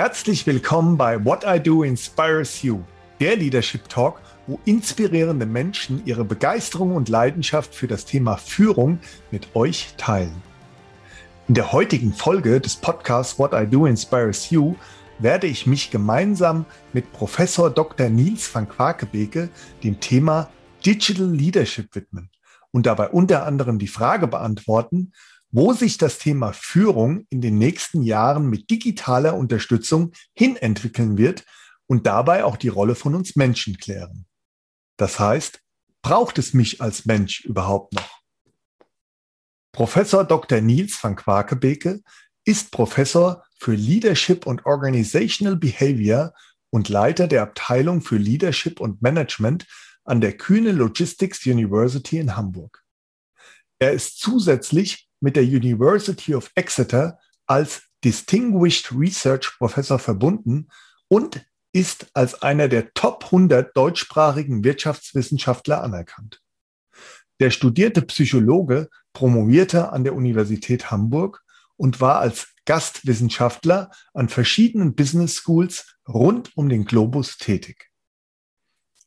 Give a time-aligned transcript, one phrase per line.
[0.00, 2.80] Herzlich willkommen bei What I Do Inspires You,
[3.20, 9.00] der Leadership Talk, wo inspirierende Menschen ihre Begeisterung und Leidenschaft für das Thema Führung
[9.30, 10.42] mit euch teilen.
[11.48, 14.74] In der heutigen Folge des Podcasts What I Do Inspires You
[15.18, 16.64] werde ich mich gemeinsam
[16.94, 18.08] mit Professor Dr.
[18.08, 19.50] Nils van Quakebeke
[19.84, 20.48] dem Thema
[20.82, 22.30] Digital Leadership widmen
[22.70, 25.12] und dabei unter anderem die Frage beantworten,
[25.52, 31.44] wo sich das Thema Führung in den nächsten Jahren mit digitaler Unterstützung hinentwickeln wird
[31.86, 34.26] und dabei auch die Rolle von uns Menschen klären.
[34.96, 35.60] Das heißt,
[36.02, 38.20] braucht es mich als Mensch überhaupt noch?
[39.72, 40.60] Professor Dr.
[40.60, 42.00] Nils van Quakebeke
[42.44, 46.32] ist Professor für Leadership und Organizational Behavior
[46.70, 49.66] und Leiter der Abteilung für Leadership und Management
[50.04, 52.82] an der Kühne Logistics University in Hamburg.
[53.78, 60.68] Er ist zusätzlich mit der University of Exeter als Distinguished Research Professor verbunden
[61.08, 66.40] und ist als einer der Top 100 deutschsprachigen Wirtschaftswissenschaftler anerkannt.
[67.38, 71.42] Der studierte Psychologe promovierte an der Universität Hamburg
[71.76, 77.90] und war als Gastwissenschaftler an verschiedenen Business Schools rund um den Globus tätig.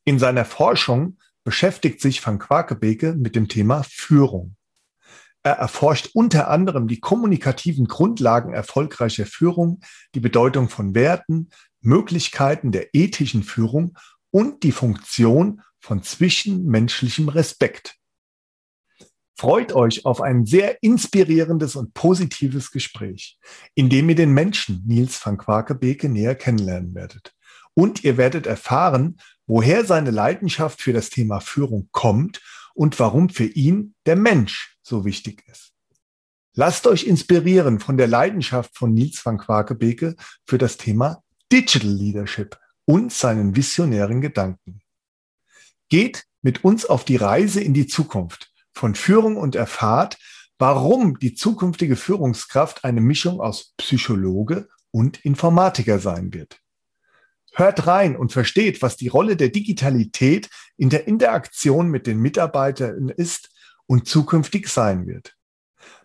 [0.05, 4.55] In seiner Forschung beschäftigt sich van Quakebeke mit dem Thema Führung.
[5.43, 9.81] Er erforscht unter anderem die kommunikativen Grundlagen erfolgreicher Führung,
[10.15, 11.49] die Bedeutung von Werten,
[11.81, 13.97] Möglichkeiten der ethischen Führung
[14.31, 17.97] und die Funktion von zwischenmenschlichem Respekt.
[19.35, 23.37] Freut euch auf ein sehr inspirierendes und positives Gespräch,
[23.75, 27.33] in dem ihr den Menschen Nils van Quakebeke näher kennenlernen werdet.
[27.73, 32.41] Und ihr werdet erfahren, woher seine Leidenschaft für das Thema Führung kommt
[32.73, 35.73] und warum für ihn der Mensch so wichtig ist.
[36.55, 42.59] Lasst euch inspirieren von der Leidenschaft von Nils van Quakebeke für das Thema Digital Leadership
[42.85, 44.81] und seinen visionären Gedanken.
[45.89, 50.17] Geht mit uns auf die Reise in die Zukunft von Führung und erfahrt,
[50.59, 56.59] warum die zukünftige Führungskraft eine Mischung aus Psychologe und Informatiker sein wird.
[57.53, 63.09] Hört rein und versteht, was die Rolle der Digitalität in der Interaktion mit den Mitarbeitern
[63.09, 63.52] ist
[63.87, 65.35] und zukünftig sein wird.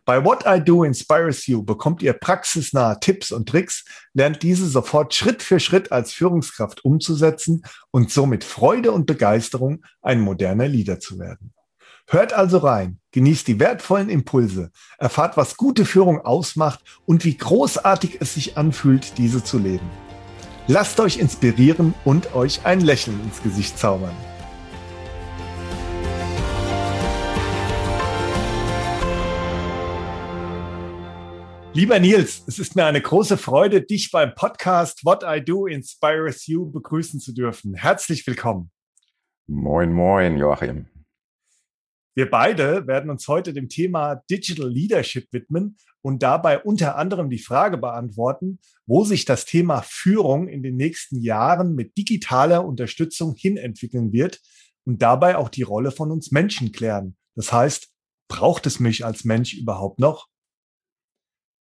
[0.05, 3.85] Bei What I Do Inspires You bekommt ihr praxisnahe Tipps und Tricks,
[4.15, 10.21] lernt diese sofort Schritt für Schritt als Führungskraft umzusetzen und somit Freude und Begeisterung, ein
[10.21, 11.53] moderner Leader zu werden.
[12.07, 18.17] Hört also rein, genießt die wertvollen Impulse, erfahrt, was gute Führung ausmacht und wie großartig
[18.23, 19.91] es sich anfühlt, diese zu leben.
[20.69, 24.17] Lasst euch inspirieren und euch ein Lächeln ins Gesicht zaubern.
[31.79, 36.45] Lieber Nils, es ist mir eine große Freude, dich beim Podcast What I Do Inspires
[36.49, 37.75] You begrüßen zu dürfen.
[37.75, 38.73] Herzlich willkommen.
[39.47, 40.89] Moin, moin, Joachim.
[42.17, 47.39] Wir beide werden uns heute dem Thema Digital Leadership widmen und dabei unter anderem die
[47.39, 54.13] Frage beantworten, wo sich das Thema Führung in den nächsten Jahren mit digitaler Unterstützung hinentwickeln
[54.13, 54.41] wird
[54.85, 57.17] und dabei auch die Rolle von uns Menschen klären.
[57.37, 57.89] Das heißt,
[58.27, 60.27] braucht es mich als Mensch überhaupt noch?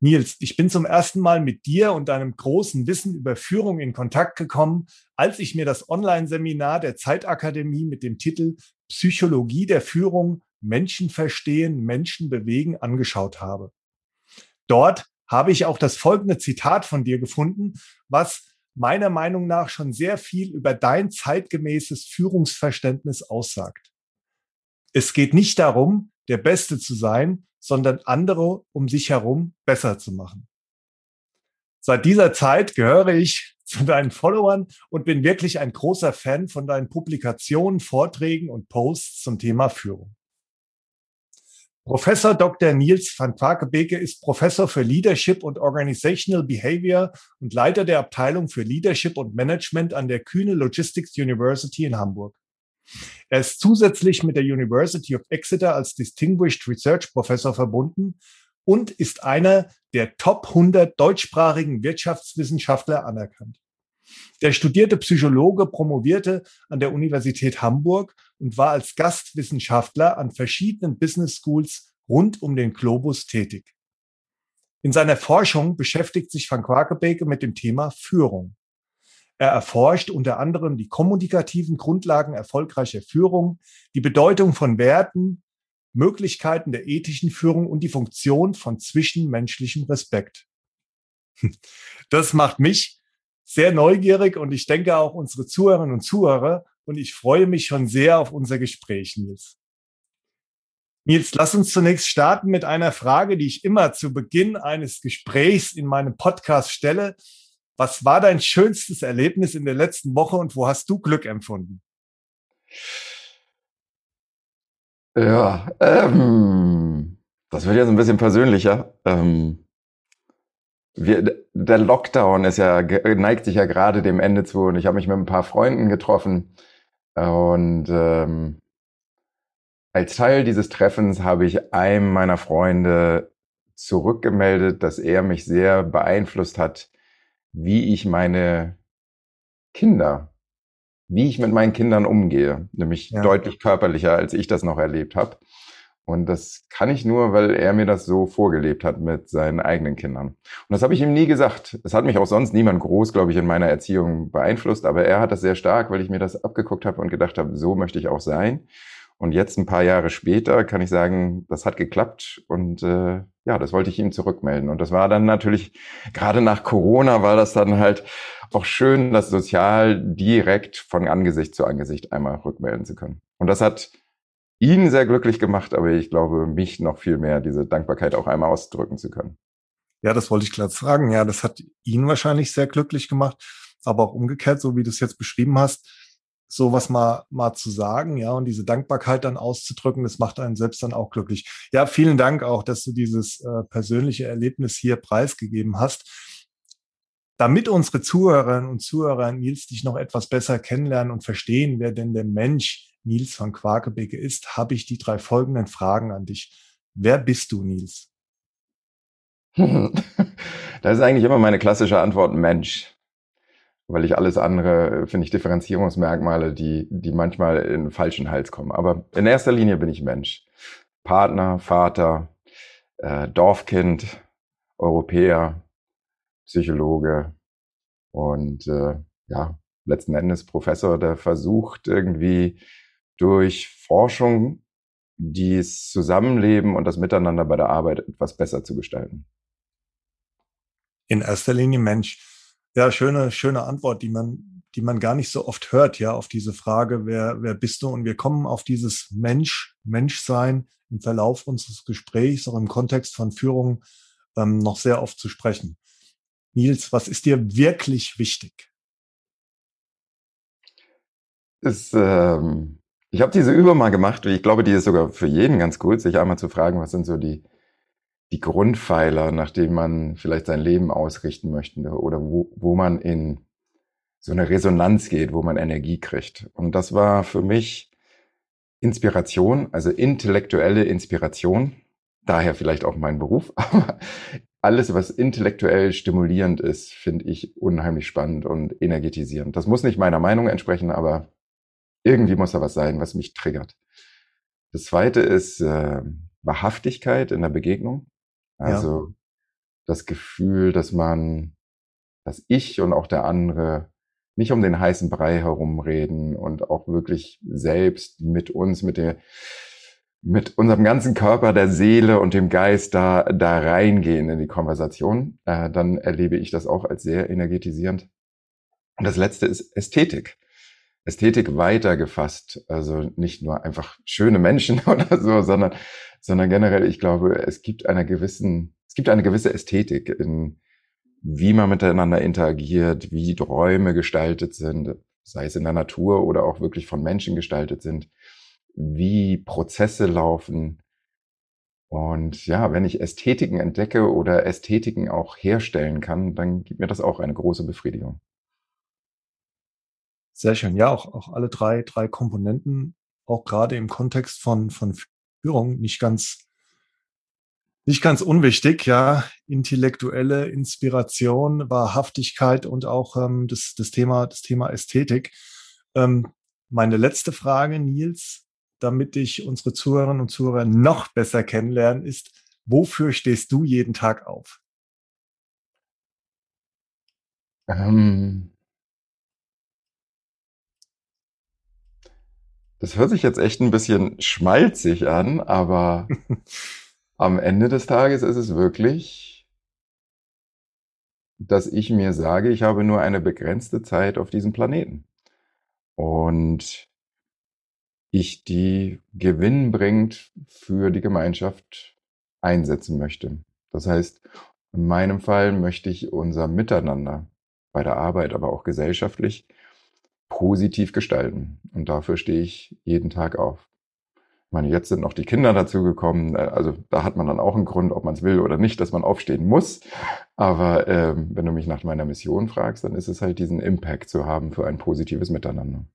[0.03, 3.93] Nils, ich bin zum ersten Mal mit dir und deinem großen Wissen über Führung in
[3.93, 8.57] Kontakt gekommen, als ich mir das Online-Seminar der Zeitakademie mit dem Titel
[8.89, 13.71] Psychologie der Führung, Menschen verstehen, Menschen bewegen angeschaut habe.
[14.67, 17.75] Dort habe ich auch das folgende Zitat von dir gefunden,
[18.09, 23.93] was meiner Meinung nach schon sehr viel über dein zeitgemäßes Führungsverständnis aussagt.
[24.91, 30.11] Es geht nicht darum, der Beste zu sein, sondern andere um sich herum besser zu
[30.11, 30.47] machen.
[31.79, 36.67] Seit dieser Zeit gehöre ich zu deinen Followern und bin wirklich ein großer Fan von
[36.67, 40.13] deinen Publikationen, Vorträgen und Posts zum Thema Führung.
[41.85, 42.73] Professor Dr.
[42.73, 48.63] Niels van Quakebeke ist Professor für Leadership und Organizational Behavior und Leiter der Abteilung für
[48.63, 52.35] Leadership und Management an der Kühne Logistics University in Hamburg.
[53.29, 58.19] Er ist zusätzlich mit der University of Exeter als Distinguished Research Professor verbunden
[58.65, 63.59] und ist einer der Top 100 deutschsprachigen Wirtschaftswissenschaftler anerkannt.
[64.41, 71.37] Der studierte Psychologe promovierte an der Universität Hamburg und war als Gastwissenschaftler an verschiedenen Business
[71.37, 73.73] Schools rund um den Globus tätig.
[74.81, 78.55] In seiner Forschung beschäftigt sich Van Quakebeke mit dem Thema Führung.
[79.39, 83.59] Er erforscht unter anderem die kommunikativen Grundlagen erfolgreicher Führung,
[83.95, 85.41] die Bedeutung von Werten,
[85.93, 90.47] Möglichkeiten der ethischen Führung und die Funktion von zwischenmenschlichem Respekt.
[92.09, 92.99] Das macht mich
[93.43, 96.65] sehr neugierig und ich denke auch unsere Zuhörerinnen und Zuhörer.
[96.85, 99.57] Und ich freue mich schon sehr auf unser Gespräch, Nils.
[101.05, 105.73] Nils, lass uns zunächst starten mit einer Frage, die ich immer zu Beginn eines Gesprächs
[105.73, 107.15] in meinem Podcast stelle.
[107.83, 111.81] Was war dein schönstes Erlebnis in der letzten Woche und wo hast du Glück empfunden?
[115.17, 117.17] Ja, ähm,
[117.49, 118.93] das wird jetzt ein bisschen persönlicher.
[119.03, 119.67] Ähm,
[120.95, 124.95] wir, der Lockdown ist ja neigt sich ja gerade dem Ende zu und ich habe
[124.95, 126.55] mich mit ein paar Freunden getroffen
[127.15, 128.59] und ähm,
[129.91, 133.33] als Teil dieses Treffens habe ich einem meiner Freunde
[133.75, 136.89] zurückgemeldet, dass er mich sehr beeinflusst hat,
[137.53, 138.77] wie ich meine
[139.73, 140.33] Kinder
[141.13, 143.21] wie ich mit meinen Kindern umgehe, nämlich ja.
[143.21, 145.37] deutlich körperlicher, als ich das noch erlebt habe.
[146.05, 149.95] Und das kann ich nur, weil er mir das so vorgelebt hat mit seinen eigenen
[149.95, 150.27] Kindern.
[150.27, 150.37] Und
[150.69, 151.79] das habe ich ihm nie gesagt.
[151.85, 155.21] Es hat mich auch sonst niemand groß, glaube ich, in meiner Erziehung beeinflusst, aber er
[155.21, 157.99] hat das sehr stark, weil ich mir das abgeguckt habe und gedacht habe, so möchte
[157.99, 158.67] ich auch sein.
[159.17, 163.59] Und jetzt ein paar Jahre später kann ich sagen, das hat geklappt und äh, ja,
[163.59, 164.69] das wollte ich ihm zurückmelden.
[164.69, 165.77] Und das war dann natürlich,
[166.13, 168.03] gerade nach Corona war das dann halt
[168.51, 173.21] auch schön, das sozial direkt von Angesicht zu Angesicht einmal rückmelden zu können.
[173.37, 173.91] Und das hat
[174.59, 178.49] ihn sehr glücklich gemacht, aber ich glaube, mich noch viel mehr, diese Dankbarkeit auch einmal
[178.49, 179.37] ausdrücken zu können.
[180.01, 181.11] Ja, das wollte ich gerade sagen.
[181.11, 183.37] Ja, das hat ihn wahrscheinlich sehr glücklich gemacht,
[183.83, 186.02] aber auch umgekehrt, so wie du es jetzt beschrieben hast,
[186.55, 190.83] sowas mal, mal zu sagen, ja, und diese Dankbarkeit dann auszudrücken, das macht einen selbst
[190.83, 191.49] dann auch glücklich.
[191.71, 196.09] Ja, vielen Dank auch, dass du dieses äh, persönliche Erlebnis hier preisgegeben hast.
[197.37, 202.13] Damit unsere Zuhörerinnen und Zuhörer Nils dich noch etwas besser kennenlernen und verstehen, wer denn
[202.13, 206.79] der Mensch Nils von Quakebeke ist, habe ich die drei folgenden Fragen an dich.
[206.93, 208.09] Wer bist du, Nils?
[209.55, 212.93] das ist eigentlich immer meine klassische Antwort, Mensch
[213.87, 218.71] weil ich alles andere, finde ich, Differenzierungsmerkmale, die, die manchmal in falschen Hals kommen.
[218.71, 220.45] Aber in erster Linie bin ich Mensch.
[221.03, 222.29] Partner, Vater,
[222.97, 224.21] äh, Dorfkind,
[224.77, 225.61] Europäer,
[226.45, 227.33] Psychologe
[228.11, 228.95] und äh,
[229.27, 232.59] ja, letzten Endes Professor, der versucht irgendwie
[233.17, 234.63] durch Forschung
[235.17, 239.25] dieses Zusammenleben und das Miteinander bei der Arbeit etwas besser zu gestalten.
[241.07, 242.32] In erster Linie Mensch.
[242.75, 246.27] Ja, schöne, schöne Antwort, die man, die man gar nicht so oft hört, ja, auf
[246.27, 247.89] diese Frage, wer, wer bist du?
[247.89, 253.31] Und wir kommen auf dieses Mensch, Menschsein im Verlauf unseres Gesprächs, auch im Kontext von
[253.31, 253.83] Führung,
[254.35, 255.77] ähm, noch sehr oft zu sprechen.
[256.53, 258.69] Nils, was ist dir wirklich wichtig?
[261.61, 262.79] Ist, ähm,
[263.11, 266.01] ich habe diese Übung mal gemacht, ich glaube, die ist sogar für jeden ganz gut,
[266.01, 267.43] sich einmal zu fragen, was sind so die
[268.33, 273.41] die Grundpfeiler, nach denen man vielleicht sein Leben ausrichten möchte oder wo, wo man in
[274.19, 276.49] so eine Resonanz geht, wo man Energie kriegt.
[276.53, 277.91] Und das war für mich
[278.79, 281.73] Inspiration, also intellektuelle Inspiration,
[282.25, 283.99] daher vielleicht auch mein Beruf, aber
[284.61, 289.55] alles, was intellektuell stimulierend ist, finde ich unheimlich spannend und energetisierend.
[289.55, 291.27] Das muss nicht meiner Meinung entsprechen, aber
[292.03, 293.75] irgendwie muss da was sein, was mich triggert.
[294.71, 296.01] Das zweite ist äh,
[296.41, 298.07] Wahrhaftigkeit in der Begegnung.
[298.63, 299.13] Also ja.
[299.85, 301.55] das Gefühl, dass man,
[302.25, 303.91] dass ich und auch der andere
[304.35, 309.17] nicht um den heißen Brei herumreden und auch wirklich selbst mit uns, mit der,
[310.21, 315.39] mit unserem ganzen Körper, der Seele und dem Geist da, da reingehen in die Konversation,
[315.45, 318.09] äh, dann erlebe ich das auch als sehr energetisierend.
[318.97, 320.37] Und das letzte ist Ästhetik.
[321.05, 322.63] Ästhetik weitergefasst.
[322.67, 325.73] Also nicht nur einfach schöne Menschen oder so, sondern,
[326.21, 330.59] sondern generell, ich glaube, es gibt einer gewissen, es gibt eine gewisse Ästhetik in,
[331.21, 336.59] wie man miteinander interagiert, wie Räume gestaltet sind, sei es in der Natur oder auch
[336.59, 338.09] wirklich von Menschen gestaltet sind,
[338.75, 340.81] wie Prozesse laufen.
[341.87, 347.01] Und ja, wenn ich Ästhetiken entdecke oder Ästhetiken auch herstellen kann, dann gibt mir das
[347.01, 348.19] auch eine große Befriedigung.
[350.33, 350.75] Sehr schön.
[350.75, 354.97] Ja, auch, auch alle drei, drei Komponenten, auch gerade im Kontext von, von
[355.41, 356.39] Führung, nicht ganz,
[357.85, 359.23] nicht ganz unwichtig, ja.
[359.45, 365.31] Intellektuelle Inspiration, Wahrhaftigkeit und auch ähm, das, das, Thema, das Thema Ästhetik.
[365.95, 366.27] Ähm,
[366.69, 368.47] meine letzte Frage, Nils,
[368.79, 372.31] damit ich unsere Zuhörerinnen und Zuhörer noch besser kennenlernen, ist,
[372.65, 374.59] wofür stehst du jeden Tag auf?
[377.67, 378.52] Ähm,
[382.83, 386.09] Das hört sich jetzt echt ein bisschen schmalzig an, aber
[387.17, 389.33] am Ende des Tages ist es wirklich
[391.47, 395.05] dass ich mir sage, ich habe nur eine begrenzte Zeit auf diesem Planeten.
[395.95, 396.87] Und
[398.11, 401.97] ich die gewinnbringend für die Gemeinschaft
[402.41, 403.39] einsetzen möchte.
[403.71, 404.21] Das heißt,
[404.71, 407.27] in meinem Fall möchte ich unser Miteinander
[407.71, 409.47] bei der Arbeit, aber auch gesellschaftlich
[410.29, 411.59] positiv gestalten.
[411.73, 413.67] Und dafür stehe ich jeden Tag auf.
[414.15, 416.35] Ich meine, jetzt sind noch die Kinder dazugekommen.
[416.35, 418.79] Äh, also da hat man dann auch einen Grund, ob man es will oder nicht,
[418.79, 419.81] dass man aufstehen muss.
[420.35, 424.09] Aber ähm, wenn du mich nach meiner Mission fragst, dann ist es halt diesen Impact
[424.09, 425.85] zu haben für ein positives Miteinander.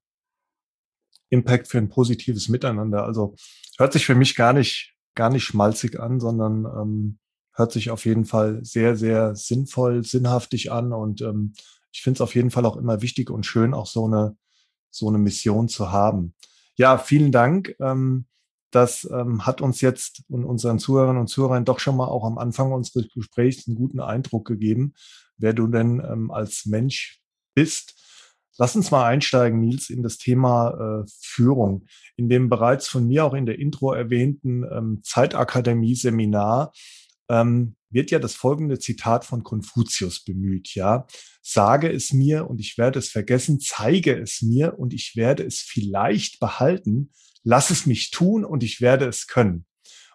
[1.31, 3.05] Impact für ein positives Miteinander.
[3.05, 3.37] Also
[3.79, 7.19] hört sich für mich gar nicht, gar nicht schmalzig an, sondern ähm,
[7.55, 11.53] hört sich auf jeden Fall sehr, sehr sinnvoll, sinnhaftig an und ähm,
[11.93, 14.37] ich finde es auf jeden Fall auch immer wichtig und schön, auch so eine,
[14.91, 16.35] so eine Mission zu haben.
[16.77, 17.75] Ja, vielen Dank.
[17.81, 18.27] Ähm,
[18.71, 22.39] das ähm, hat uns jetzt und unseren Zuhörerinnen und Zuhörern doch schon mal auch am
[22.39, 24.93] Anfang unseres Gesprächs einen guten Eindruck gegeben,
[25.39, 27.21] wer du denn ähm, als Mensch
[27.55, 27.95] bist.
[28.59, 31.87] Lass uns mal einsteigen, Nils, in das Thema äh, Führung.
[32.17, 36.73] In dem bereits von mir auch in der Intro erwähnten ähm, Zeitakademie-Seminar
[37.29, 41.07] ähm, wird ja das folgende Zitat von Konfuzius bemüht, ja.
[41.43, 45.61] Sage es mir und ich werde es vergessen, zeige es mir und ich werde es
[45.61, 47.13] vielleicht behalten,
[47.45, 49.65] lass es mich tun und ich werde es können.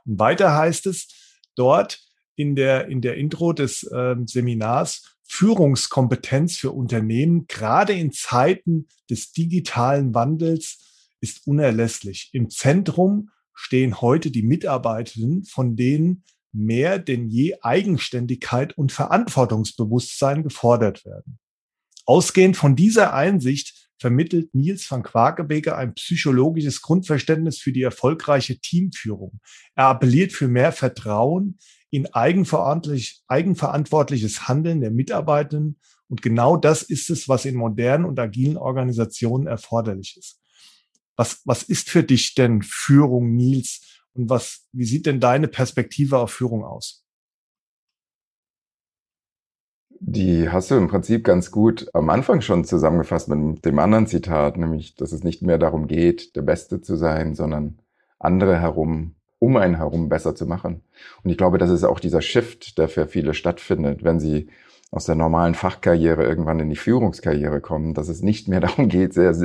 [0.05, 1.07] Und weiter heißt es
[1.55, 1.99] dort
[2.35, 9.31] in der, in der Intro des äh, Seminars, Führungskompetenz für Unternehmen, gerade in Zeiten des
[9.31, 12.29] digitalen Wandels, ist unerlässlich.
[12.33, 21.05] Im Zentrum stehen heute die Mitarbeitenden, von denen mehr denn je Eigenständigkeit und Verantwortungsbewusstsein gefordert
[21.05, 21.39] werden.
[22.05, 29.39] Ausgehend von dieser Einsicht vermittelt Nils van Quakebeker ein psychologisches Grundverständnis für die erfolgreiche Teamführung.
[29.75, 31.57] Er appelliert für mehr Vertrauen
[31.89, 35.79] in eigenverantwortlich, eigenverantwortliches Handeln der Mitarbeitenden.
[36.09, 40.41] Und genau das ist es, was in modernen und agilen Organisationen erforderlich ist.
[41.15, 43.92] Was, was ist für dich denn Führung, Nils?
[44.15, 47.03] Und was, wie sieht denn deine Perspektive auf Führung aus?
[50.05, 54.57] Die hast du im Prinzip ganz gut am Anfang schon zusammengefasst mit dem anderen Zitat,
[54.57, 57.79] nämlich, dass es nicht mehr darum geht, der Beste zu sein, sondern
[58.19, 60.83] andere herum, um einen herum besser zu machen.
[61.23, 64.49] Und ich glaube, das ist auch dieser Shift, der für viele stattfindet, wenn sie
[64.93, 69.13] aus der normalen Fachkarriere irgendwann in die Führungskarriere kommen, dass es nicht mehr darum geht,
[69.13, 69.35] sehr,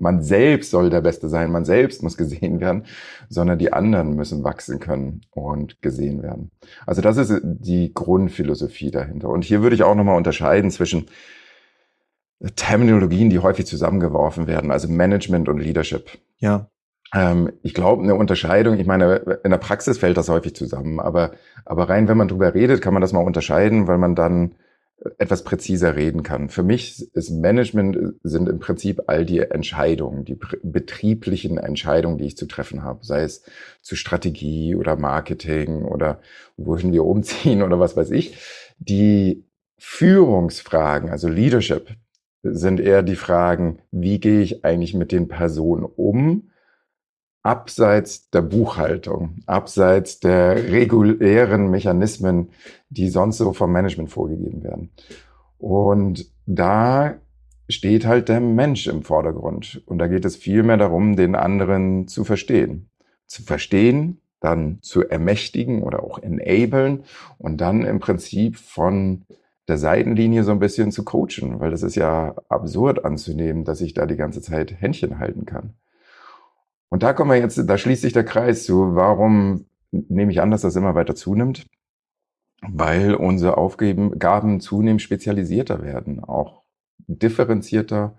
[0.00, 2.86] man selbst soll der Beste sein, man selbst muss gesehen werden,
[3.28, 6.50] sondern die anderen müssen wachsen können und gesehen werden.
[6.86, 9.28] Also das ist die Grundphilosophie dahinter.
[9.28, 11.06] Und hier würde ich auch nochmal unterscheiden zwischen
[12.56, 16.18] Terminologien, die häufig zusammengeworfen werden, also Management und Leadership.
[16.38, 16.68] Ja.
[17.14, 21.30] Ähm, ich glaube, eine Unterscheidung, ich meine, in der Praxis fällt das häufig zusammen, aber,
[21.64, 24.56] aber rein, wenn man drüber redet, kann man das mal unterscheiden, weil man dann
[25.18, 26.48] etwas präziser reden kann.
[26.48, 32.36] Für mich ist Management sind im Prinzip all die Entscheidungen, die betrieblichen Entscheidungen, die ich
[32.36, 33.42] zu treffen habe, sei es
[33.82, 36.20] zu Strategie oder Marketing oder
[36.56, 38.36] wohin wir umziehen oder was weiß ich.
[38.78, 39.44] Die
[39.78, 41.88] Führungsfragen, also Leadership,
[42.42, 46.50] sind eher die Fragen, wie gehe ich eigentlich mit den Personen um?
[47.46, 52.50] Abseits der Buchhaltung, abseits der regulären Mechanismen,
[52.90, 54.90] die sonst so vom Management vorgegeben werden.
[55.56, 57.14] Und da
[57.68, 59.80] steht halt der Mensch im Vordergrund.
[59.86, 62.90] Und da geht es viel mehr darum, den anderen zu verstehen.
[63.28, 67.04] Zu verstehen, dann zu ermächtigen oder auch enablen
[67.38, 69.24] und dann im Prinzip von
[69.68, 73.94] der Seitenlinie so ein bisschen zu coachen, weil das ist ja absurd anzunehmen, dass ich
[73.94, 75.74] da die ganze Zeit Händchen halten kann.
[76.88, 78.94] Und da kommen wir jetzt, da schließt sich der Kreis zu.
[78.94, 81.66] Warum nehme ich an, dass das immer weiter zunimmt?
[82.62, 86.62] Weil unsere Aufgaben zunehmend spezialisierter werden, auch
[87.06, 88.16] differenzierter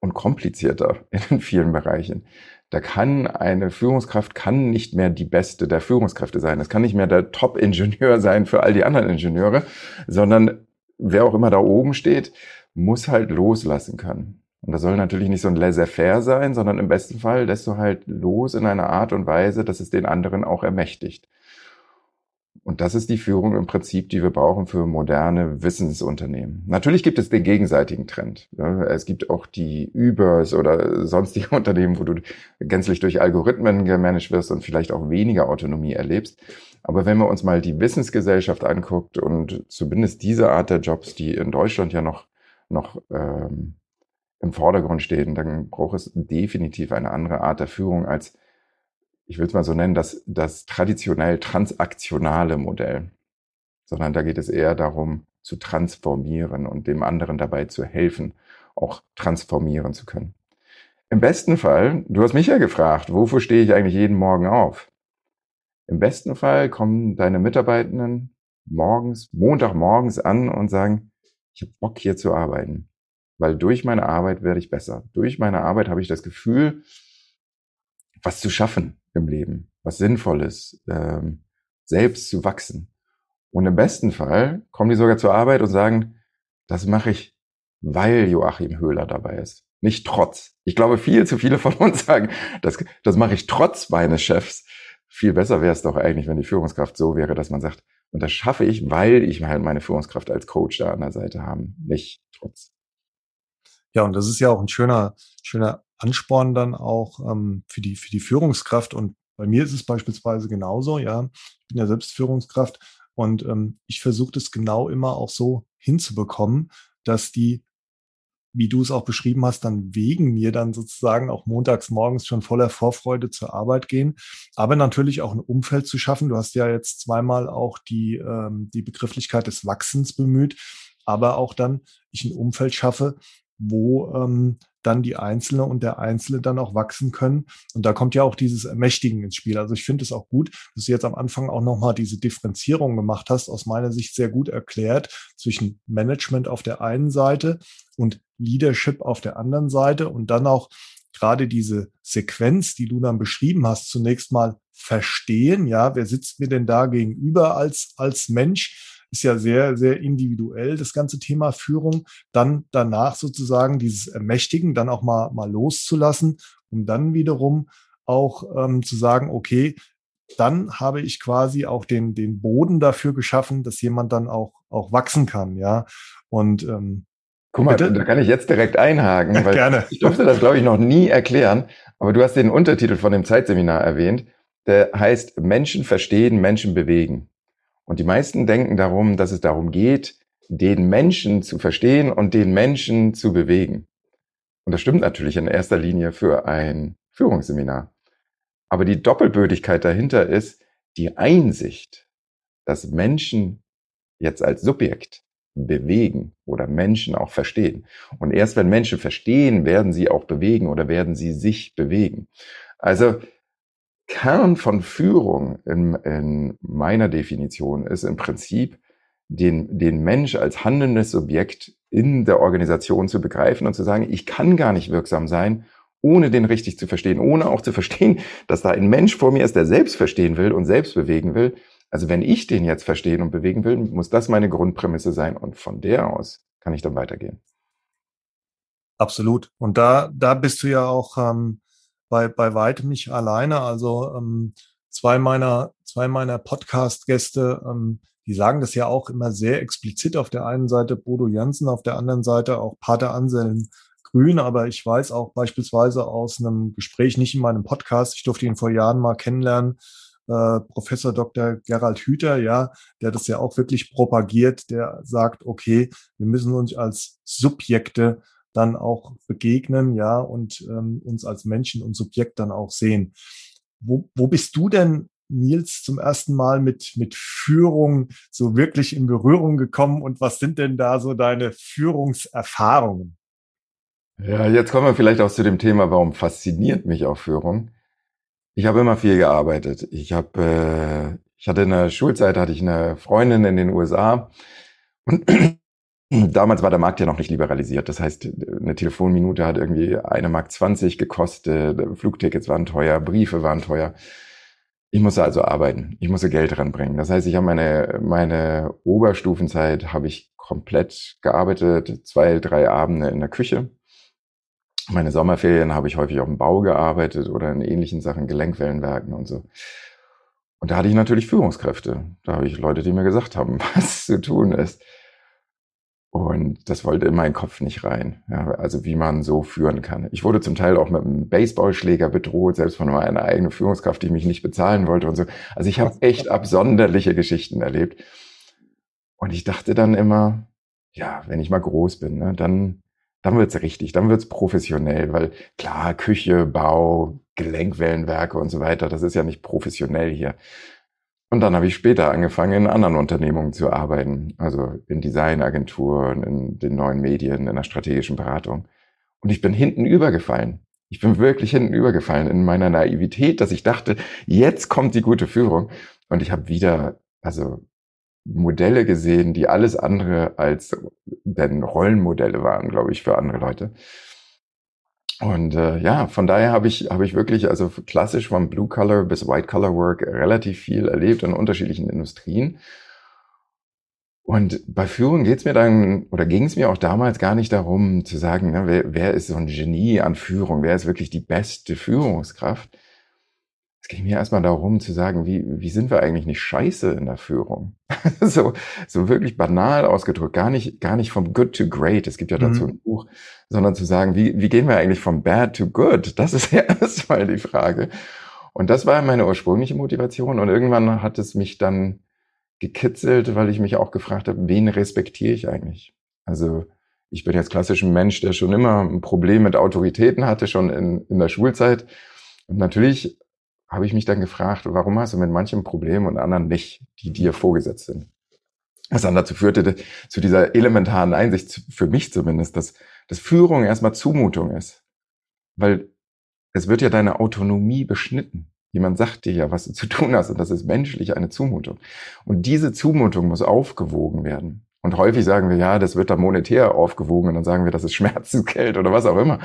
[0.00, 0.96] und komplizierter
[1.30, 2.24] in vielen Bereichen.
[2.70, 6.60] Da kann eine Führungskraft kann nicht mehr die beste der Führungskräfte sein.
[6.60, 9.64] Es kann nicht mehr der Top-Ingenieur sein für all die anderen Ingenieure,
[10.06, 12.32] sondern wer auch immer da oben steht,
[12.74, 14.39] muss halt loslassen können.
[14.70, 17.76] Und das soll natürlich nicht so ein laissez-faire sein, sondern im besten Fall lässt du
[17.76, 21.28] halt los in einer Art und Weise, dass es den anderen auch ermächtigt.
[22.62, 26.62] Und das ist die Führung im Prinzip, die wir brauchen für moderne Wissensunternehmen.
[26.68, 28.48] Natürlich gibt es den gegenseitigen Trend.
[28.86, 32.22] Es gibt auch die Übers oder sonstige Unternehmen, wo du
[32.60, 36.40] gänzlich durch Algorithmen gemanagt wirst und vielleicht auch weniger Autonomie erlebst.
[36.84, 41.34] Aber wenn man uns mal die Wissensgesellschaft anguckt und zumindest diese Art der Jobs, die
[41.34, 42.28] in Deutschland ja noch,
[42.68, 43.74] noch ähm,
[44.40, 45.28] im Vordergrund steht.
[45.36, 48.36] Dann braucht es definitiv eine andere Art der Führung als,
[49.26, 53.10] ich will es mal so nennen, das, das traditionell transaktionale Modell.
[53.84, 58.34] Sondern da geht es eher darum, zu transformieren und dem anderen dabei zu helfen,
[58.74, 60.34] auch transformieren zu können.
[61.08, 64.90] Im besten Fall, du hast mich ja gefragt, wofür stehe ich eigentlich jeden Morgen auf?
[65.88, 68.32] Im besten Fall kommen deine Mitarbeitenden
[68.64, 71.10] morgens, Montagmorgens an und sagen,
[71.52, 72.89] ich habe Bock hier zu arbeiten,
[73.40, 75.08] weil durch meine Arbeit werde ich besser.
[75.12, 76.82] Durch meine Arbeit habe ich das Gefühl,
[78.22, 81.44] was zu schaffen im Leben, was Sinnvolles, ähm,
[81.84, 82.92] selbst zu wachsen.
[83.50, 86.16] Und im besten Fall kommen die sogar zur Arbeit und sagen,
[86.68, 87.36] das mache ich,
[87.80, 90.56] weil Joachim Höhler dabei ist nicht trotz.
[90.64, 92.30] Ich glaube, viel zu viele von uns sagen,
[92.62, 94.64] das, das mache ich trotz meines Chefs.
[95.08, 97.82] Viel besser wäre es doch eigentlich, wenn die Führungskraft so wäre, dass man sagt,
[98.12, 101.42] und das schaffe ich, weil ich halt meine Führungskraft als Coach da an der Seite
[101.42, 102.69] haben, nicht trotz.
[103.94, 107.96] Ja, und das ist ja auch ein schöner, schöner Ansporn dann auch ähm, für die
[107.96, 108.94] für die Führungskraft.
[108.94, 110.98] Und bei mir ist es beispielsweise genauso.
[110.98, 112.78] Ja, ich bin ja selbst Führungskraft
[113.14, 116.70] und ähm, ich versuche das genau immer auch so hinzubekommen,
[117.04, 117.64] dass die
[118.52, 122.42] wie du es auch beschrieben hast, dann wegen mir dann sozusagen auch montags morgens schon
[122.42, 124.16] voller Vorfreude zur Arbeit gehen,
[124.56, 126.28] aber natürlich auch ein Umfeld zu schaffen.
[126.28, 130.56] Du hast ja jetzt zweimal auch die, ähm, die Begrifflichkeit des Wachsens bemüht,
[131.04, 131.80] aber auch dann
[132.10, 133.16] ich ein Umfeld schaffe,
[133.60, 137.46] wo ähm, dann die Einzelne und der Einzelne dann auch wachsen können.
[137.74, 139.58] Und da kommt ja auch dieses Ermächtigen ins Spiel.
[139.58, 142.96] Also ich finde es auch gut, dass du jetzt am Anfang auch nochmal diese Differenzierung
[142.96, 147.58] gemacht hast, aus meiner Sicht sehr gut erklärt zwischen Management auf der einen Seite
[147.96, 150.70] und Leadership auf der anderen Seite und dann auch
[151.12, 155.66] gerade diese Sequenz, die du dann beschrieben hast, zunächst mal verstehen.
[155.66, 158.99] Ja, wer sitzt mir denn da gegenüber als, als Mensch?
[159.10, 162.06] Ist ja sehr, sehr individuell, das ganze Thema Führung.
[162.32, 166.38] Dann danach sozusagen dieses Ermächtigen, dann auch mal, mal loszulassen,
[166.70, 167.68] um dann wiederum
[168.04, 169.76] auch ähm, zu sagen, okay,
[170.36, 174.92] dann habe ich quasi auch den, den Boden dafür geschaffen, dass jemand dann auch, auch
[174.92, 175.86] wachsen kann, ja.
[176.28, 177.06] Und ähm,
[177.52, 177.92] Guck mal, bitte?
[177.92, 179.86] da kann ich jetzt direkt einhaken, weil Gerne.
[179.90, 181.64] ich durfte das, glaube ich, noch nie erklären,
[181.98, 184.24] aber du hast den Untertitel von dem Zeitseminar erwähnt,
[184.66, 187.28] der heißt Menschen verstehen, Menschen bewegen.
[187.90, 190.16] Und die meisten denken darum, dass es darum geht,
[190.48, 193.88] den Menschen zu verstehen und den Menschen zu bewegen.
[194.64, 197.92] Und das stimmt natürlich in erster Linie für ein Führungsseminar.
[198.68, 200.62] Aber die Doppelbödigkeit dahinter ist
[200.96, 202.06] die Einsicht,
[202.64, 203.64] dass Menschen
[204.20, 205.24] jetzt als Subjekt
[205.56, 207.88] bewegen oder Menschen auch verstehen.
[208.20, 212.28] Und erst wenn Menschen verstehen, werden sie auch bewegen oder werden sie sich bewegen.
[212.78, 213.20] Also
[214.10, 218.76] Kern von Führung in, in meiner Definition ist im Prinzip,
[219.28, 224.26] den, den Mensch als handelndes Subjekt in der Organisation zu begreifen und zu sagen, ich
[224.26, 225.64] kann gar nicht wirksam sein,
[226.02, 228.18] ohne den richtig zu verstehen, ohne auch zu verstehen,
[228.48, 231.54] dass da ein Mensch vor mir ist, der selbst verstehen will und selbst bewegen will.
[231.90, 235.56] Also wenn ich den jetzt verstehen und bewegen will, muss das meine Grundprämisse sein und
[235.56, 237.40] von der aus kann ich dann weitergehen.
[238.98, 239.52] Absolut.
[239.58, 241.60] Und da, da bist du ja auch ähm,
[242.10, 243.60] bei, bei weitem nicht alleine.
[243.60, 244.52] Also ähm,
[244.90, 250.16] zwei meiner, zwei meiner Podcast-Gäste, ähm, die sagen das ja auch immer sehr explizit.
[250.16, 253.68] Auf der einen Seite Bodo Jansen, auf der anderen Seite auch Pater Anselm
[254.02, 254.38] Grün.
[254.38, 258.56] Aber ich weiß auch beispielsweise aus einem Gespräch, nicht in meinem Podcast, ich durfte ihn
[258.56, 259.78] vor Jahren mal kennenlernen,
[260.26, 261.56] äh, Professor Dr.
[261.64, 266.74] Gerald Hüther, ja, der das ja auch wirklich propagiert, der sagt, okay, wir müssen uns
[266.74, 268.20] als Subjekte
[268.52, 273.14] dann auch begegnen, ja, und ähm, uns als Menschen und Subjekt dann auch sehen.
[273.80, 279.06] Wo, wo bist du denn, Nils, zum ersten Mal mit, mit Führung so wirklich in
[279.06, 283.16] Berührung gekommen und was sind denn da so deine Führungserfahrungen?
[284.22, 287.70] Ja, jetzt kommen wir vielleicht auch zu dem Thema, warum fasziniert mich auch Führung?
[288.54, 289.88] Ich habe immer viel gearbeitet.
[289.90, 294.30] Ich habe, äh, ich hatte in der Schulzeit hatte ich eine Freundin in den USA
[295.06, 295.24] und
[296.12, 297.88] Damals war der Markt ja noch nicht liberalisiert.
[297.88, 298.28] Das heißt,
[298.60, 303.94] eine Telefonminute hat irgendwie eine Mark 20 gekostet, Flugtickets waren teuer, Briefe waren teuer.
[304.90, 305.96] Ich musste also arbeiten.
[306.00, 306.96] Ich musste Geld ranbringen.
[306.96, 313.20] Das heißt, ich habe meine, meine Oberstufenzeit habe ich komplett gearbeitet, zwei, drei Abende in
[313.20, 313.70] der Küche.
[314.88, 319.26] Meine Sommerferien habe ich häufig auf dem Bau gearbeitet oder in ähnlichen Sachen, Gelenkwellenwerken und
[319.28, 319.44] so.
[320.58, 322.04] Und da hatte ich natürlich Führungskräfte.
[322.24, 324.82] Da habe ich Leute, die mir gesagt haben, was zu tun ist.
[326.10, 328.22] Und das wollte in meinen Kopf nicht rein.
[328.28, 330.08] Ja, also wie man so führen kann.
[330.10, 334.10] Ich wurde zum Teil auch mit einem Baseballschläger bedroht, selbst von meiner eigenen Führungskraft, die
[334.10, 335.24] mich nicht bezahlen wollte und so.
[335.54, 338.02] Also ich habe echt absonderliche Geschichten erlebt.
[339.16, 340.48] Und ich dachte dann immer,
[340.92, 342.82] ja, wenn ich mal groß bin, ne, dann,
[343.22, 349.02] dann wird's richtig, dann wird's professionell, weil klar, Küche, Bau, Gelenkwellenwerke und so weiter, das
[349.02, 350.34] ist ja nicht professionell hier.
[351.30, 356.58] Und dann habe ich später angefangen, in anderen Unternehmungen zu arbeiten, also in Designagenturen, in
[356.58, 358.66] den neuen Medien, in der strategischen Beratung.
[359.20, 360.60] Und ich bin hinten übergefallen.
[360.88, 363.94] Ich bin wirklich hinten übergefallen in meiner Naivität, dass ich dachte,
[364.26, 365.70] jetzt kommt die gute Führung.
[366.08, 367.64] Und ich habe wieder, also
[368.24, 370.76] Modelle gesehen, die alles andere als
[371.24, 373.72] denn Rollenmodelle waren, glaube ich, für andere Leute.
[375.20, 379.04] Und äh, ja, von daher habe ich, habe ich wirklich, also klassisch vom Blue Color
[379.04, 382.58] bis White Color Work relativ viel erlebt in unterschiedlichen Industrien.
[384.22, 388.04] Und bei Führung geht's mir dann, oder ging es mir auch damals gar nicht darum
[388.04, 391.20] zu sagen, ne, wer, wer ist so ein Genie an Führung, wer ist wirklich die
[391.20, 392.78] beste Führungskraft.
[393.90, 397.06] Es ging mir erstmal darum zu sagen, wie, wie sind wir eigentlich nicht scheiße in
[397.06, 397.74] der Führung?
[398.20, 398.52] so,
[398.86, 402.06] so wirklich banal ausgedrückt, gar nicht, gar nicht vom good to great.
[402.06, 402.68] Es gibt ja dazu mhm.
[402.68, 403.06] ein Buch,
[403.48, 406.20] sondern zu sagen, wie, wie gehen wir eigentlich vom bad to good?
[406.20, 407.88] Das ist ja erstmal die Frage.
[408.52, 410.38] Und das war meine ursprüngliche Motivation.
[410.38, 411.98] Und irgendwann hat es mich dann
[412.60, 415.96] gekitzelt, weil ich mich auch gefragt habe, wen respektiere ich eigentlich?
[416.26, 416.66] Also,
[417.10, 420.70] ich bin jetzt klassisch ein Mensch, der schon immer ein Problem mit Autoritäten hatte, schon
[420.70, 421.86] in, in der Schulzeit.
[422.46, 423.18] Und natürlich
[423.70, 427.12] habe ich mich dann gefragt, warum hast du mit manchen Problemen und anderen nicht, die
[427.12, 428.08] dir vorgesetzt sind?
[428.90, 429.76] Was dann dazu führte,
[430.08, 432.74] zu dieser elementaren Einsicht, für mich zumindest, dass,
[433.06, 434.82] dass Führung erstmal Zumutung ist.
[435.56, 435.88] Weil
[436.52, 438.50] es wird ja deine Autonomie beschnitten.
[438.72, 441.78] Jemand sagt dir ja, was du zu tun hast, und das ist menschlich eine Zumutung.
[442.24, 444.66] Und diese Zumutung muss aufgewogen werden.
[444.82, 447.84] Und häufig sagen wir, ja, das wird dann monetär aufgewogen, und dann sagen wir, das
[447.84, 449.38] ist Schmerzensgeld oder was auch immer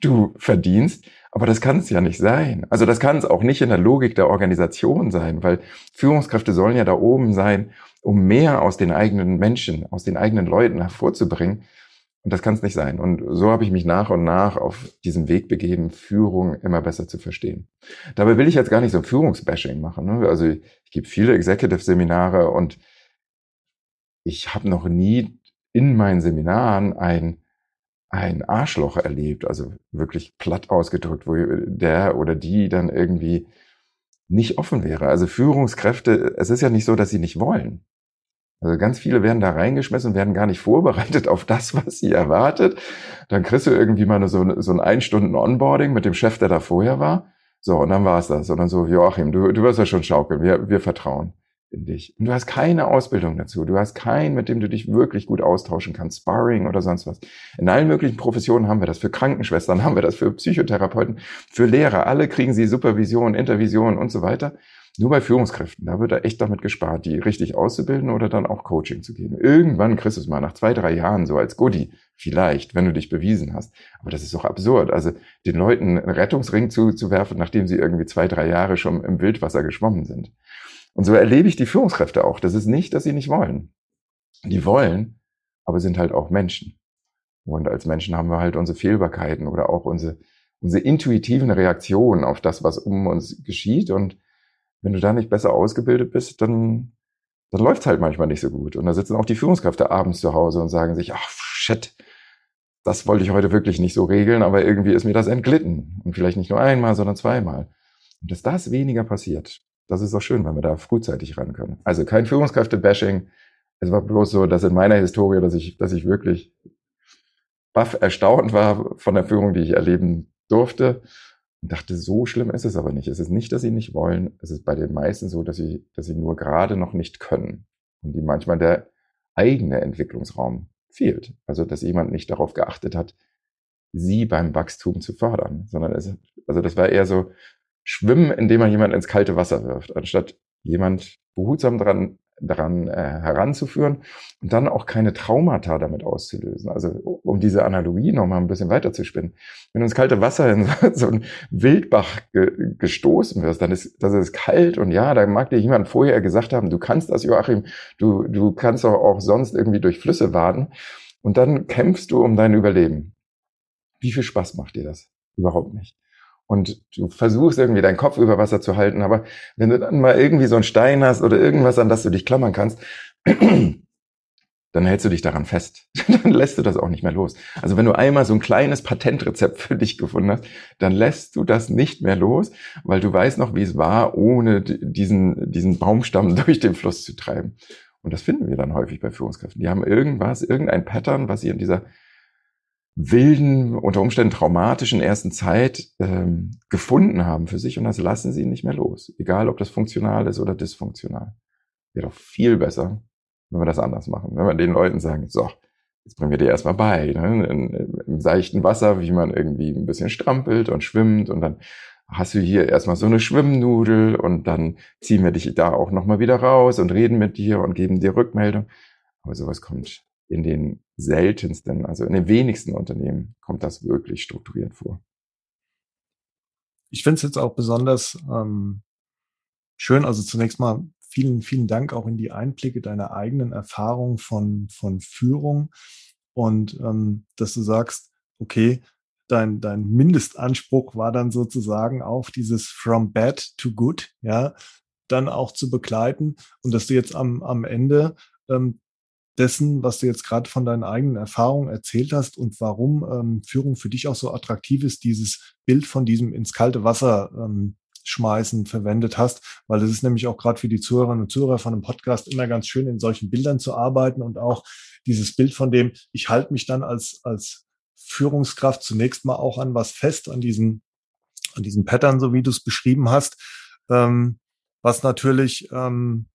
[0.00, 1.04] du verdienst.
[1.34, 2.66] Aber das kann es ja nicht sein.
[2.68, 5.60] Also das kann es auch nicht in der Logik der Organisation sein, weil
[5.94, 7.70] Führungskräfte sollen ja da oben sein,
[8.02, 11.64] um mehr aus den eigenen Menschen, aus den eigenen Leuten hervorzubringen.
[12.22, 13.00] Und das kann es nicht sein.
[13.00, 17.08] Und so habe ich mich nach und nach auf diesen Weg begeben, Führung immer besser
[17.08, 17.66] zu verstehen.
[18.14, 20.04] Dabei will ich jetzt gar nicht so Führungsbashing machen.
[20.04, 20.28] Ne?
[20.28, 22.78] Also ich, ich gebe viele Executive-Seminare und
[24.22, 25.40] ich habe noch nie
[25.72, 27.41] in meinen Seminaren ein
[28.12, 33.48] ein Arschloch erlebt, also wirklich platt ausgedrückt, wo der oder die dann irgendwie
[34.28, 35.08] nicht offen wäre.
[35.08, 37.84] Also Führungskräfte, es ist ja nicht so, dass sie nicht wollen.
[38.60, 42.12] Also ganz viele werden da reingeschmissen und werden gar nicht vorbereitet auf das, was sie
[42.12, 42.78] erwartet.
[43.28, 46.60] Dann kriegst du irgendwie mal so, so ein Einstunden Onboarding mit dem Chef, der da
[46.60, 47.32] vorher war.
[47.60, 48.50] So, und dann war's das.
[48.50, 51.32] Und dann so, Joachim, du, du wirst ja schon schaukeln, wir, wir vertrauen
[51.72, 52.14] in dich.
[52.18, 53.64] Und du hast keine Ausbildung dazu.
[53.64, 56.20] Du hast keinen, mit dem du dich wirklich gut austauschen kannst.
[56.20, 57.20] Sparring oder sonst was.
[57.58, 58.98] In allen möglichen Professionen haben wir das.
[58.98, 60.14] Für Krankenschwestern haben wir das.
[60.14, 61.18] Für Psychotherapeuten,
[61.50, 62.06] für Lehrer.
[62.06, 64.54] Alle kriegen sie Supervision, Intervision und so weiter.
[64.98, 68.62] Nur bei Führungskräften, da wird da echt damit gespart, die richtig auszubilden oder dann auch
[68.62, 69.38] Coaching zu geben.
[69.40, 71.92] Irgendwann kriegst du es mal nach zwei, drei Jahren so als Goodie.
[72.14, 73.74] Vielleicht, wenn du dich bewiesen hast.
[74.00, 74.90] Aber das ist doch absurd.
[74.90, 75.12] Also
[75.46, 80.04] den Leuten einen Rettungsring zuzuwerfen, nachdem sie irgendwie zwei, drei Jahre schon im Wildwasser geschwommen
[80.04, 80.30] sind.
[80.94, 82.40] Und so erlebe ich die Führungskräfte auch.
[82.40, 83.72] Das ist nicht, dass sie nicht wollen.
[84.44, 85.20] Die wollen,
[85.64, 86.78] aber sind halt auch Menschen.
[87.44, 90.18] Und als Menschen haben wir halt unsere Fehlbarkeiten oder auch unsere,
[90.60, 93.90] unsere intuitiven Reaktionen auf das, was um uns geschieht.
[93.90, 94.18] Und
[94.80, 96.92] wenn du da nicht besser ausgebildet bist, dann,
[97.50, 98.76] dann läuft halt manchmal nicht so gut.
[98.76, 101.94] Und da sitzen auch die Führungskräfte abends zu Hause und sagen sich, ach shit,
[102.84, 106.00] das wollte ich heute wirklich nicht so regeln, aber irgendwie ist mir das entglitten.
[106.04, 107.70] Und vielleicht nicht nur einmal, sondern zweimal.
[108.20, 111.80] Und dass das weniger passiert, das ist doch schön, wenn wir da frühzeitig ran können.
[111.84, 113.28] Also kein Führungskräfte-Bashing.
[113.80, 116.54] Es war bloß so, dass in meiner Historie, dass ich, dass ich wirklich
[117.72, 121.02] baff erstaunt war von der Führung, die ich erleben durfte.
[121.62, 123.08] Und dachte, so schlimm ist es aber nicht.
[123.08, 124.36] Es ist nicht, dass sie nicht wollen.
[124.40, 127.66] Es ist bei den meisten so, dass sie, dass sie nur gerade noch nicht können.
[128.02, 128.90] Und die manchmal der
[129.34, 131.34] eigene Entwicklungsraum fehlt.
[131.46, 133.14] Also, dass jemand nicht darauf geachtet hat,
[133.92, 136.14] sie beim Wachstum zu fördern, sondern es,
[136.46, 137.30] also das war eher so,
[137.84, 144.02] schwimmen, indem man jemand ins kalte Wasser wirft, anstatt jemand behutsam dran daran äh, heranzuführen
[144.40, 146.70] und dann auch keine Traumata damit auszulösen.
[146.70, 146.88] Also
[147.22, 149.34] um diese Analogie nochmal ein bisschen weiter zu spinnen.
[149.72, 154.12] Wenn du ins kalte Wasser in so einen Wildbach ge gestoßen wirst, dann ist das
[154.14, 157.64] ist kalt und ja, da mag dir jemand vorher gesagt haben, du kannst das, Joachim,
[157.98, 160.72] du, du kannst auch, auch sonst irgendwie durch Flüsse waden
[161.22, 163.14] und dann kämpfst du um dein Überleben.
[164.00, 165.08] Wie viel Spaß macht dir das?
[165.36, 165.96] Überhaupt nicht
[166.46, 169.24] und du versuchst irgendwie deinen Kopf über Wasser zu halten, aber
[169.56, 172.26] wenn du dann mal irgendwie so einen Stein hast oder irgendwas, an das du dich
[172.26, 172.78] klammern kannst,
[174.72, 175.86] dann hältst du dich daran fest.
[176.22, 177.34] dann lässt du das auch nicht mehr los.
[177.60, 180.44] Also wenn du einmal so ein kleines Patentrezept für dich gefunden hast,
[180.78, 182.52] dann lässt du das nicht mehr los,
[182.82, 187.14] weil du weißt noch, wie es war, ohne diesen, diesen Baumstamm durch den Fluss zu
[187.14, 187.56] treiben.
[188.02, 189.60] Und das finden wir dann häufig bei Führungskräften.
[189.60, 191.84] Die haben irgendwas, irgendein Pattern, was sie in dieser
[192.94, 198.44] wilden, unter Umständen traumatischen ersten Zeit ähm, gefunden haben für sich und das lassen sie
[198.44, 199.12] nicht mehr los.
[199.18, 201.34] Egal, ob das funktional ist oder dysfunktional.
[201.94, 203.02] Wäre doch viel besser,
[203.50, 204.32] wenn wir das anders machen.
[204.34, 205.50] Wenn wir den Leuten sagen, so,
[206.04, 209.86] jetzt bringen wir dir erstmal bei, ne, in, im seichten Wasser, wie man irgendwie ein
[209.86, 211.60] bisschen strampelt und schwimmt und dann
[212.08, 216.18] hast du hier erstmal so eine Schwimmnudel und dann ziehen wir dich da auch nochmal
[216.18, 218.66] wieder raus und reden mit dir und geben dir Rückmeldung.
[219.22, 224.74] Aber sowas kommt in den seltensten, also in den wenigsten Unternehmen kommt das wirklich strukturiert
[224.74, 225.02] vor.
[226.90, 228.82] Ich finde es jetzt auch besonders ähm,
[229.78, 234.68] schön, also zunächst mal vielen, vielen Dank auch in die Einblicke deiner eigenen Erfahrung von,
[234.70, 235.70] von Führung.
[236.34, 238.82] Und ähm, dass du sagst, okay,
[239.28, 244.54] dein, dein Mindestanspruch war dann sozusagen auf dieses from bad to good, ja,
[245.08, 246.36] dann auch zu begleiten.
[246.62, 248.16] Und dass du jetzt am, am Ende
[248.50, 248.80] ähm,
[249.38, 253.76] dessen, was du jetzt gerade von deinen eigenen Erfahrungen erzählt hast und warum ähm, Führung
[253.76, 258.66] für dich auch so attraktiv ist, dieses Bild von diesem ins kalte Wasser ähm, schmeißen
[258.66, 261.82] verwendet hast, weil das ist nämlich auch gerade für die Zuhörerinnen und Zuhörer von einem
[261.82, 264.64] Podcast immer ganz schön, in solchen Bildern zu arbeiten und auch
[265.06, 267.66] dieses Bild von dem, ich halte mich dann als, als
[267.96, 270.82] Führungskraft zunächst mal auch an was fest, an diesen,
[271.54, 273.40] an diesen Pattern, so wie du es beschrieben hast,
[273.88, 274.38] ähm,
[274.82, 276.26] was natürlich ähm,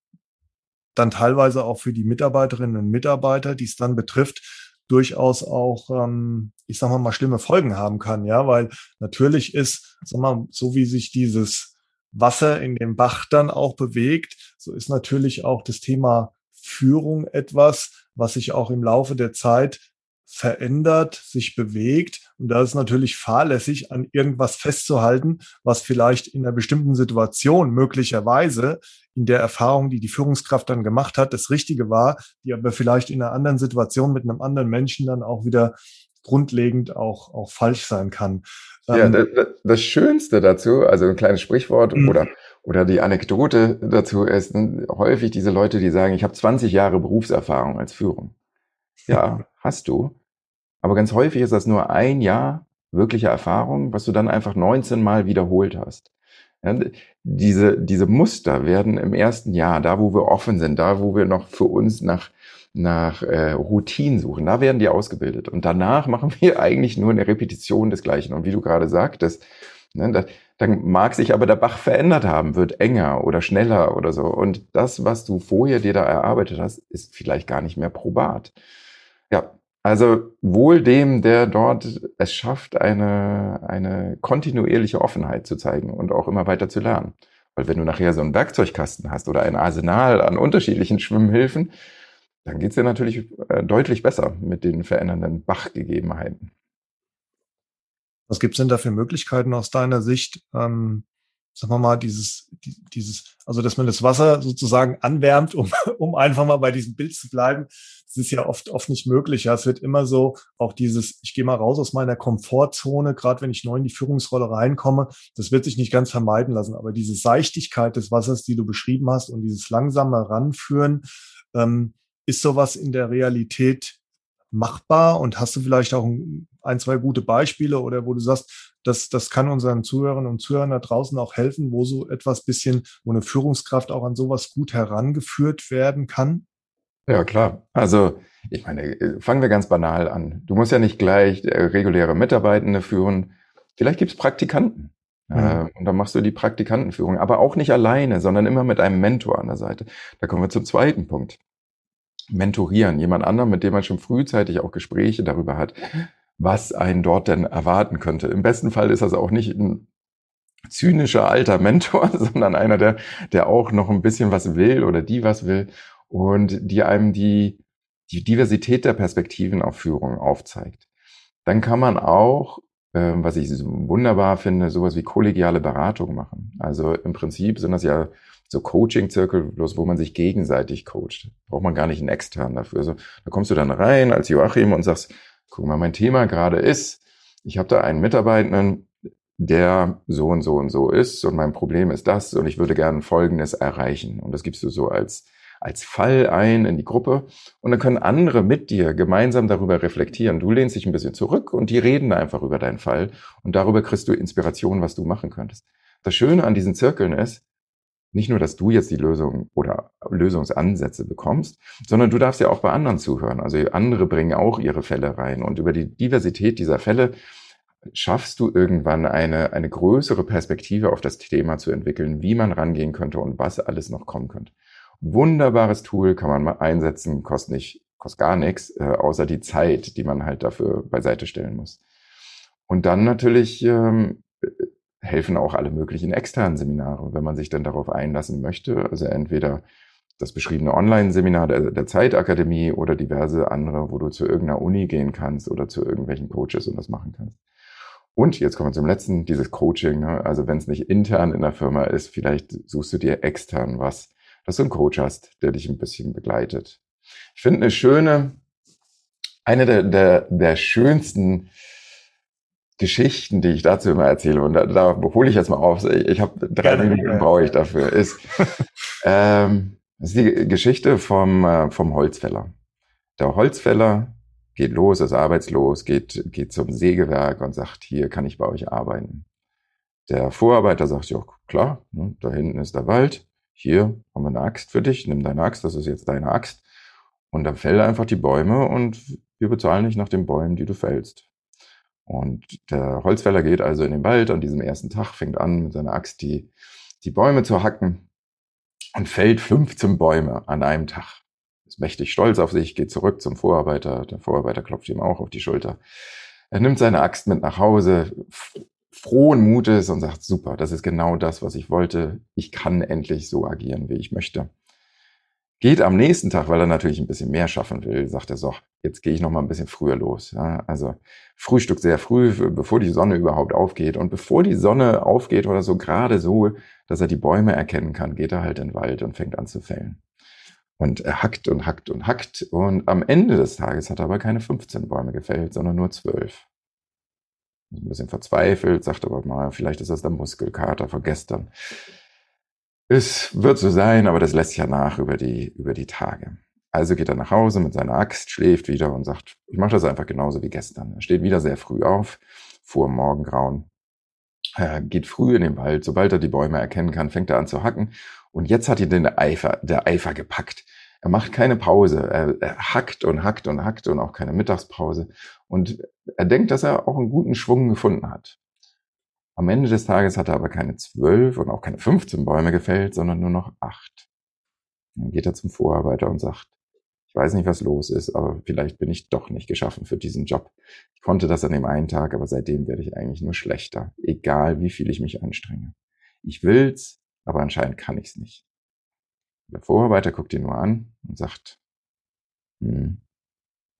[0.98, 4.42] dann teilweise auch für die Mitarbeiterinnen und Mitarbeiter, die es dann betrifft,
[4.88, 9.98] durchaus auch, ähm, ich sag mal, mal schlimme Folgen haben kann, ja, weil natürlich ist,
[10.04, 11.76] sag mal, so wie sich dieses
[12.12, 18.08] Wasser in dem Bach dann auch bewegt, so ist natürlich auch das Thema Führung etwas,
[18.14, 19.80] was sich auch im Laufe der Zeit
[20.26, 22.27] verändert, sich bewegt.
[22.38, 28.80] Und da ist natürlich fahrlässig, an irgendwas festzuhalten, was vielleicht in einer bestimmten Situation möglicherweise
[29.14, 33.10] in der Erfahrung, die die Führungskraft dann gemacht hat, das Richtige war, die aber vielleicht
[33.10, 35.74] in einer anderen Situation mit einem anderen Menschen dann auch wieder
[36.22, 38.42] grundlegend auch, auch falsch sein kann.
[38.86, 39.26] Ja, ähm, das,
[39.64, 42.08] das Schönste dazu, also ein kleines Sprichwort mhm.
[42.08, 42.26] oder
[42.68, 44.54] oder die Anekdote dazu ist
[44.90, 48.34] häufig diese Leute, die sagen, ich habe 20 Jahre Berufserfahrung als Führung.
[49.06, 50.17] Ja, hast du.
[50.80, 55.02] Aber ganz häufig ist das nur ein Jahr wirkliche Erfahrung, was du dann einfach 19
[55.02, 56.10] Mal wiederholt hast.
[56.62, 56.74] Ja,
[57.22, 61.24] diese, diese Muster werden im ersten Jahr, da wo wir offen sind, da wo wir
[61.24, 62.30] noch für uns nach,
[62.72, 65.48] nach äh, Routinen suchen, da werden die ausgebildet.
[65.48, 68.34] Und danach machen wir eigentlich nur eine Repetition des Gleichen.
[68.34, 69.44] Und wie du gerade sagtest,
[69.94, 70.24] ne, da,
[70.58, 74.24] dann mag sich aber der Bach verändert haben, wird enger oder schneller oder so.
[74.24, 78.52] Und das, was du vorher dir da erarbeitet hast, ist vielleicht gar nicht mehr probat.
[79.30, 86.12] Ja, also wohl dem, der dort es schafft, eine, eine kontinuierliche Offenheit zu zeigen und
[86.12, 87.14] auch immer weiter zu lernen.
[87.54, 91.72] Weil wenn du nachher so einen Werkzeugkasten hast oder ein Arsenal an unterschiedlichen Schwimmhilfen,
[92.44, 96.52] dann geht's dir natürlich äh, deutlich besser mit den verändernden Bachgegebenheiten.
[98.28, 101.04] Was gibt's denn da für Möglichkeiten aus deiner Sicht, ähm,
[101.58, 102.48] sagen wir mal, dieses,
[102.94, 107.14] dieses, also dass man das Wasser sozusagen anwärmt, um, um einfach mal bei diesem Bild
[107.14, 107.66] zu bleiben.
[108.06, 109.44] Das ist ja oft, oft nicht möglich.
[109.44, 113.42] Ja, es wird immer so, auch dieses, ich gehe mal raus aus meiner Komfortzone, gerade
[113.42, 116.74] wenn ich neu in die Führungsrolle reinkomme, das wird sich nicht ganz vermeiden lassen.
[116.74, 121.02] Aber diese Seichtigkeit des Wassers, die du beschrieben hast und dieses langsame Ranführen,
[121.54, 121.94] ähm,
[122.26, 123.98] ist sowas in der Realität
[124.50, 125.20] machbar?
[125.20, 126.08] Und hast du vielleicht auch
[126.68, 130.70] ein, zwei gute Beispiele oder wo du sagst, das, das kann unseren Zuhörern und Zuhörern
[130.70, 134.72] da draußen auch helfen, wo so etwas bisschen, wo eine Führungskraft auch an sowas gut
[134.72, 136.46] herangeführt werden kann?
[137.08, 137.66] Ja, klar.
[137.72, 140.42] Also, ich meine, äh, fangen wir ganz banal an.
[140.46, 143.32] Du musst ja nicht gleich äh, reguläre Mitarbeitende führen.
[143.76, 144.90] Vielleicht gibt's Praktikanten.
[145.28, 145.70] Mhm.
[145.74, 149.38] Und dann machst du die Praktikantenführung, aber auch nicht alleine, sondern immer mit einem Mentor
[149.38, 149.84] an der Seite.
[150.20, 151.38] Da kommen wir zum zweiten Punkt.
[152.30, 155.74] Mentorieren, jemand anderen, mit dem man schon frühzeitig auch Gespräche darüber hat,
[156.38, 158.28] was einen dort denn erwarten könnte.
[158.28, 159.88] Im besten Fall ist das auch nicht ein
[160.68, 162.96] zynischer alter Mentor, sondern einer, der,
[163.32, 165.68] der auch noch ein bisschen was will oder die was will
[166.08, 167.58] und die einem die,
[168.10, 170.88] die Diversität der Perspektiven auf Führung aufzeigt.
[171.44, 172.60] Dann kann man auch,
[172.92, 176.52] äh, was ich wunderbar finde, sowas wie kollegiale Beratung machen.
[176.58, 178.08] Also im Prinzip sind das ja
[178.48, 181.30] so Coaching-Zirkel, bloß wo man sich gegenseitig coacht.
[181.48, 182.78] Braucht man gar nicht einen externen dafür.
[182.78, 185.12] Also da kommst du dann rein als Joachim und sagst,
[185.48, 187.02] guck mal, mein Thema gerade ist,
[187.44, 188.88] ich habe da einen Mitarbeitenden,
[189.38, 192.74] der so und so und so ist und mein Problem ist das und ich würde
[192.74, 194.18] gerne Folgendes erreichen.
[194.18, 195.26] Und das gibst du so als,
[195.60, 197.26] als Fall ein in die Gruppe
[197.60, 200.40] und dann können andere mit dir gemeinsam darüber reflektieren.
[200.40, 203.82] Du lehnst dich ein bisschen zurück und die reden einfach über deinen Fall und darüber
[203.82, 205.64] kriegst du Inspiration, was du machen könntest.
[206.02, 207.44] Das Schöne an diesen Zirkeln ist,
[208.12, 212.60] nicht nur, dass du jetzt die Lösung oder Lösungsansätze bekommst, sondern du darfst ja auch
[212.60, 213.40] bei anderen zuhören.
[213.40, 215.42] Also andere bringen auch ihre Fälle rein.
[215.42, 217.12] Und über die Diversität dieser Fälle
[217.92, 222.92] schaffst du irgendwann eine, eine größere Perspektive auf das Thema zu entwickeln, wie man rangehen
[222.92, 224.52] könnte und was alles noch kommen könnte.
[225.00, 229.96] Wunderbares Tool kann man mal einsetzen, kostet nicht, kostet gar nichts, äh, außer die Zeit,
[229.96, 231.80] die man halt dafür beiseite stellen muss.
[232.66, 234.22] Und dann natürlich ähm,
[235.00, 238.90] helfen auch alle möglichen externen Seminare, wenn man sich dann darauf einlassen möchte.
[238.90, 239.62] Also entweder
[240.18, 245.12] das beschriebene Online-Seminar der, der Zeitakademie oder diverse andere, wo du zu irgendeiner Uni gehen
[245.12, 247.38] kannst oder zu irgendwelchen Coaches und das machen kannst.
[248.14, 250.00] Und jetzt kommen wir zum letzten, dieses Coaching.
[250.00, 250.26] Ne?
[250.26, 254.08] Also wenn es nicht intern in der Firma ist, vielleicht suchst du dir extern was,
[254.44, 256.80] dass du einen Coach hast, der dich ein bisschen begleitet.
[257.36, 258.32] Ich finde eine schöne,
[259.44, 261.50] eine der, der, der schönsten
[262.78, 266.20] Geschichten, die ich dazu immer erzähle, und da, da hole ich jetzt mal auf, ich,
[266.20, 268.18] habe drei Gerne, Minuten brauche ich dafür, ist,
[269.04, 272.54] ähm, ist die Geschichte vom, äh, vom Holzfäller.
[273.18, 274.14] Der Holzfäller
[274.54, 278.70] geht los, ist arbeitslos, geht, geht zum Sägewerk und sagt, hier kann ich bei euch
[278.70, 279.24] arbeiten.
[280.08, 284.40] Der Vorarbeiter sagt, ja klar, ne, da hinten ist der Wald, hier haben wir eine
[284.40, 286.64] Axt für dich, nimm deine Axt, das ist jetzt deine Axt.
[287.30, 289.00] Und dann fäll einfach die Bäume und
[289.38, 291.27] wir bezahlen dich nach den Bäumen, die du fällst.
[292.08, 295.74] Und der Holzfäller geht also in den Wald an diesem ersten Tag, fängt an, mit
[295.74, 296.50] seiner Axt die,
[297.04, 298.08] die Bäume zu hacken
[298.94, 301.20] und fällt 15 Bäume an einem Tag.
[301.66, 304.06] Ist mächtig stolz auf sich, geht zurück zum Vorarbeiter.
[304.06, 305.78] Der Vorarbeiter klopft ihm auch auf die Schulter.
[306.48, 308.10] Er nimmt seine Axt mit nach Hause,
[308.90, 312.22] frohen Mutes und sagt, super, das ist genau das, was ich wollte.
[312.34, 314.48] Ich kann endlich so agieren, wie ich möchte.
[315.60, 318.54] Geht am nächsten Tag, weil er natürlich ein bisschen mehr schaffen will, sagt er so,
[318.84, 320.30] jetzt gehe ich noch mal ein bisschen früher los.
[320.30, 320.94] Ja, also
[321.34, 323.96] Frühstück sehr früh, bevor die Sonne überhaupt aufgeht.
[323.96, 326.52] Und bevor die Sonne aufgeht oder so, gerade so,
[326.86, 329.48] dass er die Bäume erkennen kann, geht er halt in den Wald und fängt an
[329.48, 330.00] zu fällen.
[330.76, 332.42] Und er hackt und hackt und hackt.
[332.52, 336.46] Und am Ende des Tages hat er aber keine 15 Bäume gefällt, sondern nur 12.
[337.72, 341.50] Ein bisschen verzweifelt, sagt aber mal, vielleicht ist das der Muskelkater von gestern.
[342.88, 346.38] Es wird so sein, aber das lässt sich ja nach über die, über die Tage.
[346.70, 349.84] Also geht er nach Hause mit seiner Axt, schläft wieder und sagt, ich mache das
[349.84, 350.94] einfach genauso wie gestern.
[350.94, 352.18] Er steht wieder sehr früh auf,
[352.62, 353.70] vor Morgengrauen,
[354.56, 355.84] er geht früh in den Wald.
[355.84, 357.92] Sobald er die Bäume erkennen kann, fängt er an zu hacken.
[358.32, 360.64] Und jetzt hat ihn den Eifer, der Eifer gepackt.
[361.00, 362.08] Er macht keine Pause.
[362.10, 365.08] Er, er hackt und hackt und hackt und auch keine Mittagspause.
[365.46, 365.78] Und
[366.16, 368.38] er denkt, dass er auch einen guten Schwung gefunden hat.
[369.38, 372.92] Am Ende des Tages hat er aber keine zwölf und auch keine 15 Bäume gefällt,
[372.92, 374.10] sondern nur noch acht.
[374.96, 376.48] Dann geht er zum Vorarbeiter und sagt,
[377.06, 380.24] ich weiß nicht, was los ist, aber vielleicht bin ich doch nicht geschaffen für diesen
[380.24, 380.50] Job.
[380.96, 384.60] Ich konnte das an dem einen Tag, aber seitdem werde ich eigentlich nur schlechter, egal
[384.60, 385.72] wie viel ich mich anstrenge.
[386.24, 388.44] Ich will's, aber anscheinend kann ich's nicht.
[389.52, 391.60] Der Vorarbeiter guckt ihn nur an und sagt,
[392.60, 393.02] hm,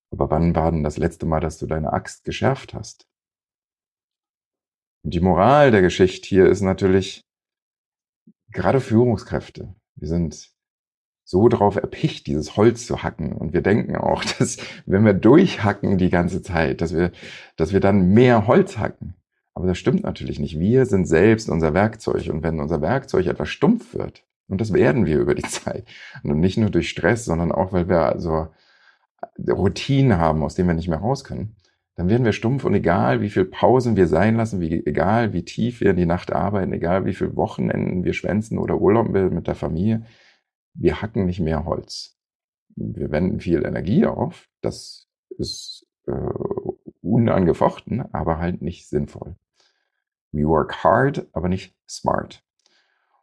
[0.09, 3.09] aber wann war denn das letzte Mal, dass du deine Axt geschärft hast?
[5.03, 7.23] Und die Moral der Geschichte hier ist natürlich,
[8.51, 10.51] gerade Führungskräfte, wir sind
[11.29, 13.33] so drauf erpicht, dieses Holz zu hacken.
[13.33, 17.11] Und wir denken auch, dass wenn wir durchhacken die ganze Zeit, dass wir,
[17.55, 19.13] dass wir dann mehr Holz hacken.
[19.53, 20.59] Aber das stimmt natürlich nicht.
[20.59, 22.29] Wir sind selbst unser Werkzeug.
[22.29, 25.85] Und wenn unser Werkzeug etwas stumpf wird, und das werden wir über die Zeit,
[26.23, 28.47] und nicht nur durch Stress, sondern auch, weil wir also
[29.47, 31.55] Routinen haben, aus denen wir nicht mehr raus können,
[31.99, 35.43] dann werden wir stumpf und egal, wie viel Pausen wir sein lassen, wie, egal, wie
[35.43, 39.47] tief wir in die Nacht arbeiten, egal, wie viel Wochenenden wir schwänzen oder Urlaub mit
[39.47, 40.05] der Familie,
[40.73, 42.17] wir hacken nicht mehr Holz.
[42.77, 46.13] Wir wenden viel Energie auf, das ist äh,
[47.01, 49.35] unangefochten, aber halt nicht sinnvoll.
[50.31, 52.45] We work hard, aber nicht smart.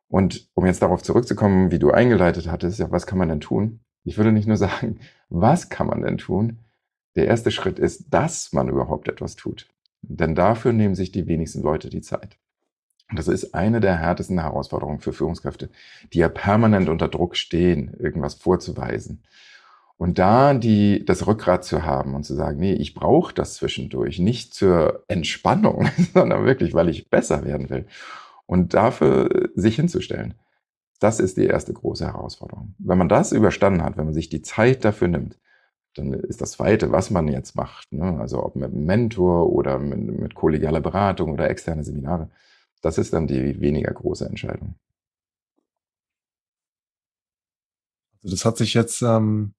[0.07, 3.81] Und um jetzt darauf zurückzukommen, wie du eingeleitet hattest, ja, was kann man denn tun?
[4.05, 6.59] Ich würde nicht nur sagen, was kann man denn tun,
[7.17, 9.67] der erste Schritt ist, dass man überhaupt etwas tut.
[10.03, 12.39] Denn dafür nehmen sich die wenigsten Leute die Zeit.
[13.09, 15.71] Und das ist eine der härtesten Herausforderungen für Führungskräfte,
[16.13, 19.23] die ja permanent unter Druck stehen, irgendwas vorzuweisen.
[19.97, 24.19] Und da die, das Rückgrat zu haben und zu sagen, nee, ich brauche das zwischendurch,
[24.19, 27.87] nicht zur Entspannung, sondern wirklich, weil ich besser werden will.
[28.45, 30.35] Und dafür sich hinzustellen.
[31.01, 32.75] Das ist die erste große Herausforderung.
[32.79, 35.39] Wenn man das überstanden hat, wenn man sich die Zeit dafür nimmt,
[35.97, 38.19] dann ist das Zweite, was man jetzt macht, ne?
[38.21, 42.31] also ob mit Mentor oder mit, mit kollegialer Beratung oder externe Seminare,
[42.83, 44.75] das ist dann die weniger große Entscheidung.
[48.23, 49.55] Also das hat sich jetzt, ähm,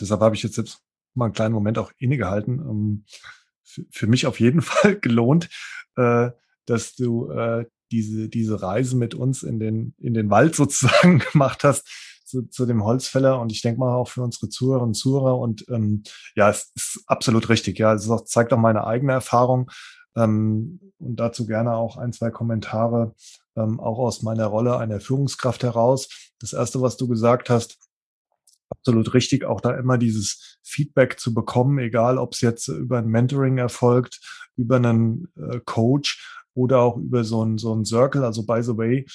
[0.00, 0.80] deshalb habe ich jetzt, jetzt
[1.14, 3.04] mal einen kleinen Moment auch innegehalten, ähm,
[3.62, 5.48] für, für mich auf jeden Fall gelohnt,
[5.96, 6.30] äh,
[6.66, 11.64] dass du äh, diese, diese Reise mit uns in den, in den Wald sozusagen gemacht
[11.64, 11.88] hast
[12.24, 15.66] zu, zu dem Holzfäller und ich denke mal auch für unsere Zuhörerinnen und Zuhörer und
[15.68, 16.02] ähm,
[16.34, 17.78] ja, es ist absolut richtig.
[17.78, 19.70] Ja, es auch, zeigt auch meine eigene Erfahrung
[20.16, 23.14] ähm, und dazu gerne auch ein, zwei Kommentare
[23.56, 26.32] ähm, auch aus meiner Rolle einer Führungskraft heraus.
[26.38, 27.78] Das erste, was du gesagt hast,
[28.70, 33.08] absolut richtig, auch da immer dieses Feedback zu bekommen, egal ob es jetzt über ein
[33.08, 34.20] Mentoring erfolgt,
[34.56, 38.24] über einen äh, Coach oder auch über so ein, so ein Circle.
[38.24, 39.06] Also by the way,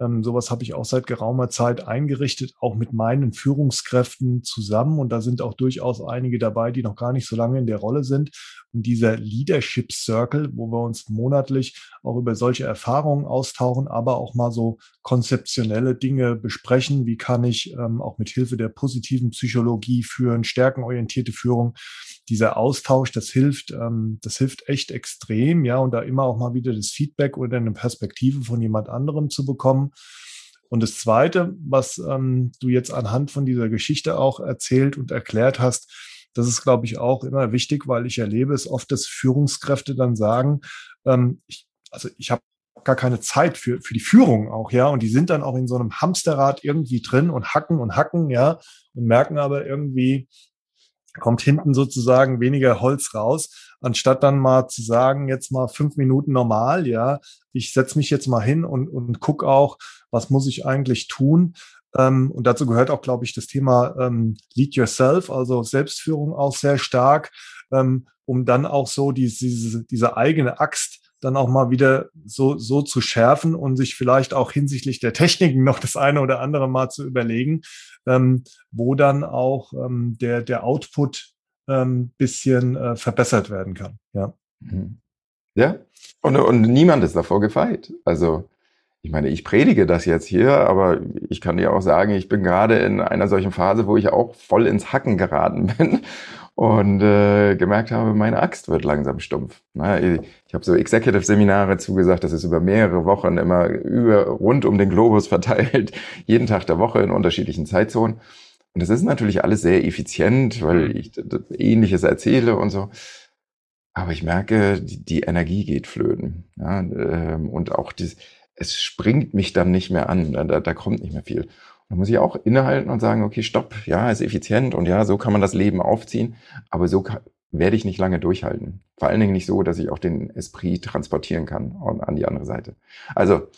[0.00, 4.98] ähm, sowas habe ich auch seit geraumer Zeit eingerichtet, auch mit meinen Führungskräften zusammen.
[4.98, 7.78] Und da sind auch durchaus einige dabei, die noch gar nicht so lange in der
[7.78, 8.30] Rolle sind.
[8.72, 14.34] Und dieser Leadership Circle, wo wir uns monatlich auch über solche Erfahrungen austauchen, aber auch
[14.34, 17.06] mal so konzeptionelle Dinge besprechen.
[17.06, 21.74] Wie kann ich ähm, auch mit Hilfe der positiven Psychologie führen, stärkenorientierte Führung
[22.28, 26.54] dieser Austausch, das hilft, ähm, das hilft echt extrem, ja, und da immer auch mal
[26.54, 29.92] wieder das Feedback oder eine Perspektive von jemand anderem zu bekommen.
[30.70, 35.60] Und das Zweite, was ähm, du jetzt anhand von dieser Geschichte auch erzählt und erklärt
[35.60, 35.90] hast,
[36.34, 40.14] das ist, glaube ich, auch immer wichtig, weil ich erlebe es oft, dass Führungskräfte dann
[40.14, 40.60] sagen,
[41.06, 42.42] ähm, ich, also ich habe
[42.84, 44.86] gar keine Zeit für, für die Führung auch, ja.
[44.88, 48.30] Und die sind dann auch in so einem Hamsterrad irgendwie drin und hacken und hacken,
[48.30, 48.60] ja,
[48.94, 50.28] und merken aber irgendwie,
[51.18, 56.32] kommt hinten sozusagen weniger Holz raus, anstatt dann mal zu sagen, jetzt mal fünf Minuten
[56.32, 57.20] normal, ja,
[57.52, 59.78] ich setze mich jetzt mal hin und, und guck auch,
[60.10, 61.54] was muss ich eigentlich tun.
[61.96, 66.54] Ähm, und dazu gehört auch, glaube ich, das Thema ähm, Lead Yourself, also Selbstführung auch
[66.54, 67.30] sehr stark,
[67.72, 72.58] ähm, um dann auch so diese, diese, diese eigene Axt dann auch mal wieder so,
[72.58, 76.68] so zu schärfen und sich vielleicht auch hinsichtlich der Techniken noch das eine oder andere
[76.68, 77.62] mal zu überlegen,
[78.08, 81.32] ähm, wo dann auch ähm, der, der Output
[81.68, 83.98] ähm, bisschen äh, verbessert werden kann.
[84.12, 84.32] Ja.
[84.60, 84.98] Mhm.
[85.54, 85.76] Ja,
[86.22, 87.92] und, und niemand ist davor gefeit.
[88.04, 88.48] Also,
[89.02, 92.42] ich meine, ich predige das jetzt hier, aber ich kann dir auch sagen, ich bin
[92.42, 96.00] gerade in einer solchen Phase, wo ich auch voll ins Hacken geraten bin
[96.58, 99.62] und äh, gemerkt habe, meine Axt wird langsam stumpf.
[99.74, 104.76] Na, ich habe so Executive-Seminare zugesagt, das ist über mehrere Wochen immer über rund um
[104.76, 105.92] den Globus verteilt,
[106.26, 108.16] jeden Tag der Woche in unterschiedlichen Zeitzonen.
[108.74, 111.12] Und das ist natürlich alles sehr effizient, weil ich
[111.56, 112.90] Ähnliches erzähle und so.
[113.94, 116.50] Aber ich merke, die, die Energie geht flöten.
[116.56, 118.16] Ja, ähm, und auch das,
[118.56, 120.32] es springt mich dann nicht mehr an.
[120.32, 121.46] Da, da kommt nicht mehr viel.
[121.88, 125.16] Da muss ich auch innehalten und sagen, okay, stopp, ja, ist effizient und ja, so
[125.16, 126.36] kann man das Leben aufziehen,
[126.70, 127.20] aber so kann,
[127.50, 128.80] werde ich nicht lange durchhalten.
[128.98, 132.44] Vor allen Dingen nicht so, dass ich auch den Esprit transportieren kann an die andere
[132.44, 132.74] Seite.
[133.14, 133.48] Also,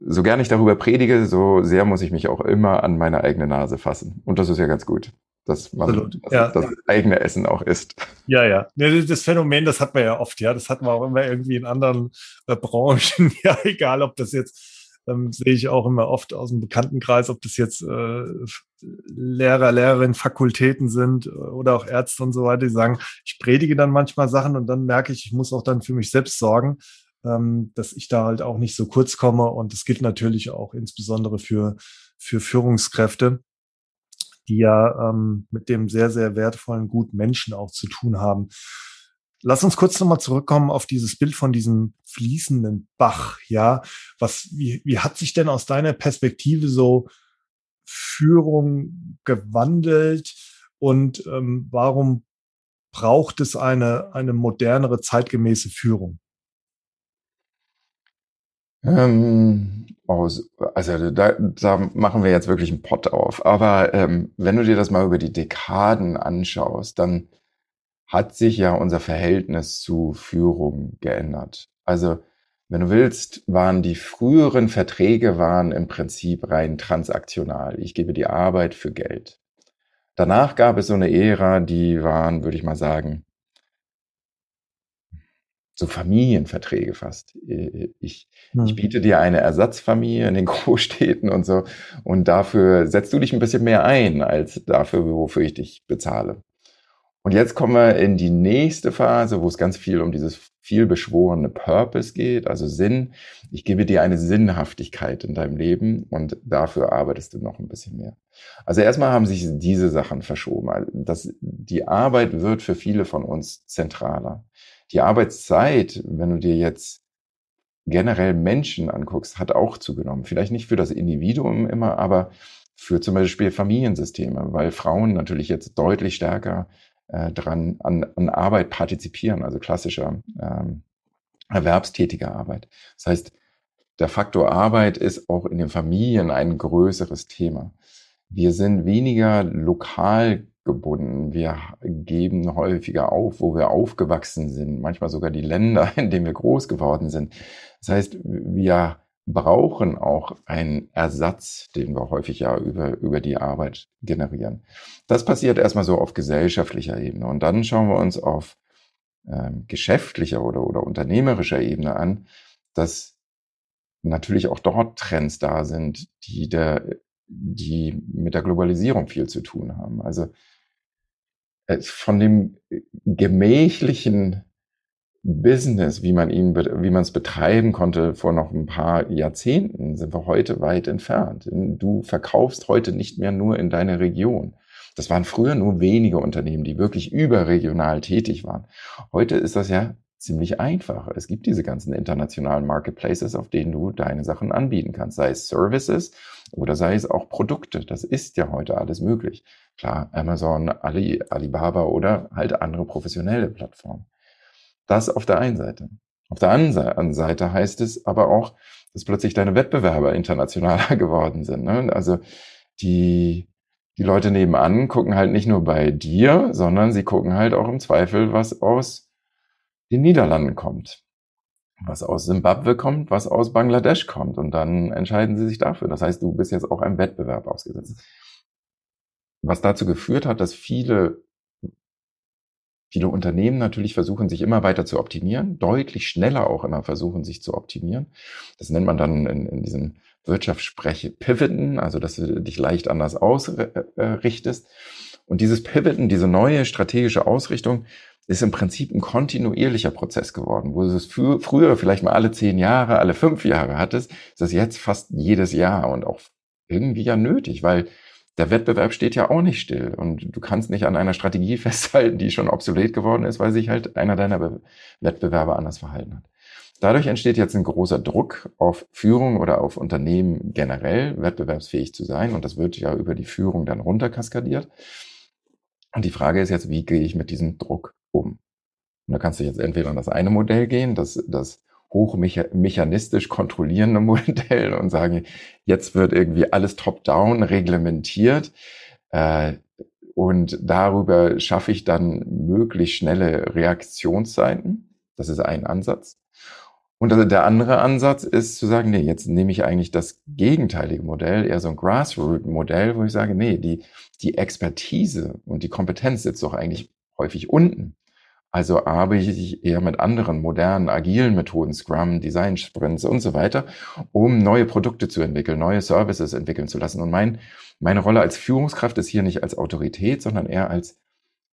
[0.00, 3.46] so gern ich darüber predige, so sehr muss ich mich auch immer an meine eigene
[3.46, 4.22] Nase fassen.
[4.24, 5.12] Und das ist ja ganz gut,
[5.44, 6.48] dass man das, ja.
[6.48, 7.94] das eigene Essen auch isst.
[8.26, 8.68] Ja, ja.
[8.76, 10.54] Das Phänomen, das hat man ja oft, ja.
[10.54, 12.10] Das hat man auch immer irgendwie in anderen
[12.46, 13.32] äh, Branchen.
[13.42, 14.77] Ja, egal, ob das jetzt
[15.08, 18.24] ähm, sehe ich auch immer oft aus dem Bekanntenkreis, ob das jetzt äh,
[19.06, 23.76] Lehrer, Lehrerinnen, Fakultäten sind äh, oder auch Ärzte und so weiter, die sagen, ich predige
[23.76, 26.78] dann manchmal Sachen und dann merke ich, ich muss auch dann für mich selbst sorgen,
[27.24, 29.44] ähm, dass ich da halt auch nicht so kurz komme.
[29.44, 31.76] Und das gilt natürlich auch insbesondere für,
[32.18, 33.42] für Führungskräfte,
[34.48, 38.48] die ja ähm, mit dem sehr, sehr wertvollen Gut Menschen auch zu tun haben.
[39.42, 43.38] Lass uns kurz nochmal zurückkommen auf dieses Bild von diesem fließenden Bach.
[43.46, 43.82] Ja,
[44.18, 47.08] was, wie, wie hat sich denn aus deiner Perspektive so
[47.84, 50.34] Führung gewandelt
[50.78, 52.24] und ähm, warum
[52.92, 56.18] braucht es eine, eine modernere, zeitgemäße Führung?
[58.82, 63.44] Ähm, aus, also da, da machen wir jetzt wirklich einen Pott auf.
[63.44, 67.28] Aber ähm, wenn du dir das mal über die Dekaden anschaust, dann
[68.08, 71.68] hat sich ja unser Verhältnis zu Führung geändert.
[71.84, 72.18] Also,
[72.70, 77.78] wenn du willst, waren die früheren Verträge waren im Prinzip rein transaktional.
[77.78, 79.38] Ich gebe die Arbeit für Geld.
[80.16, 83.24] Danach gab es so eine Ära, die waren, würde ich mal sagen,
[85.74, 87.38] so Familienverträge fast.
[88.00, 88.28] Ich,
[88.66, 91.64] ich biete dir eine Ersatzfamilie in den Großstädten und so
[92.04, 96.42] und dafür setzt du dich ein bisschen mehr ein als dafür, wofür ich dich bezahle.
[97.28, 101.50] Und jetzt kommen wir in die nächste Phase, wo es ganz viel um dieses vielbeschworene
[101.50, 103.12] Purpose geht, also Sinn.
[103.50, 107.98] Ich gebe dir eine Sinnhaftigkeit in deinem Leben und dafür arbeitest du noch ein bisschen
[107.98, 108.16] mehr.
[108.64, 110.70] Also erstmal haben sich diese Sachen verschoben.
[110.70, 114.46] Also das, die Arbeit wird für viele von uns zentraler.
[114.92, 117.02] Die Arbeitszeit, wenn du dir jetzt
[117.84, 120.24] generell Menschen anguckst, hat auch zugenommen.
[120.24, 122.30] Vielleicht nicht für das Individuum immer, aber
[122.74, 126.68] für zum Beispiel Familiensysteme, weil Frauen natürlich jetzt deutlich stärker
[127.08, 130.82] äh, dran an, an Arbeit partizipieren, also klassischer ähm,
[131.48, 132.68] erwerbstätiger Arbeit.
[132.96, 133.32] Das heißt,
[133.98, 137.72] der Faktor Arbeit ist auch in den Familien ein größeres Thema.
[138.28, 141.32] Wir sind weniger lokal gebunden.
[141.32, 146.34] Wir geben häufiger auf, wo wir aufgewachsen sind, manchmal sogar die Länder, in denen wir
[146.34, 147.34] groß geworden sind.
[147.80, 148.98] Das heißt, wir
[149.32, 154.64] brauchen auch einen Ersatz, den wir häufig ja über, über die Arbeit generieren.
[155.06, 157.26] Das passiert erstmal so auf gesellschaftlicher Ebene.
[157.26, 158.56] Und dann schauen wir uns auf
[159.26, 162.26] ähm, geschäftlicher oder, oder unternehmerischer Ebene an,
[162.74, 163.16] dass
[164.02, 166.86] natürlich auch dort Trends da sind, die der,
[167.26, 170.00] die mit der Globalisierung viel zu tun haben.
[170.00, 170.28] Also
[171.66, 172.56] äh, von dem
[173.04, 174.44] gemächlichen
[175.30, 180.14] Business, wie man ihn, wie man es betreiben konnte vor noch ein paar Jahrzehnten, sind
[180.14, 181.46] wir heute weit entfernt.
[181.52, 184.54] Du verkaufst heute nicht mehr nur in deiner Region.
[184.96, 188.68] Das waren früher nur wenige Unternehmen, die wirklich überregional tätig waren.
[189.12, 191.08] Heute ist das ja ziemlich einfach.
[191.14, 195.46] Es gibt diese ganzen internationalen Marketplaces, auf denen du deine Sachen anbieten kannst, sei es
[195.46, 196.12] Services
[196.52, 197.80] oder sei es auch Produkte.
[197.80, 199.44] Das ist ja heute alles möglich.
[199.76, 204.06] Klar, Amazon, Ali, Alibaba oder halt andere professionelle Plattformen.
[204.88, 205.88] Das auf der einen Seite.
[206.28, 208.54] Auf der anderen Seite heißt es aber auch,
[208.92, 211.62] dass plötzlich deine Wettbewerber internationaler geworden sind.
[211.62, 211.92] Ne?
[211.92, 212.18] Also
[212.80, 213.48] die,
[213.96, 217.80] die Leute nebenan gucken halt nicht nur bei dir, sondern sie gucken halt auch im
[217.80, 219.10] Zweifel, was aus
[219.90, 221.04] den Niederlanden kommt,
[221.86, 224.38] was aus Simbabwe kommt, was aus Bangladesch kommt.
[224.38, 225.88] Und dann entscheiden sie sich dafür.
[225.88, 228.02] Das heißt, du bist jetzt auch einem Wettbewerb ausgesetzt.
[229.42, 231.22] Was dazu geführt hat, dass viele
[232.90, 237.42] viele Unternehmen natürlich versuchen, sich immer weiter zu optimieren, deutlich schneller auch immer versuchen, sich
[237.42, 238.06] zu optimieren.
[238.58, 243.16] Das nennt man dann in, in diesem Wirtschaftssprech Pivoten, also dass du dich leicht anders
[243.16, 244.68] ausrichtest.
[245.26, 247.84] Und dieses Pivoten, diese neue strategische Ausrichtung,
[248.28, 252.30] ist im Prinzip ein kontinuierlicher Prozess geworden, wo du es für, früher vielleicht mal alle
[252.30, 256.20] zehn Jahre, alle fünf Jahre hattest, ist das jetzt fast jedes Jahr und auch
[256.68, 257.88] irgendwie ja nötig, weil
[258.38, 262.18] der Wettbewerb steht ja auch nicht still und du kannst nicht an einer Strategie festhalten,
[262.18, 264.60] die schon obsolet geworden ist, weil sich halt einer deiner Be
[265.00, 266.24] Wettbewerber anders verhalten hat.
[266.80, 272.34] Dadurch entsteht jetzt ein großer Druck auf Führung oder auf Unternehmen generell, wettbewerbsfähig zu sein
[272.34, 274.68] und das wird ja über die Führung dann runterkaskadiert.
[275.92, 278.38] Und die Frage ist jetzt, wie gehe ich mit diesem Druck um?
[279.08, 284.00] Und da kannst du jetzt entweder an das eine Modell gehen, das, das hochmechanistisch kontrollierende
[284.00, 285.24] Modell und sagen,
[285.64, 288.52] jetzt wird irgendwie alles top-down reglementiert
[289.10, 289.54] äh,
[290.14, 294.98] und darüber schaffe ich dann möglichst schnelle Reaktionszeiten.
[295.16, 296.18] Das ist ein Ansatz.
[296.98, 301.04] Und also der andere Ansatz ist zu sagen, nee, jetzt nehme ich eigentlich das gegenteilige
[301.04, 303.84] Modell, eher so ein Grassroot-Modell, wo ich sage, nee, die,
[304.20, 307.94] die Expertise und die Kompetenz sitzt doch eigentlich häufig unten.
[308.50, 313.66] Also arbeite ich eher mit anderen modernen, agilen Methoden, Scrum, Design Sprints und so weiter,
[314.12, 317.02] um neue Produkte zu entwickeln, neue Services entwickeln zu lassen.
[317.02, 317.40] Und mein,
[317.78, 320.98] meine Rolle als Führungskraft ist hier nicht als Autorität, sondern eher als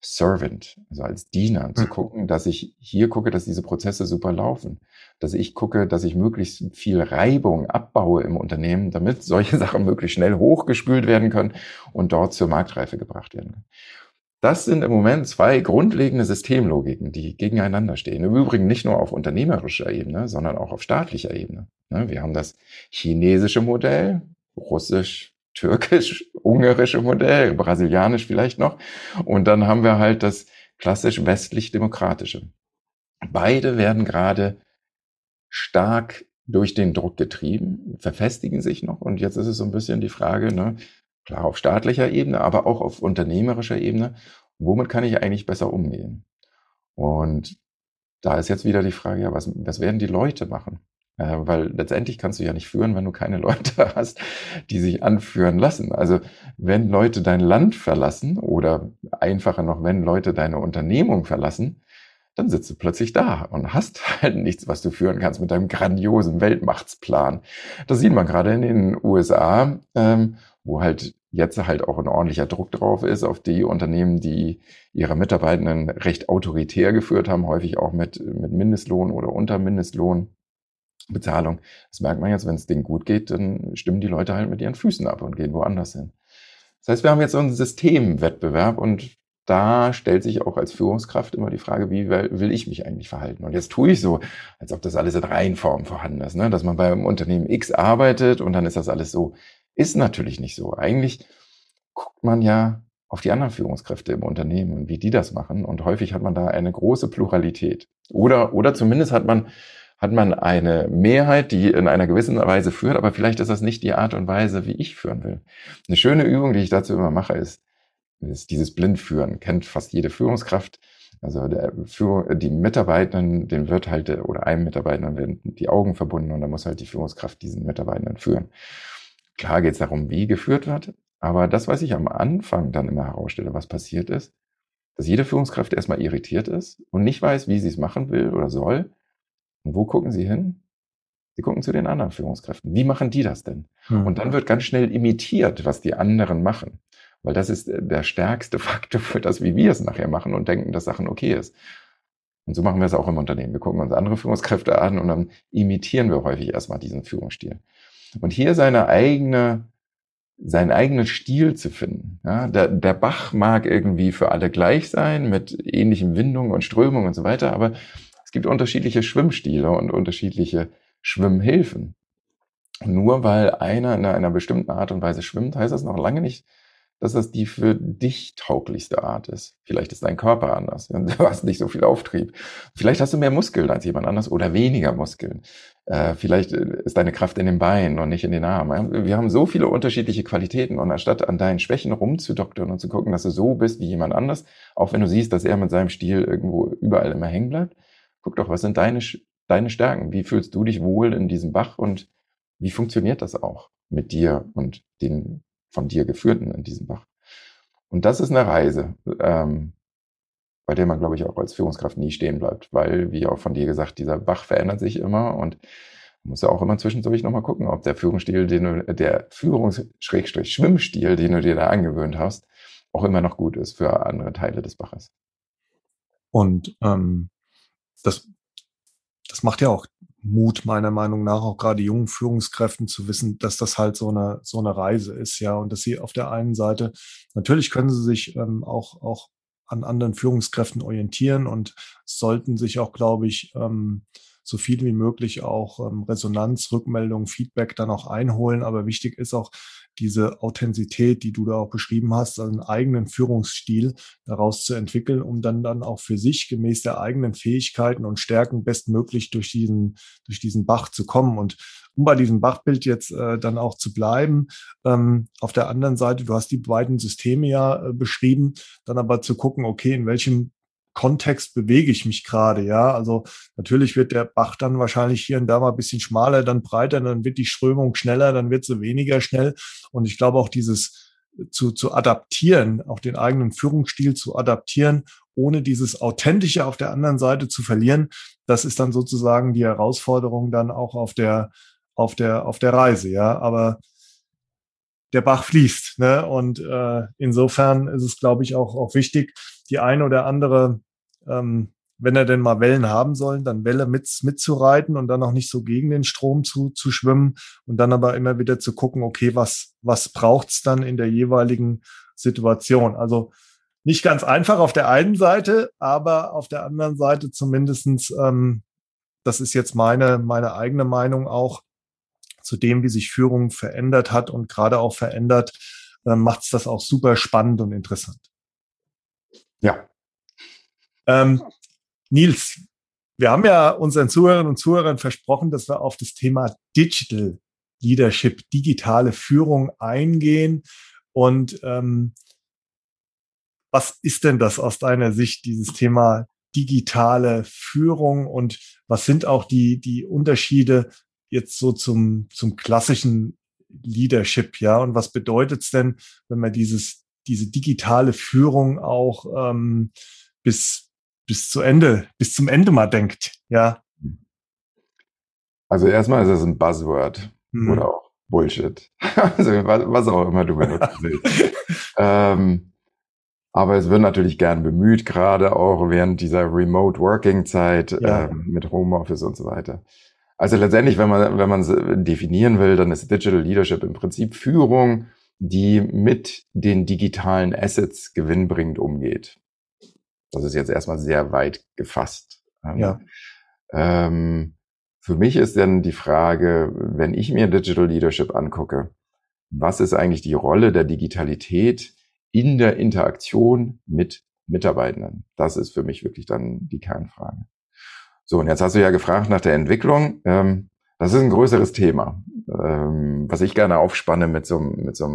[0.06, 1.76] Servant, also als Diener, mhm.
[1.76, 4.80] zu gucken, dass ich hier gucke, dass diese Prozesse super laufen,
[5.20, 10.16] dass ich gucke, dass ich möglichst viel Reibung abbaue im Unternehmen, damit solche Sachen möglichst
[10.16, 11.54] schnell hochgespült werden können
[11.92, 13.66] und dort zur Marktreife gebracht werden können.
[14.46, 18.24] Das sind im Moment zwei grundlegende Systemlogiken, die gegeneinander stehen.
[18.24, 21.68] Im Übrigen nicht nur auf unternehmerischer Ebene, sondern auch auf staatlicher Ebene.
[21.90, 22.54] Ne, wir haben das
[22.92, 24.22] chinesische Modell,
[24.56, 28.78] russisch, türkisch, ungarische Modell, brasilianisch vielleicht noch.
[29.26, 30.46] Und dann haben wir halt das
[30.78, 32.44] klassisch westlich-demokratische.
[33.28, 34.58] Beide werden gerade
[35.50, 39.02] stark durch den Druck getrieben, verfestigen sich noch.
[39.02, 40.76] Und jetzt ist es so ein bisschen die Frage, ne,
[41.26, 44.16] Klar, auf staatlicher Ebene, aber auch auf unternehmerischer Ebene.
[44.60, 46.26] Womit kann ich eigentlich besser umgehen?
[46.96, 47.58] Und
[48.22, 50.80] da ist jetzt wieder die Frage, ja, was, was werden die Leute machen?
[51.18, 54.20] Äh, weil letztendlich kannst du ja nicht führen, wenn du keine Leute hast,
[54.70, 55.92] die sich anführen lassen.
[55.92, 56.20] Also
[56.58, 61.82] wenn Leute dein Land verlassen oder einfacher noch, wenn Leute deine Unternehmung verlassen,
[62.36, 65.68] dann sitzt du plötzlich da und hast halt nichts, was du führen kannst mit deinem
[65.68, 67.42] grandiosen Weltmachtsplan.
[67.88, 72.48] Das sieht man gerade in den USA, ähm, wo halt jetzt halt auch ein ordentlicher
[72.48, 74.60] Druck drauf ist auf die Unternehmen, die
[74.94, 81.60] ihre Mitarbeitenden recht autoritär geführt haben, häufig auch mit, mit Mindestlohn oder unter Mindestlohnbezahlung.
[81.92, 84.62] Das merkt man jetzt, wenn es denen gut geht, dann stimmen die Leute halt mit
[84.62, 86.12] ihren Füßen ab und gehen woanders hin.
[86.80, 91.36] Das heißt, wir haben jetzt so einen Systemwettbewerb und da stellt sich auch als Führungskraft
[91.36, 93.44] immer die Frage, wie will ich mich eigentlich verhalten?
[93.44, 94.20] Und jetzt tue ich so,
[94.60, 96.50] als ob das alles in Reihenform vorhanden ist, ne?
[96.50, 99.34] dass man beim Unternehmen X arbeitet und dann ist das alles so.
[99.76, 100.74] Ist natürlich nicht so.
[100.76, 101.26] Eigentlich
[101.94, 105.64] guckt man ja auf die anderen Führungskräfte im Unternehmen und wie die das machen.
[105.64, 107.88] Und häufig hat man da eine große Pluralität.
[108.10, 109.48] Oder, oder zumindest hat man,
[109.98, 113.84] hat man eine Mehrheit, die in einer gewissen Weise führt, aber vielleicht ist das nicht
[113.84, 115.42] die Art und Weise, wie ich führen will.
[115.88, 117.62] Eine schöne Übung, die ich dazu immer mache, ist,
[118.20, 119.40] ist dieses Blindführen.
[119.40, 120.80] Kennt fast jede Führungskraft.
[121.22, 126.32] Also der Führung, die Mitarbeitenden, den wird halt, oder einem Mitarbeitenden werden die Augen verbunden
[126.32, 128.50] und dann muss halt die Führungskraft diesen Mitarbeitenden führen.
[129.38, 133.06] Klar geht es darum, wie geführt wird, aber das, was ich am Anfang dann immer
[133.06, 134.34] herausstelle, was passiert ist,
[134.96, 138.50] dass jede Führungskraft erstmal irritiert ist und nicht weiß, wie sie es machen will oder
[138.50, 138.92] soll.
[139.64, 140.62] Und wo gucken sie hin?
[141.34, 142.74] Sie gucken zu den anderen Führungskräften.
[142.74, 143.66] Wie machen die das denn?
[143.88, 144.08] Hm.
[144.08, 146.80] Und dann wird ganz schnell imitiert, was die anderen machen.
[147.24, 150.72] Weil das ist der stärkste Faktor für das, wie wir es nachher machen und denken,
[150.72, 151.54] dass Sachen okay ist.
[152.46, 153.54] Und so machen wir es auch im Unternehmen.
[153.54, 157.60] Wir gucken uns andere Führungskräfte an und dann imitieren wir häufig erstmal diesen Führungsstil.
[158.22, 159.66] Und hier seine eigene
[160.38, 162.20] seinen eigenen Stil zu finden.
[162.24, 167.08] Ja, der, der Bach mag irgendwie für alle gleich sein, mit ähnlichen Windungen und Strömungen
[167.08, 167.74] und so weiter, aber
[168.24, 170.70] es gibt unterschiedliche Schwimmstile und unterschiedliche
[171.02, 171.96] Schwimmhilfen.
[172.86, 176.46] nur weil einer in einer bestimmten Art und Weise schwimmt, heißt das noch lange nicht,
[177.00, 179.58] dass das die für dich tauglichste Art ist.
[179.64, 180.90] Vielleicht ist dein Körper anders.
[181.18, 182.34] Du hast nicht so viel Auftrieb.
[182.76, 185.42] Vielleicht hast du mehr Muskeln als jemand anders oder weniger Muskeln.
[185.86, 189.06] Äh, vielleicht äh, ist deine Kraft in den Beinen und nicht in den Armen.
[189.06, 193.12] Wir haben so viele unterschiedliche Qualitäten und anstatt an deinen Schwächen rumzudoktern und zu gucken,
[193.12, 195.90] dass du so bist wie jemand anders, auch wenn du siehst, dass er mit seinem
[195.90, 197.76] Stil irgendwo überall immer hängen bleibt,
[198.22, 199.00] guck doch, was sind deine,
[199.48, 200.12] deine Stärken?
[200.12, 202.10] Wie fühlst du dich wohl in diesem Bach und
[202.60, 205.44] wie funktioniert das auch mit dir und den
[205.76, 207.06] von dir geführten in diesem Bach.
[207.90, 209.74] Und das ist eine Reise, ähm,
[210.66, 213.54] bei der man, glaube ich, auch als Führungskraft nie stehen bleibt, weil, wie auch von
[213.54, 215.60] dir gesagt, dieser Bach verändert sich immer und
[216.24, 221.34] muss ja auch immer zwischendurch nochmal gucken, ob der Führungsstil, den du, der Führungs-Schwimmstil, den
[221.34, 222.48] du dir da angewöhnt hast,
[222.92, 225.12] auch immer noch gut ist für andere Teile des Baches.
[226.32, 227.30] Und ähm,
[228.04, 228.28] das,
[229.30, 229.86] das macht ja auch
[230.26, 234.40] Mut meiner Meinung nach auch gerade jungen Führungskräften zu wissen, dass das halt so eine
[234.44, 236.92] so eine Reise ist, ja, und dass sie auf der einen Seite
[237.34, 239.30] natürlich können sie sich ähm, auch auch
[239.68, 241.74] an anderen Führungskräften orientieren und
[242.06, 244.06] sollten sich auch, glaube ich, ähm,
[244.44, 248.64] so viel wie möglich auch ähm, Resonanz, Rückmeldung, Feedback dann auch einholen.
[248.64, 249.50] Aber wichtig ist auch,
[250.00, 255.42] diese Authentizität, die du da auch beschrieben hast, einen eigenen Führungsstil daraus zu entwickeln, um
[255.42, 260.40] dann dann auch für sich gemäß der eigenen Fähigkeiten und Stärken bestmöglich durch diesen durch
[260.40, 261.58] diesen Bach zu kommen und
[261.96, 264.48] um bei diesem Bachbild jetzt äh, dann auch zu bleiben.
[264.84, 268.54] Ähm, auf der anderen Seite, du hast die beiden Systeme ja äh, beschrieben,
[268.86, 270.52] dann aber zu gucken, okay, in welchem
[270.96, 272.92] Kontext bewege ich mich gerade, ja.
[272.92, 273.26] Also
[273.56, 277.00] natürlich wird der Bach dann wahrscheinlich hier und da mal ein bisschen schmaler, dann breiter,
[277.02, 279.54] dann wird die Strömung schneller, dann wird sie weniger schnell.
[279.92, 281.14] Und ich glaube auch dieses
[281.52, 285.04] zu, zu adaptieren, auch den eigenen Führungsstil zu adaptieren,
[285.36, 288.10] ohne dieses Authentische auf der anderen Seite zu verlieren,
[288.48, 291.52] das ist dann sozusagen die Herausforderung dann auch auf der,
[291.94, 293.38] auf der, auf der Reise, ja.
[293.38, 293.80] Aber
[295.14, 296.00] der Bach fließt.
[296.00, 296.26] Ne?
[296.26, 299.34] Und äh, insofern ist es, glaube ich, auch, auch wichtig,
[299.70, 300.82] die eine oder andere
[301.28, 305.32] ähm, wenn er denn mal Wellen haben soll, dann Welle mit, mitzureiten und dann auch
[305.32, 309.02] nicht so gegen den Strom zu, zu schwimmen und dann aber immer wieder zu gucken,
[309.04, 311.82] okay, was, was braucht's dann in der jeweiligen
[312.16, 312.96] Situation?
[312.96, 313.32] Also
[313.84, 318.64] nicht ganz einfach auf der einen Seite, aber auf der anderen Seite zumindestens, ähm,
[319.24, 321.62] das ist jetzt meine, meine eigene Meinung auch,
[322.42, 325.52] zu dem, wie sich Führung verändert hat und gerade auch verändert,
[326.06, 328.20] äh, macht's das auch super spannend und interessant.
[329.62, 329.90] Ja,
[331.08, 331.42] ähm,
[332.10, 332.62] Nils,
[333.18, 337.40] wir haben ja unseren Zuhörerinnen und Zuhörern versprochen, dass wir auf das Thema Digital
[337.82, 340.64] Leadership, digitale Führung eingehen.
[341.14, 342.14] Und ähm,
[343.72, 349.46] was ist denn das aus deiner Sicht, dieses Thema digitale Führung und was sind auch
[349.46, 350.90] die, die Unterschiede
[351.30, 353.38] jetzt so zum, zum klassischen
[353.84, 354.78] Leadership, ja?
[354.78, 355.98] Und was bedeutet es denn,
[356.30, 359.92] wenn man dieses, diese digitale Führung auch ähm,
[360.44, 360.85] bis,
[361.26, 363.82] bis zu Ende, bis zum Ende mal denkt, ja.
[365.68, 367.70] Also erstmal ist es ein Buzzword hm.
[367.70, 368.92] oder auch Bullshit.
[369.16, 371.56] also was, auch immer du benutzen willst.
[371.98, 372.72] ähm,
[373.52, 378.26] aber es wird natürlich gern bemüht, gerade auch während dieser Remote Working Zeit ja.
[378.26, 379.82] ähm, mit Homeoffice und so weiter.
[380.38, 381.74] Also letztendlich, wenn man wenn man es
[382.04, 385.06] definieren will, dann ist Digital Leadership im Prinzip Führung,
[385.40, 389.40] die mit den digitalen Assets gewinnbringend umgeht.
[390.36, 392.44] Das ist jetzt erstmal sehr weit gefasst.
[392.64, 393.00] Ähm, ja.
[393.72, 394.56] Ähm,
[395.00, 398.92] für mich ist dann die Frage, wenn ich mir Digital Leadership angucke,
[399.52, 401.94] was ist eigentlich die Rolle der Digitalität
[402.32, 405.26] in der Interaktion mit Mitarbeitenden?
[405.36, 407.46] Das ist für mich wirklich dann die Kernfrage.
[408.26, 410.22] So, und jetzt hast du ja gefragt nach der Entwicklung.
[410.26, 415.08] Ähm, das ist ein größeres Thema, ähm, was ich gerne aufspanne mit so, mit so,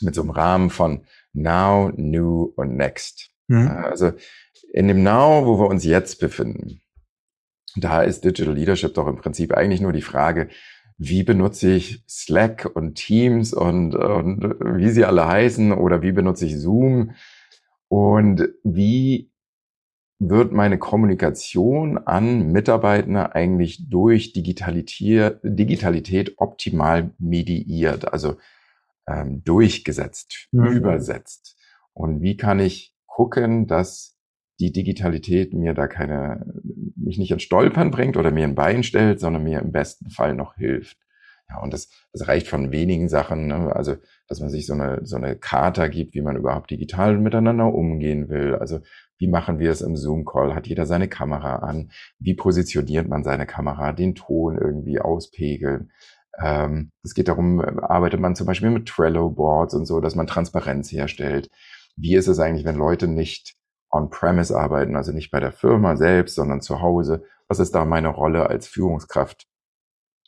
[0.00, 3.30] mit so einem Rahmen von Now, New und Next.
[3.48, 3.68] Mhm.
[3.68, 4.12] Also
[4.72, 6.80] in dem Now, wo wir uns jetzt befinden,
[7.76, 10.48] da ist Digital Leadership doch im Prinzip eigentlich nur die Frage,
[10.98, 16.46] wie benutze ich Slack und Teams und, und wie sie alle heißen oder wie benutze
[16.46, 17.12] ich Zoom
[17.88, 19.30] und wie
[20.18, 28.36] wird meine Kommunikation an Mitarbeiter eigentlich durch Digitalität, Digitalität optimal mediiert, also
[29.06, 30.66] ähm, durchgesetzt, mhm.
[30.66, 31.56] übersetzt.
[31.92, 34.16] Und wie kann ich gucken, dass
[34.60, 36.46] die Digitalität mir da keine,
[36.94, 40.34] mich nicht ins Stolpern bringt oder mir ein Bein stellt, sondern mir im besten Fall
[40.34, 40.98] noch hilft.
[41.48, 43.74] Ja, und das, das reicht von wenigen Sachen, ne?
[43.74, 43.96] also
[44.28, 48.28] dass man sich so eine, so eine Charta gibt, wie man überhaupt digital miteinander umgehen
[48.28, 48.54] will.
[48.54, 48.78] Also
[49.18, 50.54] wie machen wir es im Zoom-Call?
[50.54, 51.90] Hat jeder seine Kamera an?
[52.20, 53.92] Wie positioniert man seine Kamera?
[53.92, 55.90] Den Ton irgendwie auspegeln?
[56.40, 60.92] Ähm, es geht darum, arbeitet man zum Beispiel mit Trello-Boards und so, dass man Transparenz
[60.92, 61.50] herstellt.
[62.00, 63.56] Wie ist es eigentlich, wenn Leute nicht
[63.90, 67.24] on-premise arbeiten, also nicht bei der Firma selbst, sondern zu Hause?
[67.48, 69.48] Was ist da meine Rolle als Führungskraft?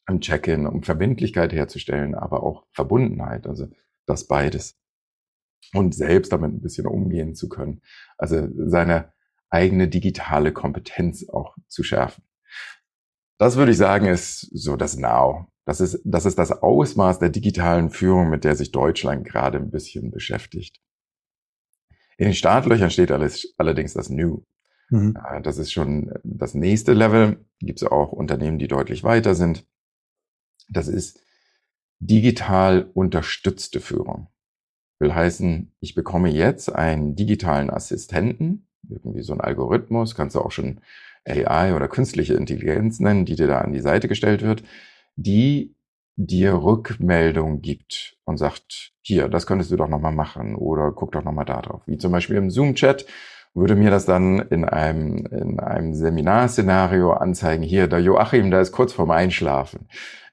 [0.07, 3.69] Ein Check-in, um Verbindlichkeit herzustellen, aber auch Verbundenheit, also
[4.07, 4.77] das beides
[5.75, 7.83] und selbst damit ein bisschen umgehen zu können.
[8.19, 9.13] Also seine
[9.51, 12.25] eigene digitale Kompetenz auch zu schärfen.
[13.39, 15.47] Das würde ich sagen, ist so das Now.
[15.65, 19.71] Das ist, das ist das Ausmaß der digitalen Führung, mit der sich Deutschland gerade ein
[19.71, 20.81] bisschen beschäftigt.
[22.21, 24.43] In den Startlöchern steht alles, allerdings das New.
[24.91, 25.17] Mhm.
[25.43, 27.43] Das ist schon das nächste Level.
[27.61, 29.65] Gibt es auch Unternehmen, die deutlich weiter sind.
[30.69, 31.19] Das ist
[31.99, 34.27] digital unterstützte Führung.
[34.99, 40.51] Will heißen, ich bekomme jetzt einen digitalen Assistenten, irgendwie so ein Algorithmus, kannst du auch
[40.51, 40.83] schon
[41.27, 44.63] AI oder künstliche Intelligenz nennen, die dir da an die Seite gestellt wird,
[45.17, 45.75] die
[46.27, 51.25] dir Rückmeldung gibt und sagt, hier, das könntest du doch nochmal machen oder guck doch
[51.25, 51.83] nochmal da drauf.
[51.87, 53.07] Wie zum Beispiel im Zoom-Chat
[53.55, 58.73] würde mir das dann in einem, in einem Seminarszenario anzeigen, hier, der Joachim, der ist
[58.73, 59.89] kurz vorm Einschlafen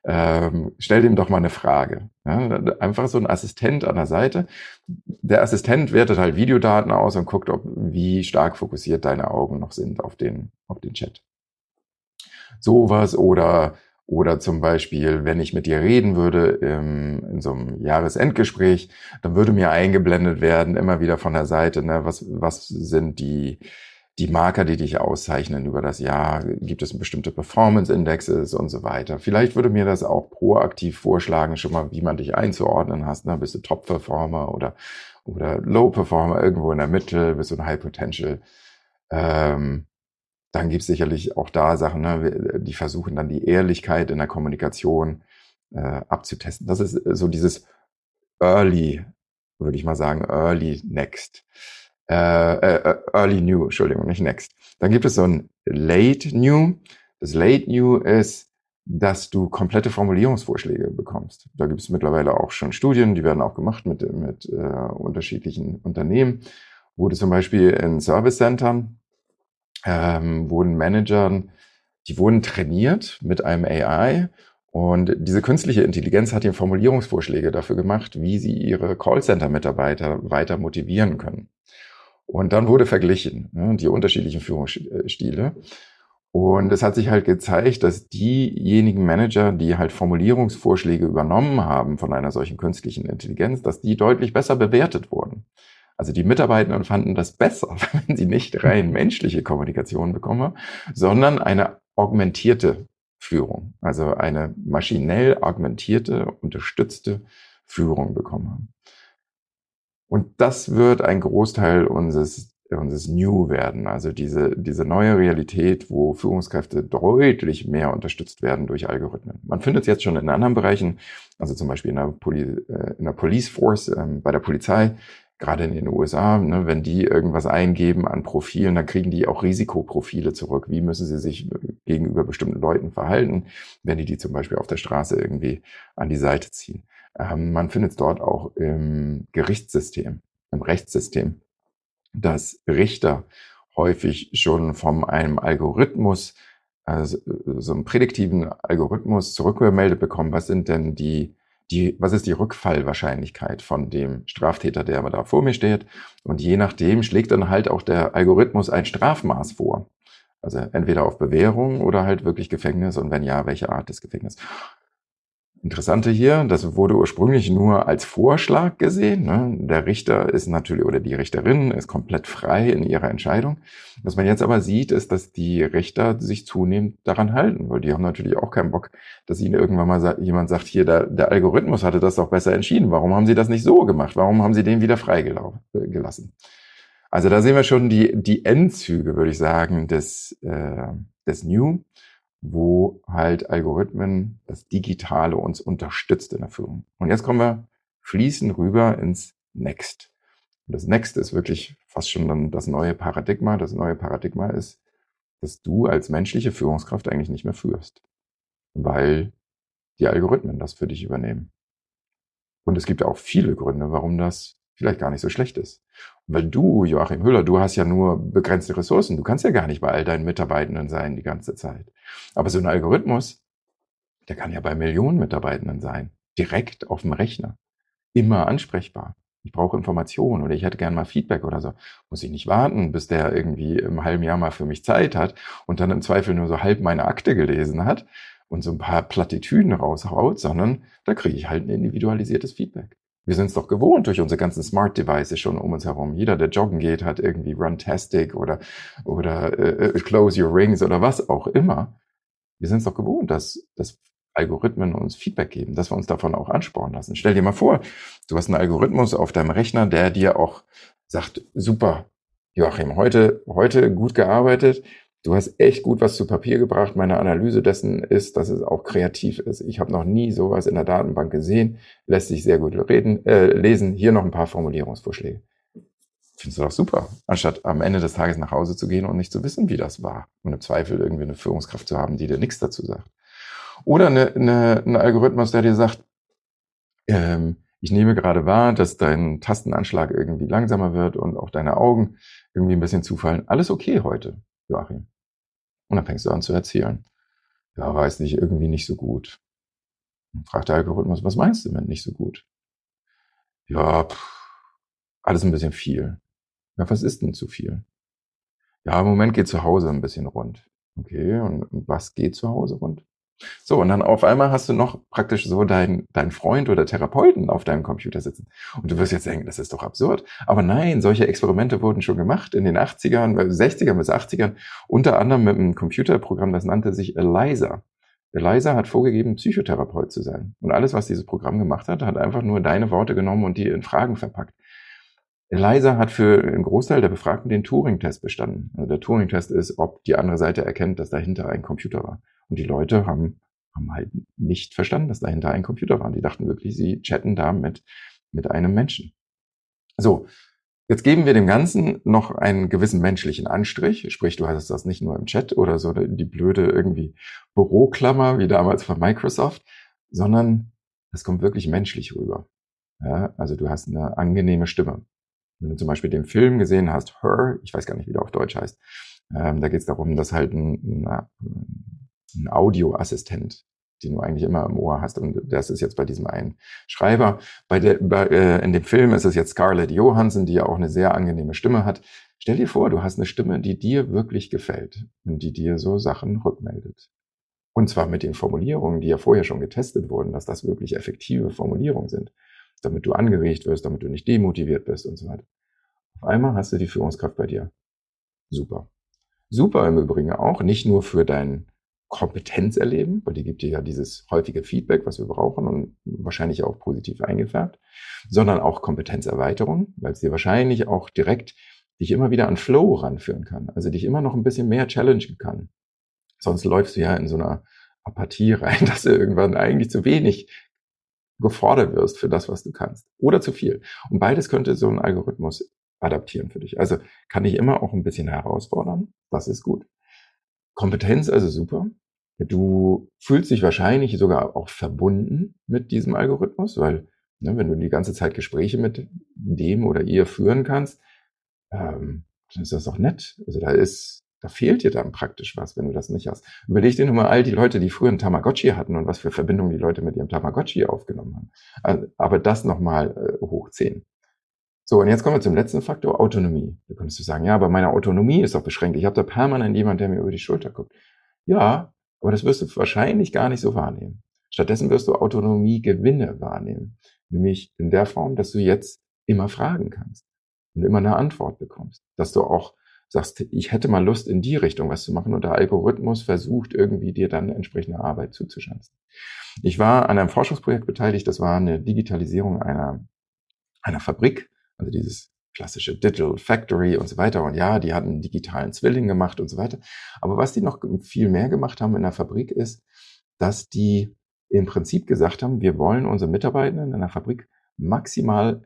[0.08, 2.10] ähm, stell dem doch mal eine Frage.
[2.26, 2.48] Ja,
[2.80, 4.48] einfach so ein Assistent an der Seite.
[4.88, 9.74] Der Assistent wertet halt Videodaten aus und guckt, ob, wie stark fokussiert deine Augen noch
[9.74, 11.22] sind auf den, auf den Chat.
[12.62, 13.76] Sowas oder,
[14.08, 18.90] oder zum Beispiel, wenn ich mit dir reden würde im, in so einem Jahresendgespräch,
[19.22, 23.60] dann würde mir eingeblendet werden, immer wieder von der Seite, ne, was, was sind die,
[24.18, 29.20] die Marker, die dich auszeichnen über das Jahr, gibt es bestimmte Performance-Indexes und so weiter.
[29.20, 33.26] Vielleicht würde mir das auch proaktiv vorschlagen, schon mal, wie man dich einzuordnen hast.
[33.26, 33.38] Ne?
[33.38, 34.76] Bist du Top-Performer oder,
[35.26, 38.40] oder Low-Performer irgendwo in der Mitte, bist du ein High-Potential.
[39.12, 39.86] Ähm,
[40.52, 42.60] dann gibt es sicherlich auch da Sachen, ne?
[42.60, 45.22] die versuchen dann die Ehrlichkeit in der Kommunikation
[45.72, 46.68] äh, abzutesten.
[46.68, 47.66] Das ist so dieses
[48.40, 49.06] Early,
[49.60, 51.46] würde ich mal sagen, Early Next.
[52.10, 54.54] Äh, äh, Early New, Entschuldigung, nicht Next.
[54.80, 56.76] Dann gibt es so ein Late New.
[57.20, 58.48] Das Late New ist,
[58.86, 61.50] dass du komplette Formulierungsvorschläge bekommst.
[61.56, 65.82] Da gibt es mittlerweile auch schon Studien, die werden auch gemacht mit, mit äh, unterschiedlichen
[65.84, 66.42] Unternehmen,
[66.96, 69.00] wo du zum Beispiel in Service Centern
[69.88, 71.50] ähm, wurden Managern,
[72.08, 74.30] die wurden trainiert mit einem AI
[74.72, 81.18] und diese künstliche Intelligenz hat ihnen Formulierungsvorschläge dafür gemacht, wie sie ihre Callcenter-Mitarbeiter weiter motivieren
[81.18, 81.50] können.
[82.28, 85.56] Und dann wurde verglichen, ne, die unterschiedlichen Führungsstile.
[86.32, 92.14] Und es hat sich halt gezeigt, dass diejenigen Manager, die halt Formulierungsvorschläge übernommen haben von
[92.14, 95.46] einer solchen künstlichen Intelligenz, dass die deutlich besser bewertet wurden.
[95.98, 97.76] Also die Mitarbeiter fanden das besser,
[98.08, 100.58] wenn sie nicht rein menschliche Kommunikation bekommen,
[100.94, 102.86] sondern eine augmentierte
[103.20, 107.22] Führung, also eine maschinell augmentierte, unterstützte
[107.66, 108.70] Führung bekommen haben.
[110.08, 113.88] Und das wird ein Großteil unseres, unseres New werden.
[113.88, 119.40] Also diese, diese neue Realität, wo Führungskräfte deutlich mehr unterstützt werden durch Algorithmen.
[119.44, 121.00] Man findet es jetzt schon in anderen Bereichen,
[121.40, 124.96] also zum Beispiel in der, Poli, äh, in der Police Force, ähm, bei der Polizei,
[125.40, 129.44] gerade in den USA, ne, wenn die irgendwas eingeben an Profilen, dann kriegen die auch
[129.44, 130.66] Risikoprofile zurück.
[130.70, 131.50] Wie müssen sie sich
[131.86, 133.46] gegenüber bestimmten Leuten verhalten,
[133.84, 135.62] wenn die die zum Beispiel auf der Straße irgendwie
[135.96, 136.84] an die Seite ziehen.
[137.18, 140.22] Ähm, man findet es dort auch im Gerichtssystem,
[140.52, 141.42] im Rechtssystem,
[142.14, 143.24] dass Richter
[143.76, 146.36] häufig schon von einem Algorithmus,
[146.84, 147.18] also
[147.58, 151.36] so einem prädiktiven Algorithmus zurückgemeldet bekommen, was sind denn die,
[151.72, 155.86] die, was ist die Rückfallwahrscheinlichkeit von dem Straftäter, der da vor mir steht.
[156.24, 159.90] Und je nachdem schlägt dann halt auch der Algorithmus ein Strafmaß vor.
[160.42, 164.40] Also entweder auf Bewährung oder halt wirklich Gefängnis und wenn ja, welche Art des Gefängnisses.
[165.64, 169.24] Interessante hier, das wurde ursprünglich nur als Vorschlag gesehen.
[169.24, 169.58] Ne?
[169.60, 173.58] Der Richter ist natürlich oder die Richterin ist komplett frei in ihrer Entscheidung.
[174.04, 177.92] Was man jetzt aber sieht, ist, dass die Richter sich zunehmend daran halten, weil die
[177.92, 178.92] haben natürlich auch keinen Bock,
[179.26, 182.92] dass ihnen irgendwann mal jemand sagt, hier, der, der Algorithmus hatte das doch besser entschieden.
[182.92, 184.16] Warum haben sie das nicht so gemacht?
[184.16, 186.34] Warum haben sie den wieder freigelassen?
[187.10, 190.88] Also da sehen wir schon die, die Endzüge, würde ich sagen, des, äh,
[191.26, 191.80] des New
[192.52, 196.86] wo halt Algorithmen, das Digitale uns unterstützt in der Führung.
[196.98, 197.68] Und jetzt kommen wir
[198.02, 200.12] fließen rüber ins Next.
[200.68, 203.58] Und das Next ist wirklich fast schon dann das neue Paradigma.
[203.58, 204.80] Das neue Paradigma ist,
[205.42, 208.02] dass du als menschliche Führungskraft eigentlich nicht mehr führst,
[208.74, 209.34] weil
[210.00, 211.52] die Algorithmen das für dich übernehmen.
[212.64, 215.84] Und es gibt auch viele Gründe, warum das vielleicht gar nicht so schlecht ist.
[216.28, 219.18] Weil du, Joachim Höhler, du hast ja nur begrenzte Ressourcen.
[219.18, 221.92] Du kannst ja gar nicht bei all deinen Mitarbeitenden sein die ganze Zeit.
[222.36, 223.44] Aber so ein Algorithmus,
[224.30, 226.12] der kann ja bei Millionen Mitarbeitenden sein.
[226.38, 227.58] Direkt auf dem Rechner.
[228.14, 229.16] Immer ansprechbar.
[229.44, 231.74] Ich brauche Informationen oder ich hätte gern mal Feedback oder so.
[232.10, 235.36] Muss ich nicht warten, bis der irgendwie im halben Jahr mal für mich Zeit hat
[235.66, 238.06] und dann im Zweifel nur so halb meine Akte gelesen hat
[238.50, 242.98] und so ein paar Plattitüden raushaut, sondern da kriege ich halt ein individualisiertes Feedback.
[243.28, 246.14] Wir sind es doch gewohnt durch unsere ganzen Smart Devices schon um uns herum.
[246.14, 248.60] Jeder, der joggen geht, hat irgendwie Runtastic oder,
[249.04, 252.00] oder äh, äh, Close Your Rings oder was auch immer.
[252.58, 254.00] Wir sind es doch gewohnt, dass, dass
[254.34, 257.18] Algorithmen uns Feedback geben, dass wir uns davon auch anspornen lassen.
[257.18, 257.82] Stell dir mal vor,
[258.30, 260.64] du hast einen Algorithmus auf deinem Rechner, der dir auch
[261.08, 262.06] sagt, super,
[262.54, 264.84] Joachim, heute, heute gut gearbeitet.
[265.28, 266.96] Du hast echt gut was zu Papier gebracht.
[266.96, 269.60] Meine Analyse dessen ist, dass es auch kreativ ist.
[269.60, 271.80] Ich habe noch nie sowas in der Datenbank gesehen.
[272.06, 273.92] Lässt sich sehr gut reden, äh, lesen.
[273.92, 275.42] Hier noch ein paar Formulierungsvorschläge.
[276.38, 279.34] Findest du doch super, anstatt am Ende des Tages nach Hause zu gehen und nicht
[279.34, 280.30] zu wissen, wie das war.
[280.44, 283.10] Und im Zweifel irgendwie eine Führungskraft zu haben, die dir nichts dazu sagt.
[283.84, 286.02] Oder eine, eine, ein Algorithmus, der dir sagt,
[287.08, 292.16] ähm, ich nehme gerade wahr, dass dein Tastenanschlag irgendwie langsamer wird und auch deine Augen
[292.54, 293.46] irgendwie ein bisschen zufallen.
[293.50, 294.38] Alles okay heute.
[294.70, 295.08] Joachim.
[295.88, 297.06] Und dann fängst du an zu erzählen.
[297.76, 299.40] Ja, weiß nicht, irgendwie nicht so gut.
[300.34, 302.46] Dann fragt der Algorithmus, was meinst du mit nicht so gut?
[303.68, 304.38] Ja, pff,
[305.24, 306.20] alles ein bisschen viel.
[306.78, 307.84] Ja, was ist denn zu viel?
[308.86, 310.68] Ja, im Moment geht zu Hause ein bisschen rund.
[310.96, 313.06] Okay, und, und was geht zu Hause rund?
[313.64, 317.50] So, und dann auf einmal hast du noch praktisch so deinen dein Freund oder Therapeuten
[317.50, 318.48] auf deinem Computer sitzen.
[318.82, 320.24] Und du wirst jetzt denken, das ist doch absurd.
[320.46, 324.56] Aber nein, solche Experimente wurden schon gemacht in den 80ern, 60ern bis 80ern,
[324.88, 327.84] unter anderem mit einem Computerprogramm, das nannte sich ELISA.
[328.34, 330.56] ELISA hat vorgegeben, Psychotherapeut zu sein.
[330.60, 333.68] Und alles, was dieses Programm gemacht hat, hat einfach nur deine Worte genommen und die
[333.68, 334.54] in Fragen verpackt.
[335.50, 338.72] ELISA hat für einen Großteil der Befragten den Turing-Test bestanden.
[338.76, 342.22] Also der Turing-Test ist, ob die andere Seite erkennt, dass dahinter ein Computer war.
[342.50, 343.40] Und die Leute haben,
[343.76, 346.12] haben halt nicht verstanden, dass dahinter ein Computer war.
[346.12, 347.84] Die dachten wirklich, sie chatten da mit,
[348.32, 349.14] mit einem Menschen.
[349.98, 350.28] So.
[350.90, 354.10] Jetzt geben wir dem Ganzen noch einen gewissen menschlichen Anstrich.
[354.10, 357.14] Sprich, du hast das nicht nur im Chat oder so die blöde irgendwie
[357.56, 359.66] Büroklammer wie damals von Microsoft,
[360.12, 360.72] sondern
[361.12, 362.48] es kommt wirklich menschlich rüber.
[363.02, 365.06] Ja, also du hast eine angenehme Stimme.
[365.60, 368.22] Wenn du zum Beispiel den Film gesehen hast, Her, ich weiß gar nicht, wie der
[368.22, 368.80] auf Deutsch heißt,
[369.36, 371.28] ähm, da geht es darum, dass halt ein, ein,
[372.36, 373.66] ein Audioassistent,
[374.04, 375.18] den du eigentlich immer im Ohr hast.
[375.18, 376.58] Und das ist jetzt bei diesem einen
[376.88, 377.40] Schreiber.
[377.68, 380.76] Bei der, bei, äh, in dem Film ist es jetzt Scarlett Johansson, die ja auch
[380.76, 382.02] eine sehr angenehme Stimme hat.
[382.40, 385.98] Stell dir vor, du hast eine Stimme, die dir wirklich gefällt und die dir so
[385.98, 387.10] Sachen rückmeldet.
[387.74, 391.52] Und zwar mit den Formulierungen, die ja vorher schon getestet wurden, dass das wirklich effektive
[391.52, 392.32] Formulierungen sind,
[392.82, 395.44] damit du angeregt wirst, damit du nicht demotiviert bist und so weiter.
[396.20, 397.72] Auf einmal hast du die Führungskraft bei dir.
[398.50, 398.90] Super.
[399.50, 401.68] Super im Übrigen auch, nicht nur für dein
[402.10, 406.64] Kompetenz erleben, weil die gibt dir ja dieses häufige Feedback, was wir brauchen und wahrscheinlich
[406.64, 407.80] auch positiv eingefärbt,
[408.30, 411.56] sondern auch Kompetenzerweiterung, weil es dir wahrscheinlich auch direkt
[412.00, 415.38] dich immer wieder an Flow ranführen kann, also dich immer noch ein bisschen mehr challengen
[415.38, 415.70] kann.
[416.40, 417.64] Sonst läufst du ja in so einer
[418.04, 420.50] Apathie rein, dass du irgendwann eigentlich zu wenig
[421.40, 423.82] gefordert wirst für das, was du kannst oder zu viel.
[424.10, 426.80] Und beides könnte so ein Algorithmus adaptieren für dich.
[426.80, 426.98] Also
[427.30, 429.14] kann ich immer auch ein bisschen herausfordern.
[429.30, 429.86] Das ist gut.
[430.78, 431.88] Kompetenz also super.
[432.38, 437.08] Du fühlst dich wahrscheinlich sogar auch verbunden mit diesem Algorithmus, weil
[437.40, 441.02] ne, wenn du die ganze Zeit Gespräche mit dem oder ihr führen kannst,
[441.72, 443.42] ähm, dann ist das doch nett.
[443.48, 446.46] Also da ist, da fehlt dir dann praktisch was, wenn du das nicht hast.
[446.68, 449.32] Überleg dir nur mal all die Leute, die früher einen Tamagotchi hatten und was für
[449.32, 451.52] Verbindungen die Leute mit ihrem Tamagotchi aufgenommen haben.
[451.82, 454.06] Also, aber das nochmal äh, hoch zehn.
[454.90, 456.78] So, und jetzt kommen wir zum letzten Faktor, Autonomie.
[456.88, 458.98] Da könntest du sagen, ja, aber meine Autonomie ist doch beschränkt.
[458.98, 460.94] Ich habe da permanent jemand, der mir über die Schulter guckt.
[461.46, 464.24] Ja, aber das wirst du wahrscheinlich gar nicht so wahrnehmen.
[464.50, 466.98] Stattdessen wirst du Autonomiegewinne wahrnehmen.
[467.30, 470.26] Nämlich in der Form, dass du jetzt immer fragen kannst
[470.74, 472.02] und immer eine Antwort bekommst.
[472.16, 472.74] Dass du auch
[473.10, 476.74] sagst, ich hätte mal Lust, in die Richtung was zu machen und der Algorithmus versucht
[476.74, 478.96] irgendwie dir dann entsprechende Arbeit zuzuschanzen.
[479.64, 483.06] Ich war an einem Forschungsprojekt beteiligt, das war eine Digitalisierung einer,
[483.82, 487.44] einer Fabrik also dieses klassische Digital Factory und so weiter.
[487.44, 489.80] Und ja, die hatten einen digitalen Zwilling gemacht und so weiter.
[490.22, 492.84] Aber was die noch viel mehr gemacht haben in der Fabrik ist,
[493.40, 494.16] dass die
[494.50, 498.66] im Prinzip gesagt haben, wir wollen unsere Mitarbeitenden in der Fabrik maximal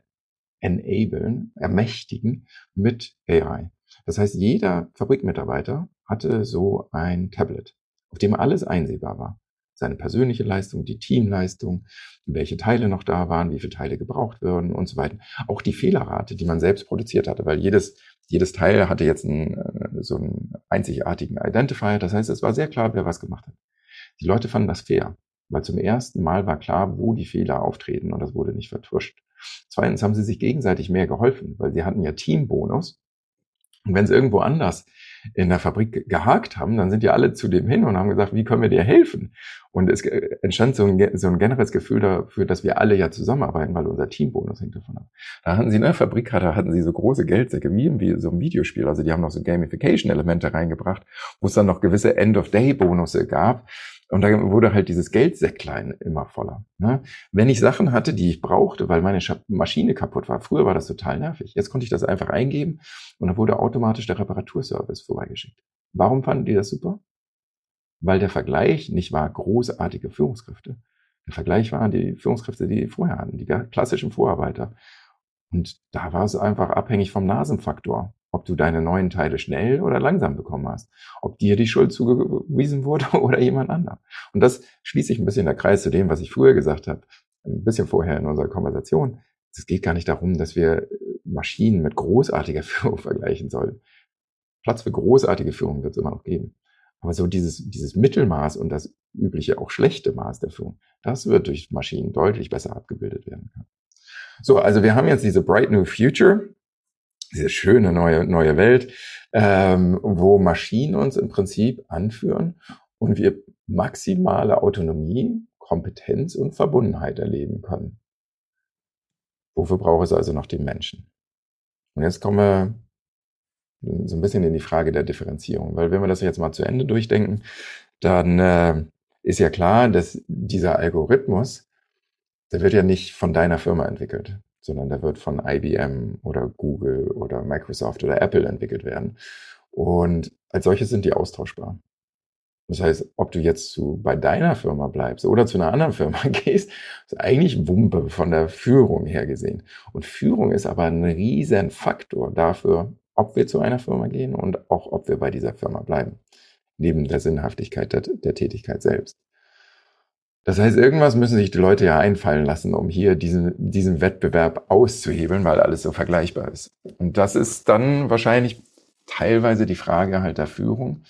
[0.60, 3.70] enablen, ermächtigen mit AI.
[4.06, 7.74] Das heißt, jeder Fabrikmitarbeiter hatte so ein Tablet,
[8.10, 9.41] auf dem alles einsehbar war
[9.82, 11.86] seine persönliche Leistung, die Teamleistung,
[12.24, 15.18] welche Teile noch da waren, wie viele Teile gebraucht würden und so weiter.
[15.48, 19.54] Auch die Fehlerrate, die man selbst produziert hatte, weil jedes, jedes Teil hatte jetzt einen,
[19.54, 21.98] äh, so einen einzigartigen Identifier.
[21.98, 23.54] Das heißt, es war sehr klar, wer was gemacht hat.
[24.20, 25.16] Die Leute fanden das fair,
[25.48, 29.18] weil zum ersten Mal war klar, wo die Fehler auftreten und das wurde nicht vertuscht.
[29.68, 33.02] Zweitens haben sie sich gegenseitig mehr geholfen, weil sie hatten ja Teambonus.
[33.84, 34.86] Und wenn es irgendwo anders
[35.34, 38.34] in der Fabrik gehakt haben, dann sind die alle zu dem hin und haben gesagt,
[38.34, 39.32] wie können wir dir helfen?
[39.70, 43.74] Und es entstand so ein, so ein generelles Gefühl dafür, dass wir alle ja zusammenarbeiten,
[43.74, 45.06] weil unser Teambonus hängt davon ab.
[45.44, 48.30] Da hatten sie in der Fabrik, da hatten sie so große Geldsäcke, wie in so
[48.30, 48.86] einem Videospiel.
[48.86, 51.04] Also die haben noch so Gamification-Elemente reingebracht,
[51.40, 53.66] wo es dann noch gewisse End-of-Day-Bonusse gab.
[54.12, 56.66] Und da wurde halt dieses Geldsäcklein immer voller.
[56.76, 57.02] Ne?
[57.32, 60.86] Wenn ich Sachen hatte, die ich brauchte, weil meine Maschine kaputt war, früher war das
[60.86, 61.54] total nervig.
[61.54, 62.80] Jetzt konnte ich das einfach eingeben
[63.18, 65.58] und dann wurde automatisch der Reparaturservice vorbeigeschickt.
[65.94, 67.00] Warum fanden die das super?
[68.00, 70.76] Weil der Vergleich nicht war großartige Führungskräfte.
[71.26, 74.74] Der Vergleich waren die Führungskräfte, die, die vorher hatten, die klassischen Vorarbeiter.
[75.52, 80.00] Und da war es einfach abhängig vom Nasenfaktor ob du deine neuen Teile schnell oder
[80.00, 83.98] langsam bekommen hast, ob dir die Schuld zugewiesen wurde oder jemand anderem.
[84.32, 87.02] Und das schließt sich ein bisschen der Kreis zu dem, was ich früher gesagt habe,
[87.44, 89.20] ein bisschen vorher in unserer Konversation.
[89.54, 90.88] Es geht gar nicht darum, dass wir
[91.24, 93.80] Maschinen mit großartiger Führung vergleichen sollen.
[94.62, 96.54] Platz für großartige Führung wird es immer noch geben.
[97.00, 101.48] Aber so dieses, dieses Mittelmaß und das übliche auch schlechte Maß der Führung, das wird
[101.48, 103.50] durch Maschinen deutlich besser abgebildet werden.
[104.40, 106.54] So, also wir haben jetzt diese Bright New Future
[107.32, 108.92] diese schöne neue, neue Welt,
[109.32, 112.60] ähm, wo Maschinen uns im Prinzip anführen
[112.98, 117.98] und wir maximale Autonomie, Kompetenz und Verbundenheit erleben können.
[119.56, 121.10] Wofür braucht es also noch den Menschen?
[121.94, 122.74] Und jetzt kommen wir
[124.06, 126.64] so ein bisschen in die Frage der Differenzierung, weil wenn wir das jetzt mal zu
[126.64, 127.42] Ende durchdenken,
[128.00, 128.84] dann äh,
[129.22, 131.68] ist ja klar, dass dieser Algorithmus,
[132.52, 137.10] der wird ja nicht von deiner Firma entwickelt sondern der wird von IBM oder Google
[137.10, 139.18] oder Microsoft oder Apple entwickelt werden.
[139.70, 141.78] Und als solche sind die austauschbar.
[142.68, 146.18] Das heißt, ob du jetzt zu, bei deiner Firma bleibst oder zu einer anderen Firma
[146.28, 146.70] gehst,
[147.06, 149.64] ist eigentlich Wumpe von der Führung her gesehen.
[149.92, 154.70] Und Führung ist aber ein riesen Faktor dafür, ob wir zu einer Firma gehen und
[154.70, 156.18] auch ob wir bei dieser Firma bleiben.
[156.78, 159.18] Neben der Sinnhaftigkeit der, der Tätigkeit selbst.
[160.44, 164.64] Das heißt, irgendwas müssen sich die Leute ja einfallen lassen, um hier diesen, diesen Wettbewerb
[164.68, 166.72] auszuhebeln, weil alles so vergleichbar ist.
[166.98, 168.60] Und das ist dann wahrscheinlich
[169.06, 171.04] teilweise die Frage halt der Führung,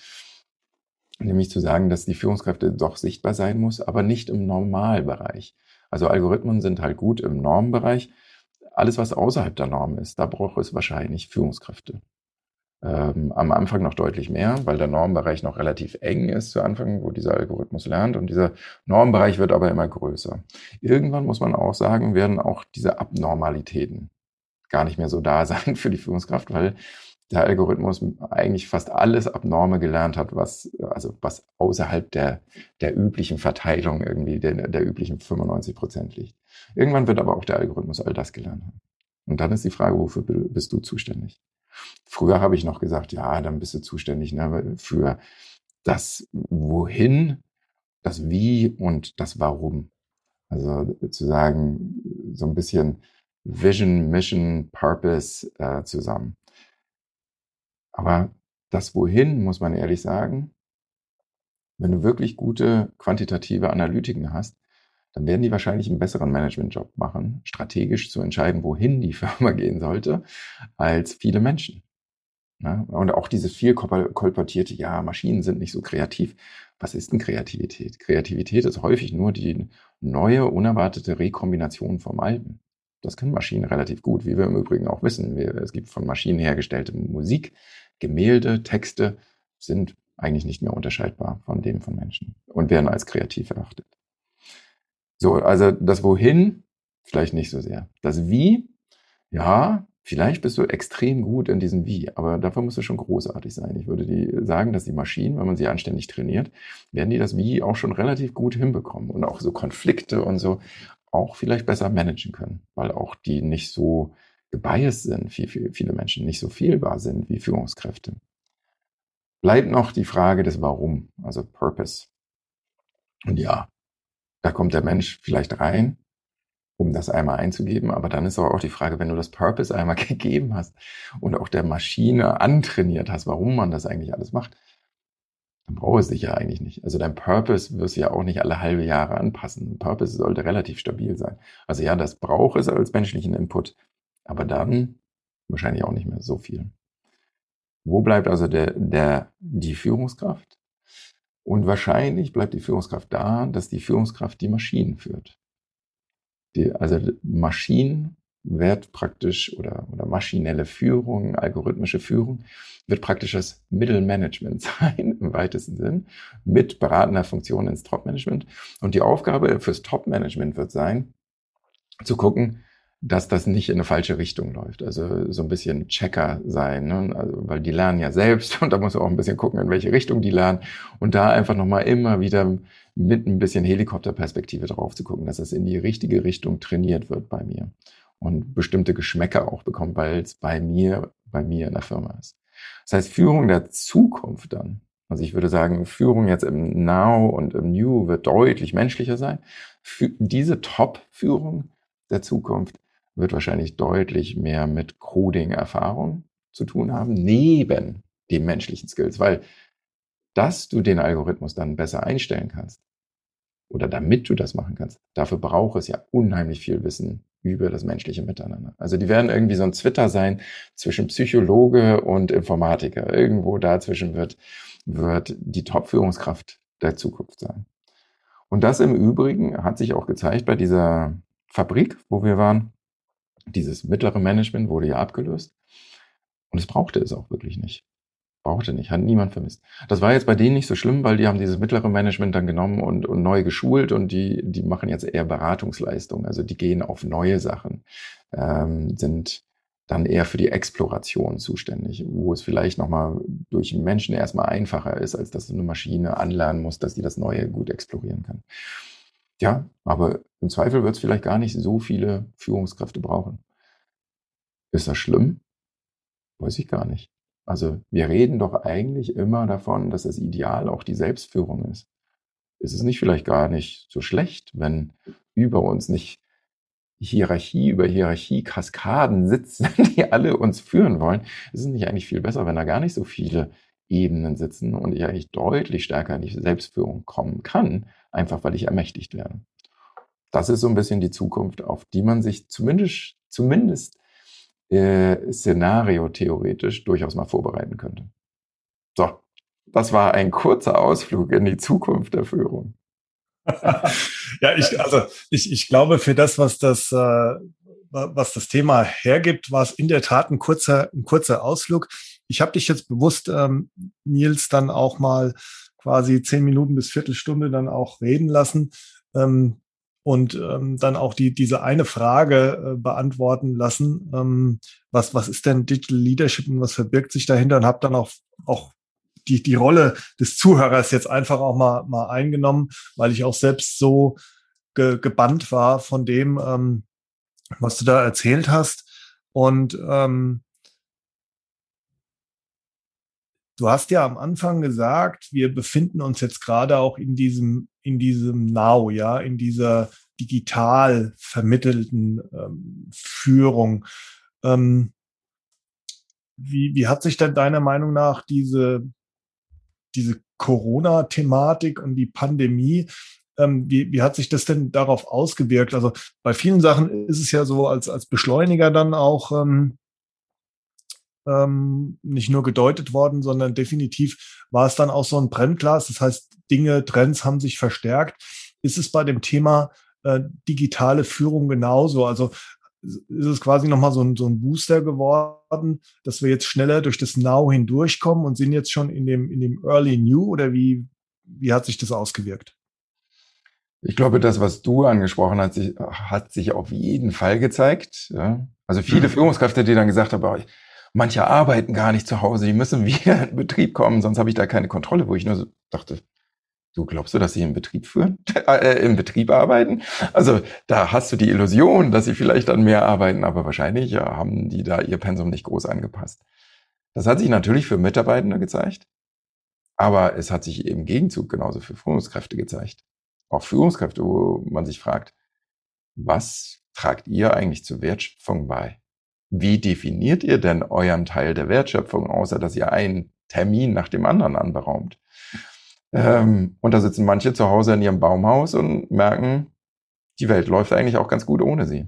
[1.19, 5.55] nämlich zu sagen, dass die Führungskräfte doch sichtbar sein muss, aber nicht im Normalbereich.
[5.89, 8.09] Also Algorithmen sind halt gut im Normbereich.
[8.75, 12.01] Alles, was außerhalb der Norm ist, da braucht es wahrscheinlich Führungskräfte.
[12.83, 17.01] Ähm, am Anfang noch deutlich mehr, weil der Normbereich noch relativ eng ist zu Anfang,
[17.01, 18.17] wo dieser Algorithmus lernt.
[18.17, 18.51] Und dieser
[18.85, 20.39] Normbereich wird aber immer größer.
[20.81, 24.09] Irgendwann muss man auch sagen, werden auch diese Abnormalitäten
[24.69, 26.75] gar nicht mehr so da sein für die Führungskraft, weil
[27.31, 32.41] der Algorithmus eigentlich fast alles Abnorme gelernt hat, was, also was außerhalb der,
[32.81, 36.35] der üblichen Verteilung irgendwie, der, der üblichen 95 Prozent liegt.
[36.75, 38.81] Irgendwann wird aber auch der Algorithmus all das gelernt haben.
[39.25, 41.41] Und dann ist die Frage, wofür bist du zuständig?
[42.05, 45.19] Früher habe ich noch gesagt, ja, dann bist du zuständig ne, für
[45.83, 47.43] das Wohin,
[48.01, 49.91] das Wie und das Warum.
[50.49, 52.01] Also zu sagen,
[52.33, 53.01] so ein bisschen
[53.43, 56.37] Vision, Mission, Purpose äh, zusammen.
[57.91, 58.33] Aber
[58.69, 60.53] das Wohin, muss man ehrlich sagen,
[61.77, 64.57] wenn du wirklich gute quantitative Analytiken hast,
[65.13, 69.79] dann werden die wahrscheinlich einen besseren Managementjob machen, strategisch zu entscheiden, wohin die Firma gehen
[69.79, 70.23] sollte,
[70.77, 71.83] als viele Menschen.
[72.59, 76.35] Ja, und auch dieses viel kolportierte, ja, Maschinen sind nicht so kreativ.
[76.79, 77.99] Was ist denn Kreativität?
[77.99, 79.67] Kreativität ist häufig nur die
[79.99, 82.59] neue, unerwartete Rekombination vom Alten.
[83.01, 85.35] Das können Maschinen relativ gut, wie wir im Übrigen auch wissen.
[85.35, 87.51] Wir, es gibt von Maschinen hergestellte Musik,
[87.99, 89.17] Gemälde, Texte
[89.59, 93.85] sind eigentlich nicht mehr unterscheidbar von dem von Menschen und werden als kreativ erachtet.
[95.23, 96.63] So, also das Wohin
[97.03, 97.87] vielleicht nicht so sehr.
[98.01, 98.67] Das Wie,
[99.31, 103.53] ja, vielleicht bist du extrem gut in diesem Wie, aber dafür musst du schon großartig
[103.53, 103.77] sein.
[103.77, 106.51] Ich würde die sagen, dass die Maschinen, wenn man sie anständig trainiert,
[106.91, 110.59] werden die das Wie auch schon relativ gut hinbekommen und auch so Konflikte und so
[111.09, 114.13] auch vielleicht besser managen können, weil auch die nicht so
[114.51, 118.17] gebiased sind, wie viele Menschen nicht so fehlbar sind wie Führungskräfte.
[119.41, 122.07] Bleibt noch die Frage des Warum, also Purpose.
[123.25, 123.69] Und ja,
[124.43, 125.97] da kommt der Mensch vielleicht rein,
[126.77, 127.89] um das einmal einzugeben.
[127.89, 130.75] Aber dann ist aber auch die Frage, wenn du das Purpose einmal gegeben hast
[131.19, 134.55] und auch der Maschine antrainiert hast, warum man das eigentlich alles macht,
[135.65, 136.83] dann brauchst du dich ja eigentlich nicht.
[136.83, 139.79] Also dein Purpose wirst du ja auch nicht alle halbe Jahre anpassen.
[139.79, 141.39] Purpose sollte relativ stabil sein.
[141.65, 143.75] Also ja, das braucht es als menschlichen Input,
[144.25, 144.99] aber dann
[145.47, 146.69] wahrscheinlich auch nicht mehr so viel.
[147.85, 150.57] Wo bleibt also der, der, die Führungskraft?
[151.43, 155.37] Und wahrscheinlich bleibt die Führungskraft da, dass die Führungskraft die Maschinen führt.
[156.55, 162.43] Die, also Maschinen wird praktisch oder, oder maschinelle Führung, algorithmische Führung
[162.87, 166.07] wird praktisch das Mittelmanagement sein im weitesten Sinn
[166.43, 168.45] mit beratender Funktion ins Top-Management.
[168.81, 171.13] Und die Aufgabe fürs Top-Management wird sein,
[172.03, 172.63] zu gucken,
[173.05, 174.81] dass das nicht in eine falsche Richtung läuft.
[174.81, 177.13] Also so ein bisschen Checker sein, ne?
[177.13, 179.69] also, weil die lernen ja selbst und da muss man auch ein bisschen gucken, in
[179.69, 180.59] welche Richtung die lernen
[180.99, 182.57] und da einfach nochmal immer wieder
[182.95, 187.27] mit ein bisschen Helikopterperspektive drauf zu gucken, dass es in die richtige Richtung trainiert wird
[187.27, 187.71] bei mir
[188.19, 192.37] und bestimmte Geschmäcker auch bekommt, weil es bei mir, bei mir in der Firma ist.
[192.85, 194.79] Das heißt, Führung der Zukunft dann,
[195.09, 199.39] also ich würde sagen, Führung jetzt im Now und im New wird deutlich menschlicher sein.
[199.81, 201.65] Für diese Top-Führung
[202.09, 202.79] der Zukunft
[203.15, 209.41] wird wahrscheinlich deutlich mehr mit Coding-Erfahrung zu tun haben, neben den menschlichen Skills, weil
[210.33, 212.81] dass du den Algorithmus dann besser einstellen kannst
[213.69, 217.83] oder damit du das machen kannst, dafür braucht es ja unheimlich viel Wissen über das
[217.83, 218.73] menschliche Miteinander.
[218.77, 220.41] Also die werden irgendwie so ein Twitter sein
[220.75, 223.13] zwischen Psychologe und Informatiker.
[223.13, 224.37] Irgendwo dazwischen wird,
[224.85, 227.65] wird die Top-Führungskraft der Zukunft sein.
[228.47, 232.71] Und das im Übrigen hat sich auch gezeigt bei dieser Fabrik, wo wir waren.
[233.45, 235.53] Dieses mittlere Management wurde ja abgelöst.
[236.49, 237.83] Und es brauchte es auch wirklich nicht.
[238.43, 239.63] Brauchte nicht, hat niemand vermisst.
[239.87, 242.45] Das war jetzt bei denen nicht so schlimm, weil die haben dieses mittlere Management dann
[242.45, 246.25] genommen und, und neu geschult und die, die machen jetzt eher Beratungsleistungen.
[246.25, 247.85] Also die gehen auf neue Sachen,
[248.33, 249.43] ähm, sind
[249.87, 255.15] dann eher für die Exploration zuständig, wo es vielleicht nochmal durch Menschen erstmal einfacher ist,
[255.15, 258.43] als dass du eine Maschine anlernen musst, dass die das Neue gut explorieren kann.
[259.43, 263.43] Ja, aber im Zweifel wird es vielleicht gar nicht so viele Führungskräfte brauchen.
[264.71, 265.41] Ist das schlimm?
[266.39, 267.11] Weiß ich gar nicht.
[267.45, 271.89] Also wir reden doch eigentlich immer davon, dass das Ideal auch die Selbstführung ist.
[272.59, 274.93] Ist es nicht vielleicht gar nicht so schlecht, wenn
[275.35, 276.21] über uns nicht
[277.01, 279.67] Hierarchie über Hierarchie Kaskaden sitzen,
[279.97, 281.23] die alle uns führen wollen?
[281.51, 283.51] Ist es nicht eigentlich viel besser, wenn da gar nicht so viele
[283.89, 288.67] Ebenen sitzen und ich eigentlich deutlich stärker in die Selbstführung kommen kann, einfach weil ich
[288.67, 289.41] ermächtigt werde.
[290.31, 293.97] Das ist so ein bisschen die Zukunft, auf die man sich zumindest, zumindest
[294.69, 298.09] äh, szenario-theoretisch durchaus mal vorbereiten könnte.
[298.97, 299.19] So,
[299.67, 302.75] das war ein kurzer Ausflug in die Zukunft der Führung.
[304.41, 307.35] ja, ich, also ich, ich glaube, für das, was das, äh,
[307.89, 311.89] was das Thema hergibt, war es in der Tat ein kurzer, ein kurzer Ausflug.
[312.27, 313.69] Ich habe dich jetzt bewusst, ähm,
[314.05, 315.33] Nils, dann auch mal
[315.83, 318.71] quasi zehn Minuten bis Viertelstunde dann auch reden lassen
[319.13, 319.61] ähm,
[320.03, 324.09] und ähm, dann auch die, diese eine Frage äh, beantworten lassen.
[324.13, 324.59] Ähm,
[324.91, 327.57] was, was ist denn Digital Leadership und was verbirgt sich dahinter?
[327.57, 328.11] Und habe dann auch,
[328.45, 328.71] auch
[329.27, 333.77] die, die Rolle des Zuhörers jetzt einfach auch mal, mal eingenommen, weil ich auch selbst
[333.77, 334.17] so
[334.73, 336.83] ge, gebannt war von dem, ähm,
[337.59, 338.89] was du da erzählt hast.
[339.33, 340.43] Und ähm,
[343.57, 347.99] Du hast ja am Anfang gesagt, wir befinden uns jetzt gerade auch in diesem, in
[347.99, 353.85] diesem Now, ja, in dieser digital vermittelten ähm, Führung.
[354.43, 354.93] Ähm,
[356.37, 358.87] wie, wie hat sich denn deiner Meinung nach diese,
[359.95, 362.89] diese Corona-Thematik und die Pandemie,
[363.37, 365.73] ähm, wie, wie hat sich das denn darauf ausgewirkt?
[365.73, 365.93] Also
[366.23, 369.77] bei vielen Sachen ist es ja so als, als Beschleuniger dann auch ähm,
[371.27, 375.87] ähm, nicht nur gedeutet worden, sondern definitiv war es dann auch so ein Brennglas.
[375.87, 378.21] Das heißt, Dinge, Trends haben sich verstärkt.
[378.61, 379.71] Ist es bei dem Thema
[380.03, 382.05] äh, digitale Führung genauso?
[382.05, 382.31] Also
[382.83, 386.97] ist es quasi nochmal so ein, so ein Booster geworden, dass wir jetzt schneller durch
[386.97, 390.85] das Now hindurchkommen und sind jetzt schon in dem, in dem Early New oder wie,
[391.23, 392.55] wie hat sich das ausgewirkt?
[393.81, 398.13] Ich glaube, das, was du angesprochen hast, hat sich auf jeden Fall gezeigt.
[398.65, 399.11] Also viele mhm.
[399.11, 400.23] Führungskräfte, die dann gesagt haben,
[400.93, 404.35] manche arbeiten gar nicht zu Hause, die müssen wieder in Betrieb kommen, sonst habe ich
[404.35, 405.99] da keine Kontrolle, wo ich nur so dachte,
[406.75, 408.17] du glaubst du, dass sie im Betrieb führen,
[408.47, 409.81] äh, im Betrieb arbeiten?
[410.13, 414.15] Also da hast du die Illusion, dass sie vielleicht dann mehr arbeiten, aber wahrscheinlich ja,
[414.15, 416.23] haben die da ihr Pensum nicht groß angepasst.
[416.95, 418.87] Das hat sich natürlich für Mitarbeitende gezeigt,
[419.77, 422.83] aber es hat sich im Gegenzug genauso für Führungskräfte gezeigt
[423.33, 425.13] auch Führungskräfte, wo man sich fragt,
[425.95, 428.79] was tragt ihr eigentlich zur Wertschöpfung bei?
[429.35, 434.05] Wie definiert ihr denn euren Teil der Wertschöpfung, außer dass ihr einen Termin nach dem
[434.05, 434.99] anderen anberaumt?
[435.91, 439.47] Ähm, und da sitzen manche zu Hause in ihrem Baumhaus und merken,
[440.19, 441.87] die Welt läuft eigentlich auch ganz gut ohne sie.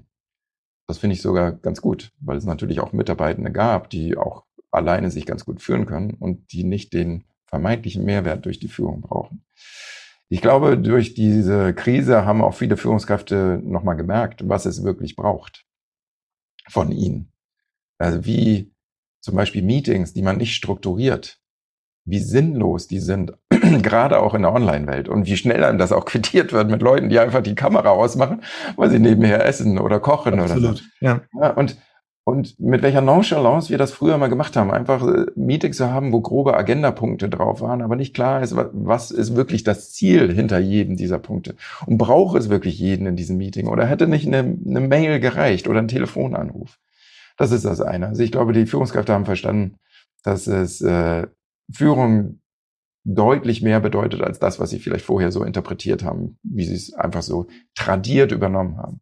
[0.88, 5.12] Das finde ich sogar ganz gut, weil es natürlich auch Mitarbeitende gab, die auch alleine
[5.12, 9.44] sich ganz gut führen können und die nicht den vermeintlichen Mehrwert durch die Führung brauchen.
[10.28, 15.64] Ich glaube, durch diese Krise haben auch viele Führungskräfte nochmal gemerkt, was es wirklich braucht
[16.68, 17.32] von ihnen.
[17.98, 18.72] Also wie
[19.20, 21.38] zum Beispiel Meetings, die man nicht strukturiert,
[22.04, 23.32] wie sinnlos die sind,
[23.82, 27.08] gerade auch in der Online-Welt und wie schnell einem das auch quittiert wird mit Leuten,
[27.08, 28.42] die einfach die Kamera ausmachen,
[28.76, 30.84] weil sie nebenher essen oder kochen Absolut, oder so.
[31.00, 31.20] Ja.
[31.40, 31.50] ja.
[31.50, 31.76] Und
[32.28, 34.72] und mit welcher Nonchalance wir das früher mal gemacht haben.
[34.72, 39.12] Einfach äh, Meetings zu haben, wo grobe Agendapunkte drauf waren, aber nicht klar ist, was
[39.12, 41.54] ist wirklich das Ziel hinter jedem dieser Punkte.
[41.86, 43.68] Und braucht es wirklich jeden in diesem Meeting?
[43.68, 46.80] Oder hätte nicht eine, eine Mail gereicht oder ein Telefonanruf?
[47.36, 48.08] Das ist das eine.
[48.08, 49.76] Also ich glaube, die Führungskräfte haben verstanden,
[50.22, 51.26] dass es äh,
[51.72, 52.40] Führung
[53.04, 56.92] deutlich mehr bedeutet als das, was sie vielleicht vorher so interpretiert haben, wie sie es
[56.94, 59.00] einfach so tradiert übernommen haben.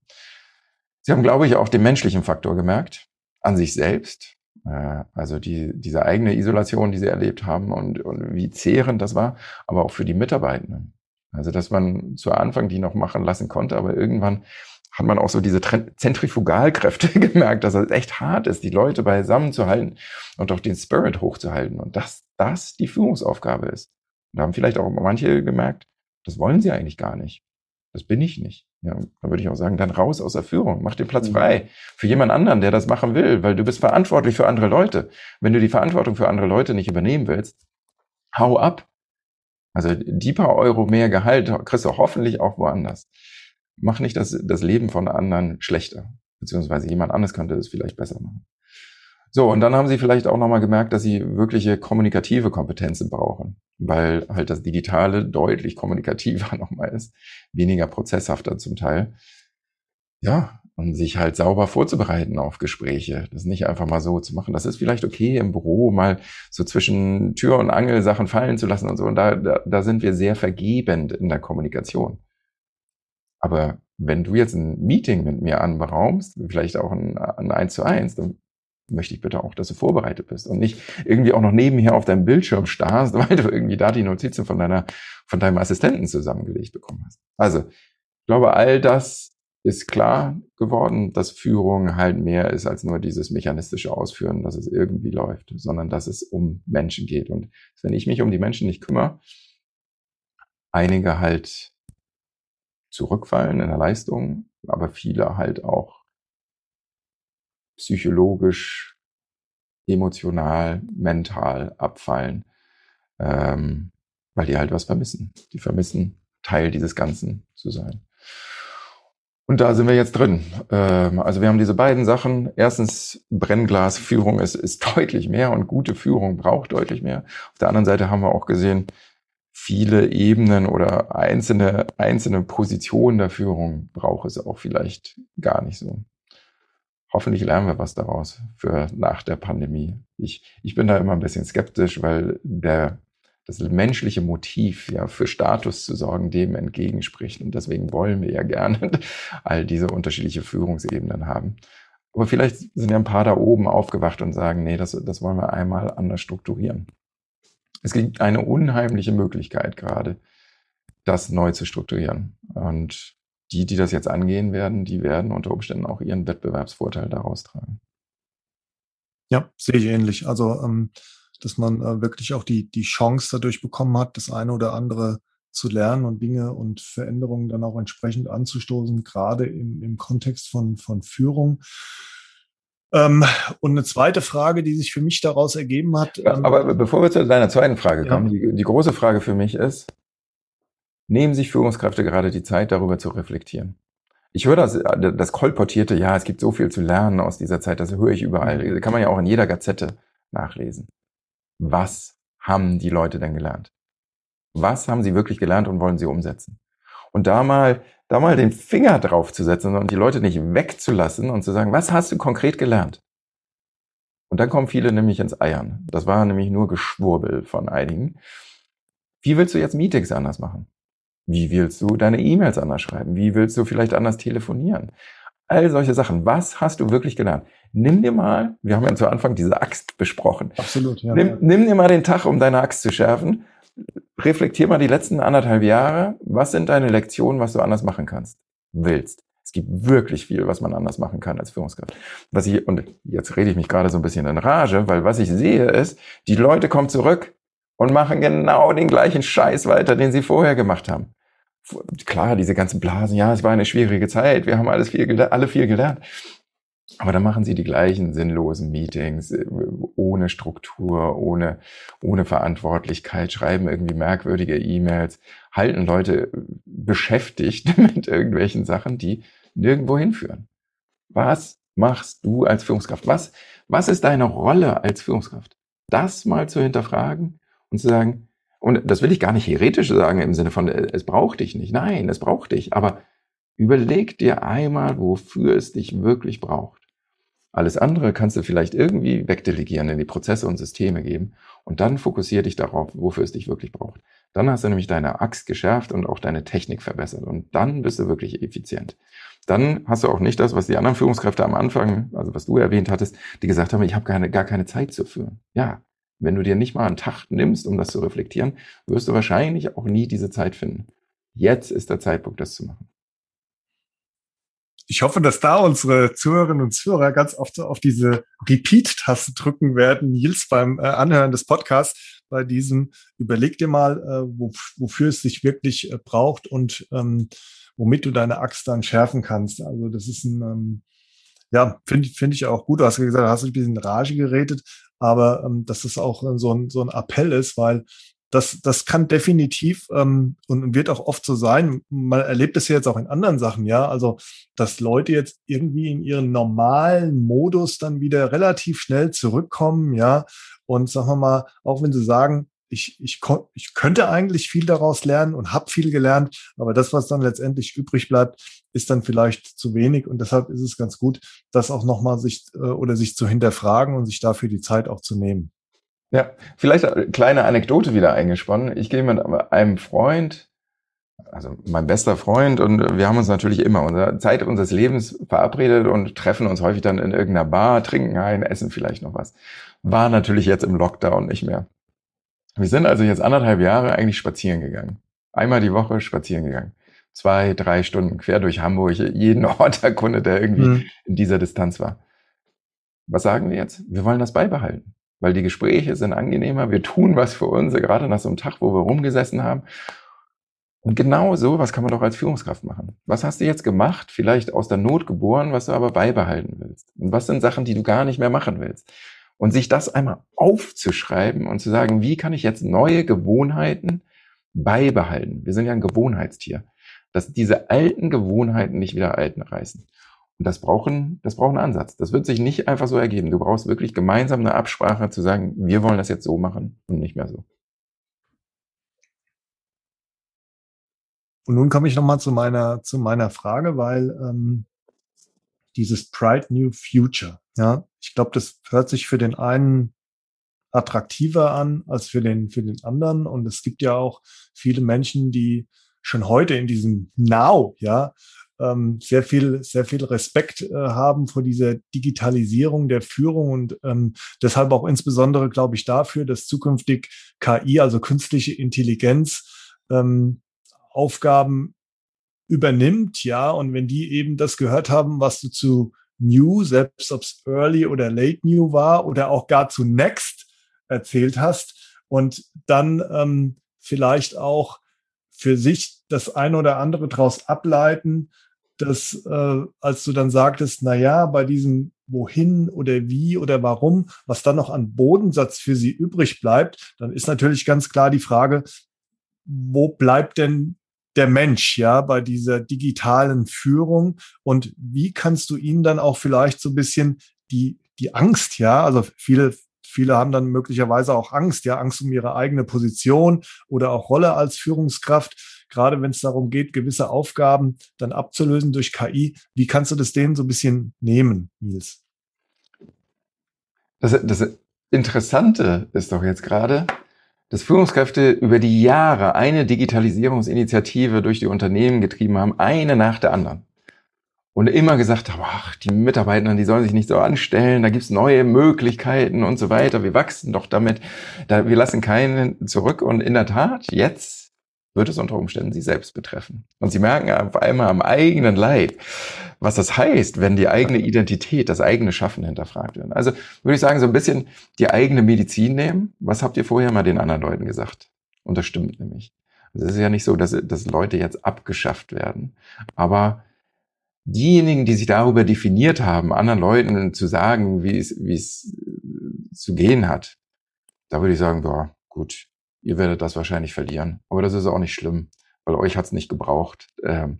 [1.03, 3.09] Sie haben, glaube ich, auch den menschlichen Faktor gemerkt
[3.41, 4.37] an sich selbst,
[4.67, 9.15] äh, also die, diese eigene Isolation, die sie erlebt haben und, und wie zehrend das
[9.15, 9.37] war,
[9.67, 10.95] aber auch für die Mitarbeitenden.
[11.33, 14.45] Also dass man zu Anfang die noch machen lassen konnte, aber irgendwann
[14.95, 19.53] hat man auch so diese Zentrifugalkräfte gemerkt, dass es echt hart ist, die Leute beisammen
[19.53, 19.97] zu halten
[20.39, 23.91] und auch den Spirit hochzuhalten und dass das die Führungsaufgabe ist.
[24.33, 25.87] Und da haben vielleicht auch manche gemerkt,
[26.25, 27.43] das wollen sie eigentlich gar nicht.
[27.93, 28.67] Das bin ich nicht.
[28.83, 31.33] Ja, dann würde ich auch sagen, dann raus aus der Führung, mach den Platz mhm.
[31.33, 35.11] frei für jemand anderen, der das machen will, weil du bist verantwortlich für andere Leute.
[35.41, 37.67] Wenn du die Verantwortung für andere Leute nicht übernehmen willst,
[38.37, 38.87] hau ab.
[39.73, 43.09] Also die paar Euro mehr Gehalt kriegst du hoffentlich auch woanders.
[43.77, 48.21] Mach nicht das, das Leben von anderen schlechter, beziehungsweise jemand anderes könnte es vielleicht besser
[48.21, 48.47] machen.
[49.31, 53.57] So, und dann haben sie vielleicht auch nochmal gemerkt, dass sie wirkliche kommunikative Kompetenzen brauchen,
[53.79, 57.13] weil halt das Digitale deutlich kommunikativer nochmal ist,
[57.53, 59.15] weniger prozesshafter zum Teil.
[60.21, 63.29] Ja, und sich halt sauber vorzubereiten auf Gespräche.
[63.33, 64.53] Das nicht einfach mal so zu machen.
[64.53, 66.19] Das ist vielleicht okay im Büro mal
[66.51, 69.05] so zwischen Tür und Angel Sachen fallen zu lassen und so.
[69.05, 72.19] Und da, da, da sind wir sehr vergebend in der Kommunikation.
[73.45, 77.83] Aber wenn du jetzt ein Meeting mit mir anberaumst, vielleicht auch ein, ein 1 zu
[77.83, 78.39] 1, dann
[78.91, 82.07] möchte ich bitte auch, dass du vorbereitet bist und nicht irgendwie auch noch nebenher auf
[82.07, 84.87] deinem Bildschirm starrst, weil du irgendwie da die Notizen von deiner,
[85.27, 87.21] von deinem Assistenten zusammengelegt bekommen hast.
[87.37, 92.99] Also, ich glaube, all das ist klar geworden, dass Führung halt mehr ist als nur
[92.99, 97.29] dieses mechanistische Ausführen, dass es irgendwie läuft, sondern dass es um Menschen geht.
[97.29, 97.51] Und
[97.83, 99.21] wenn ich mich um die Menschen nicht kümmere,
[100.73, 101.74] einige halt
[102.95, 106.05] zurückfallen in der Leistung, aber viele halt auch
[107.77, 108.97] psychologisch,
[109.87, 112.45] emotional, mental abfallen,
[113.19, 113.91] ähm,
[114.35, 115.33] weil die halt was vermissen.
[115.53, 118.01] Die vermissen, Teil dieses Ganzen zu sein.
[119.47, 120.45] Und da sind wir jetzt drin.
[120.71, 122.51] Ähm, also wir haben diese beiden Sachen.
[122.57, 127.25] Erstens, Brennglasführung ist, ist deutlich mehr und gute Führung braucht deutlich mehr.
[127.53, 128.87] Auf der anderen Seite haben wir auch gesehen,
[129.55, 136.05] viele Ebenen oder einzelne, einzelne Positionen der Führung braucht es auch vielleicht gar nicht so
[137.15, 139.99] hoffentlich lernen wir was daraus für nach der Pandemie.
[140.19, 142.99] Ich, ich bin da immer ein bisschen skeptisch, weil der,
[143.47, 147.41] das menschliche Motiv, ja, für Status zu sorgen, dem entgegenspricht.
[147.41, 148.91] Und deswegen wollen wir ja gerne
[149.45, 151.57] all diese unterschiedliche Führungsebenen haben.
[152.13, 155.37] Aber vielleicht sind ja ein paar da oben aufgewacht und sagen, nee, das, das wollen
[155.37, 156.89] wir einmal anders strukturieren.
[157.85, 160.17] Es gibt eine unheimliche Möglichkeit gerade,
[161.05, 162.39] das neu zu strukturieren.
[162.55, 163.15] Und
[163.53, 167.81] die, die das jetzt angehen werden, die werden unter Umständen auch ihren Wettbewerbsvorteil daraus tragen.
[169.31, 170.27] Ja, sehe ich ähnlich.
[170.27, 170.93] Also, ähm,
[171.41, 175.21] dass man äh, wirklich auch die, die Chance dadurch bekommen hat, das eine oder andere
[175.51, 180.79] zu lernen und Dinge und Veränderungen dann auch entsprechend anzustoßen, gerade im, im Kontext von,
[180.79, 181.63] von Führung.
[182.95, 183.25] Ähm,
[183.61, 186.19] und eine zweite Frage, die sich für mich daraus ergeben hat.
[186.19, 188.51] Ähm, Aber bevor wir zu deiner zweiten Frage kommen, ja.
[188.51, 189.93] die, die große Frage für mich ist,
[191.09, 193.77] nehmen sich Führungskräfte gerade die Zeit, darüber zu reflektieren?
[194.33, 197.81] Ich höre das, das kolportierte, ja, es gibt so viel zu lernen aus dieser Zeit,
[197.81, 198.59] das höre ich überall.
[198.59, 199.97] Das kann man ja auch in jeder Gazette
[200.33, 200.89] nachlesen.
[201.59, 203.73] Was haben die Leute denn gelernt?
[204.55, 206.59] Was haben sie wirklich gelernt und wollen sie umsetzen?
[207.15, 211.31] Und da mal, da mal den Finger drauf zu setzen und die Leute nicht wegzulassen
[211.31, 213.03] und zu sagen, was hast du konkret gelernt?
[214.31, 215.87] Und dann kommen viele nämlich ins Eiern.
[215.91, 218.17] Das war nämlich nur Geschwurbel von einigen.
[219.23, 220.67] Wie willst du jetzt Meetings anders machen?
[221.27, 223.15] Wie willst du deine E-Mails anders schreiben?
[223.15, 224.91] Wie willst du vielleicht anders telefonieren?
[225.47, 226.27] All solche Sachen.
[226.27, 227.47] Was hast du wirklich gelernt?
[227.73, 230.53] Nimm dir mal, wir haben ja zu Anfang diese Axt besprochen.
[230.57, 231.15] Absolut, ja.
[231.15, 233.45] Nimm, nimm dir mal den Tag, um deine Axt zu schärfen.
[234.19, 236.17] Reflektier mal die letzten anderthalb Jahre.
[236.21, 238.39] Was sind deine Lektionen, was du anders machen kannst?
[238.73, 239.23] Willst.
[239.45, 241.95] Es gibt wirklich viel, was man anders machen kann als Führungskraft.
[242.31, 245.19] Was ich, und jetzt rede ich mich gerade so ein bisschen in Rage, weil was
[245.19, 247.35] ich sehe ist, die Leute kommen zurück
[247.77, 251.15] und machen genau den gleichen Scheiß weiter, den sie vorher gemacht haben.
[252.07, 255.49] Klar, diese ganzen Blasen, ja, es war eine schwierige Zeit, wir haben alles viel, alle
[255.49, 256.01] viel gelernt.
[256.99, 259.45] Aber dann machen sie die gleichen sinnlosen Meetings, äh,
[259.97, 261.59] ohne Struktur, ohne,
[262.03, 265.19] ohne Verantwortlichkeit, schreiben irgendwie merkwürdige E-Mails,
[265.51, 266.31] halten Leute
[266.65, 269.25] beschäftigt mit irgendwelchen Sachen, die
[269.55, 270.49] nirgendwo hinführen.
[271.09, 273.07] Was machst du als Führungskraft?
[273.07, 273.33] Was,
[273.69, 275.57] was ist deine Rolle als Führungskraft?
[275.89, 277.41] Das mal zu hinterfragen
[277.71, 278.29] und zu sagen,
[278.59, 281.55] und das will ich gar nicht heretisch sagen im Sinne von, äh, es braucht dich
[281.55, 281.73] nicht.
[281.73, 282.73] Nein, es braucht dich.
[282.73, 283.03] Aber
[283.57, 286.85] überleg dir einmal, wofür es dich wirklich braucht.
[287.55, 291.99] Alles andere kannst du vielleicht irgendwie wegdelegieren, in die Prozesse und Systeme geben und dann
[291.99, 294.01] fokussier dich darauf, wofür es dich wirklich braucht.
[294.33, 298.01] Dann hast du nämlich deine Axt geschärft und auch deine Technik verbessert und dann bist
[298.01, 298.97] du wirklich effizient.
[299.47, 302.57] Dann hast du auch nicht das, was die anderen Führungskräfte am Anfang, also was du
[302.57, 305.39] erwähnt hattest, die gesagt haben, ich habe keine, gar keine Zeit zu führen.
[305.53, 305.81] Ja,
[306.19, 308.55] wenn du dir nicht mal einen Tag nimmst, um das zu reflektieren,
[308.89, 310.89] wirst du wahrscheinlich auch nie diese Zeit finden.
[311.35, 312.89] Jetzt ist der Zeitpunkt, das zu machen.
[314.87, 320.11] Ich hoffe, dass da unsere Zuhörerinnen und Zuhörer ganz oft auf diese Repeat-Taste drücken werden,
[320.13, 325.23] Nils, beim äh, Anhören des Podcasts, bei diesem überleg dir mal, äh, wo, wofür es
[325.23, 327.29] sich wirklich äh, braucht und ähm,
[327.77, 329.63] womit du deine Axt dann schärfen kannst.
[329.63, 330.83] Also das ist ein, ähm,
[331.51, 332.81] ja, finde finde ich auch gut.
[332.81, 334.63] Du hast gesagt, du hast ein bisschen Rage geredet,
[334.99, 337.85] aber ähm, dass es auch so ein, so ein Appell ist, weil
[338.35, 341.83] das, das kann definitiv ähm, und wird auch oft so sein.
[341.89, 343.89] Man erlebt es ja jetzt auch in anderen Sachen, ja.
[343.89, 344.19] Also,
[344.57, 350.27] dass Leute jetzt irgendwie in ihren normalen Modus dann wieder relativ schnell zurückkommen, ja.
[350.67, 353.21] Und sagen wir mal, auch wenn sie sagen, ich, ich,
[353.55, 357.77] ich könnte eigentlich viel daraus lernen und habe viel gelernt, aber das, was dann letztendlich
[357.77, 361.21] übrig bleibt, ist dann vielleicht zu wenig und deshalb ist es ganz gut,
[361.53, 365.01] das auch nochmal sich äh, oder sich zu hinterfragen und sich dafür die Zeit auch
[365.01, 365.53] zu nehmen.
[366.15, 368.77] Ja, vielleicht eine kleine Anekdote wieder eingesponnen.
[368.77, 369.19] Ich gehe mit
[369.51, 370.49] einem Freund,
[371.33, 375.89] also mein bester Freund, und wir haben uns natürlich immer unsere Zeit unseres Lebens verabredet
[375.89, 379.35] und treffen uns häufig dann in irgendeiner Bar, trinken ein, essen vielleicht noch was.
[379.83, 381.67] War natürlich jetzt im Lockdown nicht mehr.
[382.55, 384.99] Wir sind also jetzt anderthalb Jahre eigentlich spazieren gegangen.
[385.33, 386.77] Einmal die Woche spazieren gegangen.
[387.13, 390.85] Zwei, drei Stunden quer durch Hamburg, jeden Ort erkundet, der irgendwie mhm.
[391.07, 391.99] in dieser Distanz war.
[393.09, 393.83] Was sagen wir jetzt?
[393.89, 396.71] Wir wollen das beibehalten, weil die Gespräche sind angenehmer.
[396.71, 399.63] Wir tun was für uns, gerade nach so einem Tag, wo wir rumgesessen haben.
[400.83, 402.99] Und genau so, was kann man doch als Führungskraft machen?
[403.07, 404.11] Was hast du jetzt gemacht?
[404.11, 406.93] Vielleicht aus der Not geboren, was du aber beibehalten willst.
[406.99, 408.93] Und was sind Sachen, die du gar nicht mehr machen willst?
[409.39, 414.03] Und sich das einmal aufzuschreiben und zu sagen, wie kann ich jetzt neue Gewohnheiten
[414.53, 415.41] beibehalten?
[415.47, 416.65] Wir sind ja ein Gewohnheitstier.
[417.15, 419.87] Dass diese alten Gewohnheiten nicht wieder alten reißen.
[420.39, 421.97] Und das brauchen, das braucht einen Ansatz.
[421.97, 423.31] Das wird sich nicht einfach so ergeben.
[423.31, 426.99] Du brauchst wirklich gemeinsam eine Absprache zu sagen, wir wollen das jetzt so machen und
[426.99, 427.45] nicht mehr so.
[431.47, 434.67] Und nun komme ich nochmal zu meiner, zu meiner Frage, weil ähm,
[435.77, 439.95] dieses Pride New Future, ja, ich glaube, das hört sich für den einen
[440.73, 443.27] attraktiver an als für den, für den anderen.
[443.27, 444.23] Und es gibt ja auch
[444.55, 445.69] viele Menschen, die
[446.03, 448.13] schon heute in diesem Now, ja,
[448.61, 454.15] ähm, sehr viel, sehr viel Respekt äh, haben vor dieser Digitalisierung der Führung und ähm,
[454.43, 457.09] deshalb auch insbesondere, glaube ich, dafür, dass zukünftig
[457.41, 460.41] KI, also künstliche Intelligenz, ähm,
[460.91, 461.75] Aufgaben
[462.47, 467.23] übernimmt, ja, und wenn die eben das gehört haben, was du zu New, selbst ob
[467.23, 470.47] es Early oder Late New war oder auch gar zu Next
[470.89, 474.79] erzählt hast und dann ähm, vielleicht auch
[475.31, 478.31] für sich das eine oder andere daraus ableiten,
[478.79, 484.09] dass äh, als du dann sagtest, na ja, bei diesem wohin oder wie oder warum,
[484.27, 488.19] was dann noch an Bodensatz für sie übrig bleibt, dann ist natürlich ganz klar die
[488.19, 488.65] Frage,
[489.45, 490.77] wo bleibt denn
[491.17, 496.61] der Mensch, ja, bei dieser digitalen Führung und wie kannst du ihnen dann auch vielleicht
[496.61, 497.19] so ein bisschen
[497.51, 499.55] die, die Angst, ja, also viele
[499.95, 504.35] Viele haben dann möglicherweise auch Angst, ja, Angst um ihre eigene Position oder auch Rolle
[504.35, 505.54] als Führungskraft.
[505.75, 509.37] Gerade wenn es darum geht, gewisse Aufgaben dann abzulösen durch KI.
[509.55, 512.05] Wie kannst du das denen so ein bisschen nehmen, Nils?
[514.01, 514.59] Das, das
[514.91, 516.87] Interessante ist doch jetzt gerade,
[517.49, 523.33] dass Führungskräfte über die Jahre eine Digitalisierungsinitiative durch die Unternehmen getrieben haben, eine nach der
[523.33, 523.67] anderen
[524.55, 528.11] und immer gesagt habe, ach, die Mitarbeiter, die sollen sich nicht so anstellen, da gibt's
[528.11, 531.01] neue Möglichkeiten und so weiter, wir wachsen doch damit,
[531.49, 534.44] da, wir lassen keinen zurück und in der Tat, jetzt
[534.95, 536.65] wird es unter Umständen sie selbst betreffen.
[536.79, 538.95] Und sie merken auf einmal am eigenen Leib,
[539.59, 543.13] was das heißt, wenn die eigene Identität, das eigene Schaffen hinterfragt wird.
[543.13, 544.49] Also würde ich sagen, so ein bisschen
[544.79, 546.15] die eigene Medizin nehmen.
[546.21, 548.09] Was habt ihr vorher mal den anderen Leuten gesagt?
[548.45, 549.33] Und das stimmt nämlich.
[549.73, 552.55] Also es ist ja nicht so, dass, dass Leute jetzt abgeschafft werden.
[552.95, 553.43] Aber
[554.25, 558.77] diejenigen, die sich darüber definiert haben, anderen Leuten zu sagen, wie es, wie es
[559.53, 560.39] zu gehen hat,
[561.09, 562.47] da würde ich sagen, boah, gut,
[562.85, 564.21] ihr werdet das wahrscheinlich verlieren.
[564.29, 565.31] Aber das ist auch nicht schlimm,
[565.65, 566.89] weil euch hat's nicht gebraucht.
[567.03, 567.39] Ähm,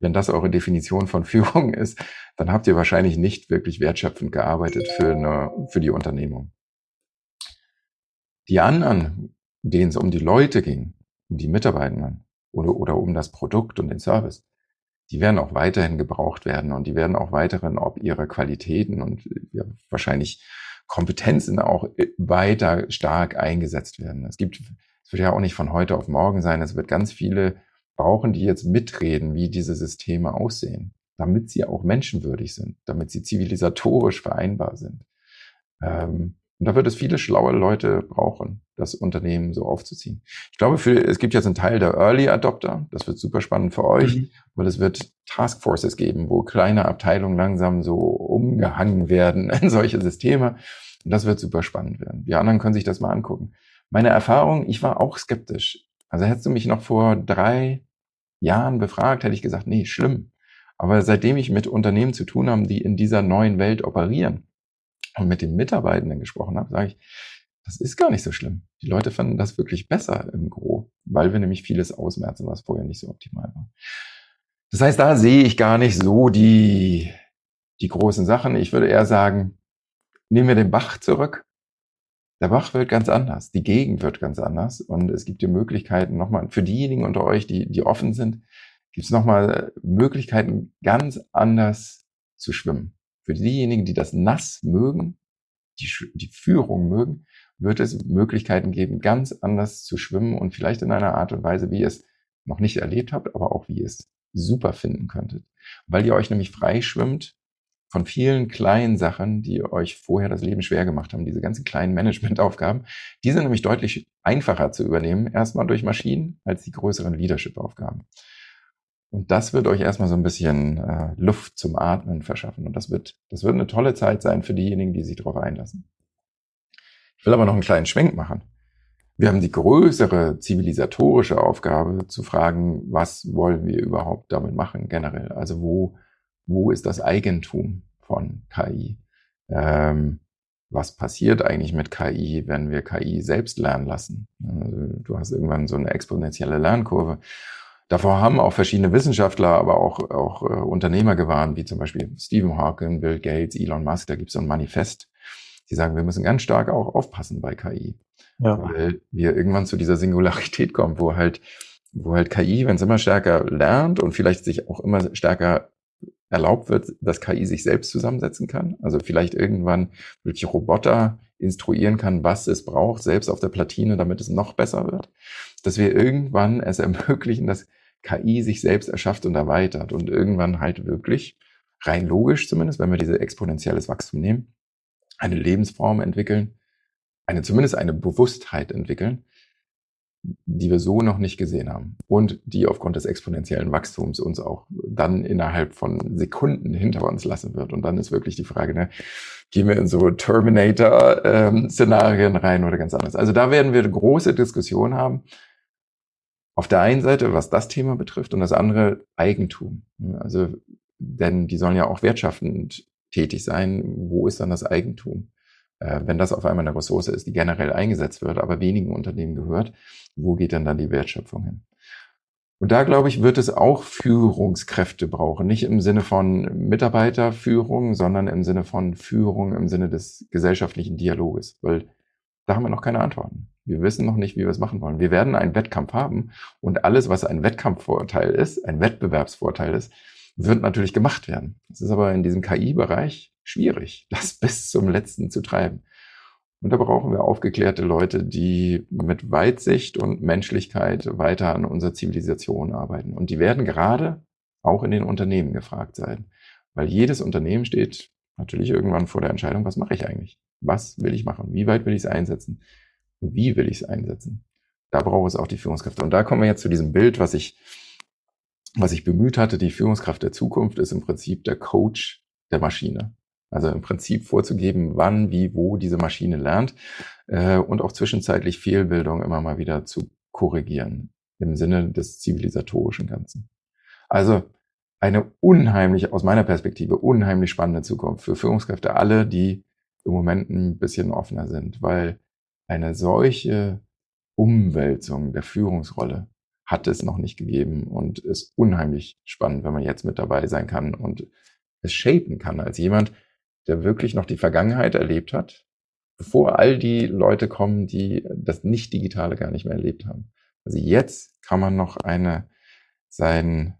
[0.00, 2.02] wenn das eure Definition von Führung ist,
[2.36, 6.52] dann habt ihr wahrscheinlich nicht wirklich wertschöpfend gearbeitet für, eine, für die Unternehmung.
[8.48, 10.94] Die anderen, denen es um die Leute ging,
[11.28, 14.44] um die Mitarbeitenden oder, oder um das Produkt und den Service,
[15.10, 19.28] die werden auch weiterhin gebraucht werden und die werden auch weiterhin ob ihre Qualitäten und
[19.52, 20.44] ja, wahrscheinlich
[20.86, 24.24] Kompetenzen auch weiter stark eingesetzt werden.
[24.26, 24.62] Es gibt,
[25.06, 27.56] es wird ja auch nicht von heute auf morgen sein, es wird ganz viele
[27.96, 33.22] brauchen, die jetzt mitreden, wie diese Systeme aussehen, damit sie auch menschenwürdig sind, damit sie
[33.22, 35.04] zivilisatorisch vereinbar sind.
[35.80, 40.22] Ähm, und da wird es viele schlaue Leute brauchen, das Unternehmen so aufzuziehen.
[40.50, 42.86] Ich glaube, für, es gibt jetzt einen Teil der Early Adopter.
[42.90, 44.30] Das wird super spannend für euch, mhm.
[44.54, 50.56] weil es wird Taskforces geben, wo kleine Abteilungen langsam so umgehangen werden in solche Systeme.
[51.04, 52.24] Und das wird super spannend werden.
[52.24, 53.52] Die anderen können sich das mal angucken.
[53.90, 55.84] Meine Erfahrung, ich war auch skeptisch.
[56.08, 57.84] Also hättest du mich noch vor drei
[58.40, 60.32] Jahren befragt, hätte ich gesagt, nee, schlimm.
[60.78, 64.46] Aber seitdem ich mit Unternehmen zu tun habe, die in dieser neuen Welt operieren,
[65.18, 66.98] und mit den Mitarbeitenden gesprochen habe, sage ich,
[67.64, 68.62] das ist gar nicht so schlimm.
[68.82, 72.84] Die Leute fanden das wirklich besser im Gro, weil wir nämlich vieles ausmerzen, was vorher
[72.84, 73.70] nicht so optimal war.
[74.70, 77.12] Das heißt, da sehe ich gar nicht so die,
[77.80, 78.56] die großen Sachen.
[78.56, 79.58] Ich würde eher sagen,
[80.28, 81.44] nehmen wir den Bach zurück.
[82.40, 86.16] Der Bach wird ganz anders, die Gegend wird ganz anders und es gibt die Möglichkeiten
[86.16, 88.42] nochmal, für diejenigen unter euch, die, die offen sind,
[88.92, 92.06] gibt es nochmal Möglichkeiten, ganz anders
[92.36, 92.94] zu schwimmen.
[93.22, 95.18] Für diejenigen, die das nass mögen,
[95.80, 97.26] die, die Führung mögen,
[97.58, 101.70] wird es Möglichkeiten geben, ganz anders zu schwimmen und vielleicht in einer Art und Weise,
[101.70, 102.04] wie ihr es
[102.44, 105.44] noch nicht erlebt habt, aber auch wie ihr es super finden könntet.
[105.86, 107.34] Weil ihr euch nämlich frei schwimmt
[107.88, 111.94] von vielen kleinen Sachen, die euch vorher das Leben schwer gemacht haben, diese ganzen kleinen
[111.94, 112.86] Managementaufgaben,
[113.24, 118.02] die sind nämlich deutlich einfacher zu übernehmen, erstmal durch Maschinen, als die größeren Leadership-Aufgaben.
[119.10, 122.66] Und das wird euch erstmal so ein bisschen äh, Luft zum Atmen verschaffen.
[122.66, 125.88] Und das wird, das wird eine tolle Zeit sein für diejenigen, die sich darauf einlassen.
[127.16, 128.42] Ich will aber noch einen kleinen Schwenk machen.
[129.16, 135.32] Wir haben die größere zivilisatorische Aufgabe zu fragen, was wollen wir überhaupt damit machen generell?
[135.32, 135.96] Also wo,
[136.46, 138.98] wo ist das Eigentum von KI?
[139.48, 140.20] Ähm,
[140.70, 144.26] was passiert eigentlich mit KI, wenn wir KI selbst lernen lassen?
[144.44, 147.18] Also du hast irgendwann so eine exponentielle Lernkurve.
[147.88, 152.56] Davor haben auch verschiedene Wissenschaftler, aber auch, auch äh, Unternehmer gewarnt, wie zum Beispiel Stephen
[152.56, 154.08] Hawking, Bill Gates, Elon Musk.
[154.08, 155.08] Da gibt es so ein Manifest.
[155.70, 157.96] Die sagen, wir müssen ganz stark auch aufpassen bei KI.
[158.38, 158.60] Ja.
[158.60, 161.40] Weil wir irgendwann zu dieser Singularität kommen, wo halt,
[161.92, 165.70] wo halt KI, wenn es immer stärker lernt und vielleicht sich auch immer stärker
[166.28, 168.76] erlaubt wird, dass KI sich selbst zusammensetzen kann.
[168.82, 169.90] Also vielleicht irgendwann
[170.22, 174.90] wirklich Roboter instruieren kann, was es braucht, selbst auf der Platine, damit es noch besser
[174.90, 175.10] wird.
[175.62, 177.66] Dass wir irgendwann es ermöglichen, dass
[178.02, 181.38] KI sich selbst erschafft und erweitert und irgendwann halt wirklich,
[181.82, 184.54] rein logisch zumindest, wenn wir diese exponentielles Wachstum nehmen,
[185.18, 186.58] eine Lebensform entwickeln,
[187.26, 189.24] eine zumindest eine Bewusstheit entwickeln,
[190.44, 194.66] die wir so noch nicht gesehen haben und die aufgrund des exponentiellen Wachstums uns auch
[194.68, 197.72] dann innerhalb von Sekunden hinter uns lassen wird.
[197.72, 198.90] Und dann ist wirklich die Frage, ne,
[199.50, 203.14] gehen wir in so Terminator-Szenarien ähm, rein oder ganz anders.
[203.16, 205.24] Also da werden wir große Diskussion haben.
[206.54, 209.82] Auf der einen Seite, was das Thema betrifft, und das andere Eigentum.
[210.18, 210.48] Also,
[210.98, 213.82] denn die sollen ja auch wirtschaftend tätig sein.
[213.84, 215.28] Wo ist dann das Eigentum?
[215.80, 219.34] Äh, wenn das auf einmal eine Ressource ist, die generell eingesetzt wird, aber wenigen Unternehmen
[219.34, 219.72] gehört,
[220.16, 221.62] wo geht dann dann die Wertschöpfung hin?
[222.58, 225.46] Und da, glaube ich, wird es auch Führungskräfte brauchen.
[225.46, 231.58] Nicht im Sinne von Mitarbeiterführung, sondern im Sinne von Führung, im Sinne des gesellschaftlichen Dialoges.
[231.60, 231.88] Weil
[232.46, 233.48] da haben wir noch keine Antworten.
[233.66, 235.00] Wir wissen noch nicht, wie wir es machen wollen.
[235.00, 236.30] Wir werden einen Wettkampf haben
[236.60, 239.92] und alles, was ein Wettkampfvorteil ist, ein Wettbewerbsvorteil ist,
[240.36, 241.60] wird natürlich gemacht werden.
[241.70, 245.82] Es ist aber in diesem KI-Bereich schwierig, das bis zum letzten zu treiben.
[246.62, 252.72] Und da brauchen wir aufgeklärte Leute, die mit Weitsicht und Menschlichkeit weiter an unserer Zivilisation
[252.72, 253.12] arbeiten.
[253.12, 254.24] Und die werden gerade
[254.62, 256.26] auch in den Unternehmen gefragt sein.
[256.74, 260.38] Weil jedes Unternehmen steht natürlich irgendwann vor der Entscheidung, was mache ich eigentlich?
[260.60, 261.52] Was will ich machen?
[261.52, 262.62] Wie weit will ich es einsetzen?
[263.20, 264.44] Und wie will ich es einsetzen?
[264.90, 266.02] Da braucht es auch die Führungskräfte.
[266.02, 267.58] Und da kommen wir jetzt zu diesem Bild, was ich,
[268.74, 269.58] was ich bemüht hatte.
[269.58, 273.14] Die Führungskraft der Zukunft ist im Prinzip der Coach der Maschine.
[273.50, 276.74] Also im Prinzip vorzugeben, wann, wie, wo diese Maschine lernt
[277.28, 283.48] äh, und auch zwischenzeitlich Fehlbildung immer mal wieder zu korrigieren im Sinne des zivilisatorischen Ganzen.
[284.08, 284.42] Also
[285.00, 289.64] eine unheimlich, aus meiner Perspektive, unheimlich spannende Zukunft für Führungskräfte, alle, die
[290.04, 292.18] im Moment ein bisschen offener sind, weil
[292.68, 293.80] eine solche
[294.36, 296.28] Umwälzung der Führungsrolle
[296.64, 300.66] hat es noch nicht gegeben und ist unheimlich spannend, wenn man jetzt mit dabei sein
[300.66, 301.26] kann und
[301.82, 303.12] es shapen kann als jemand,
[303.66, 305.64] der wirklich noch die Vergangenheit erlebt hat,
[306.16, 310.32] bevor all die Leute kommen, die das Nicht-Digitale gar nicht mehr erlebt haben.
[310.64, 312.48] Also jetzt kann man noch eine,
[313.08, 313.74] sein,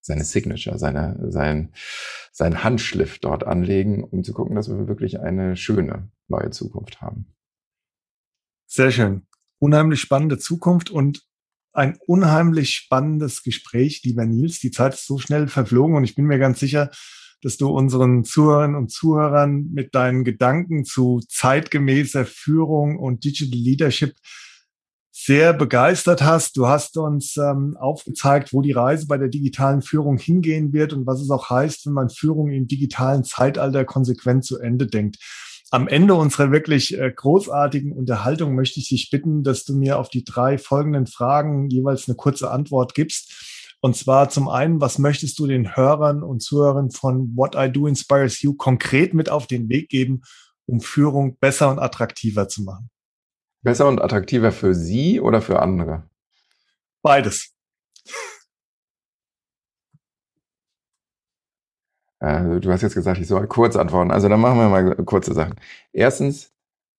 [0.00, 1.72] seine Signature, seine, sein,
[2.32, 7.34] sein Handschliff dort anlegen, um zu gucken, dass wir wirklich eine schöne neue Zukunft haben.
[8.66, 9.26] Sehr schön.
[9.58, 11.26] Unheimlich spannende Zukunft und
[11.72, 14.58] ein unheimlich spannendes Gespräch, lieber Nils.
[14.60, 16.90] Die Zeit ist so schnell verflogen und ich bin mir ganz sicher,
[17.42, 24.14] dass du unseren Zuhörern und Zuhörern mit deinen Gedanken zu zeitgemäßer Führung und Digital Leadership
[25.12, 26.56] sehr begeistert hast.
[26.56, 31.06] Du hast uns ähm, aufgezeigt, wo die Reise bei der digitalen Führung hingehen wird und
[31.06, 35.18] was es auch heißt, wenn man Führung im digitalen Zeitalter konsequent zu Ende denkt.
[35.70, 40.08] Am Ende unserer wirklich äh, großartigen Unterhaltung möchte ich dich bitten, dass du mir auf
[40.08, 43.57] die drei folgenden Fragen jeweils eine kurze Antwort gibst.
[43.80, 47.86] Und zwar zum einen, was möchtest du den Hörern und Zuhörern von What I Do
[47.86, 50.22] Inspires You konkret mit auf den Weg geben,
[50.66, 52.90] um Führung besser und attraktiver zu machen?
[53.62, 56.08] Besser und attraktiver für Sie oder für andere?
[57.02, 57.54] Beides.
[62.20, 64.10] Äh, du hast jetzt gesagt, ich soll kurz antworten.
[64.10, 65.54] Also dann machen wir mal kurze Sachen.
[65.92, 66.52] Erstens,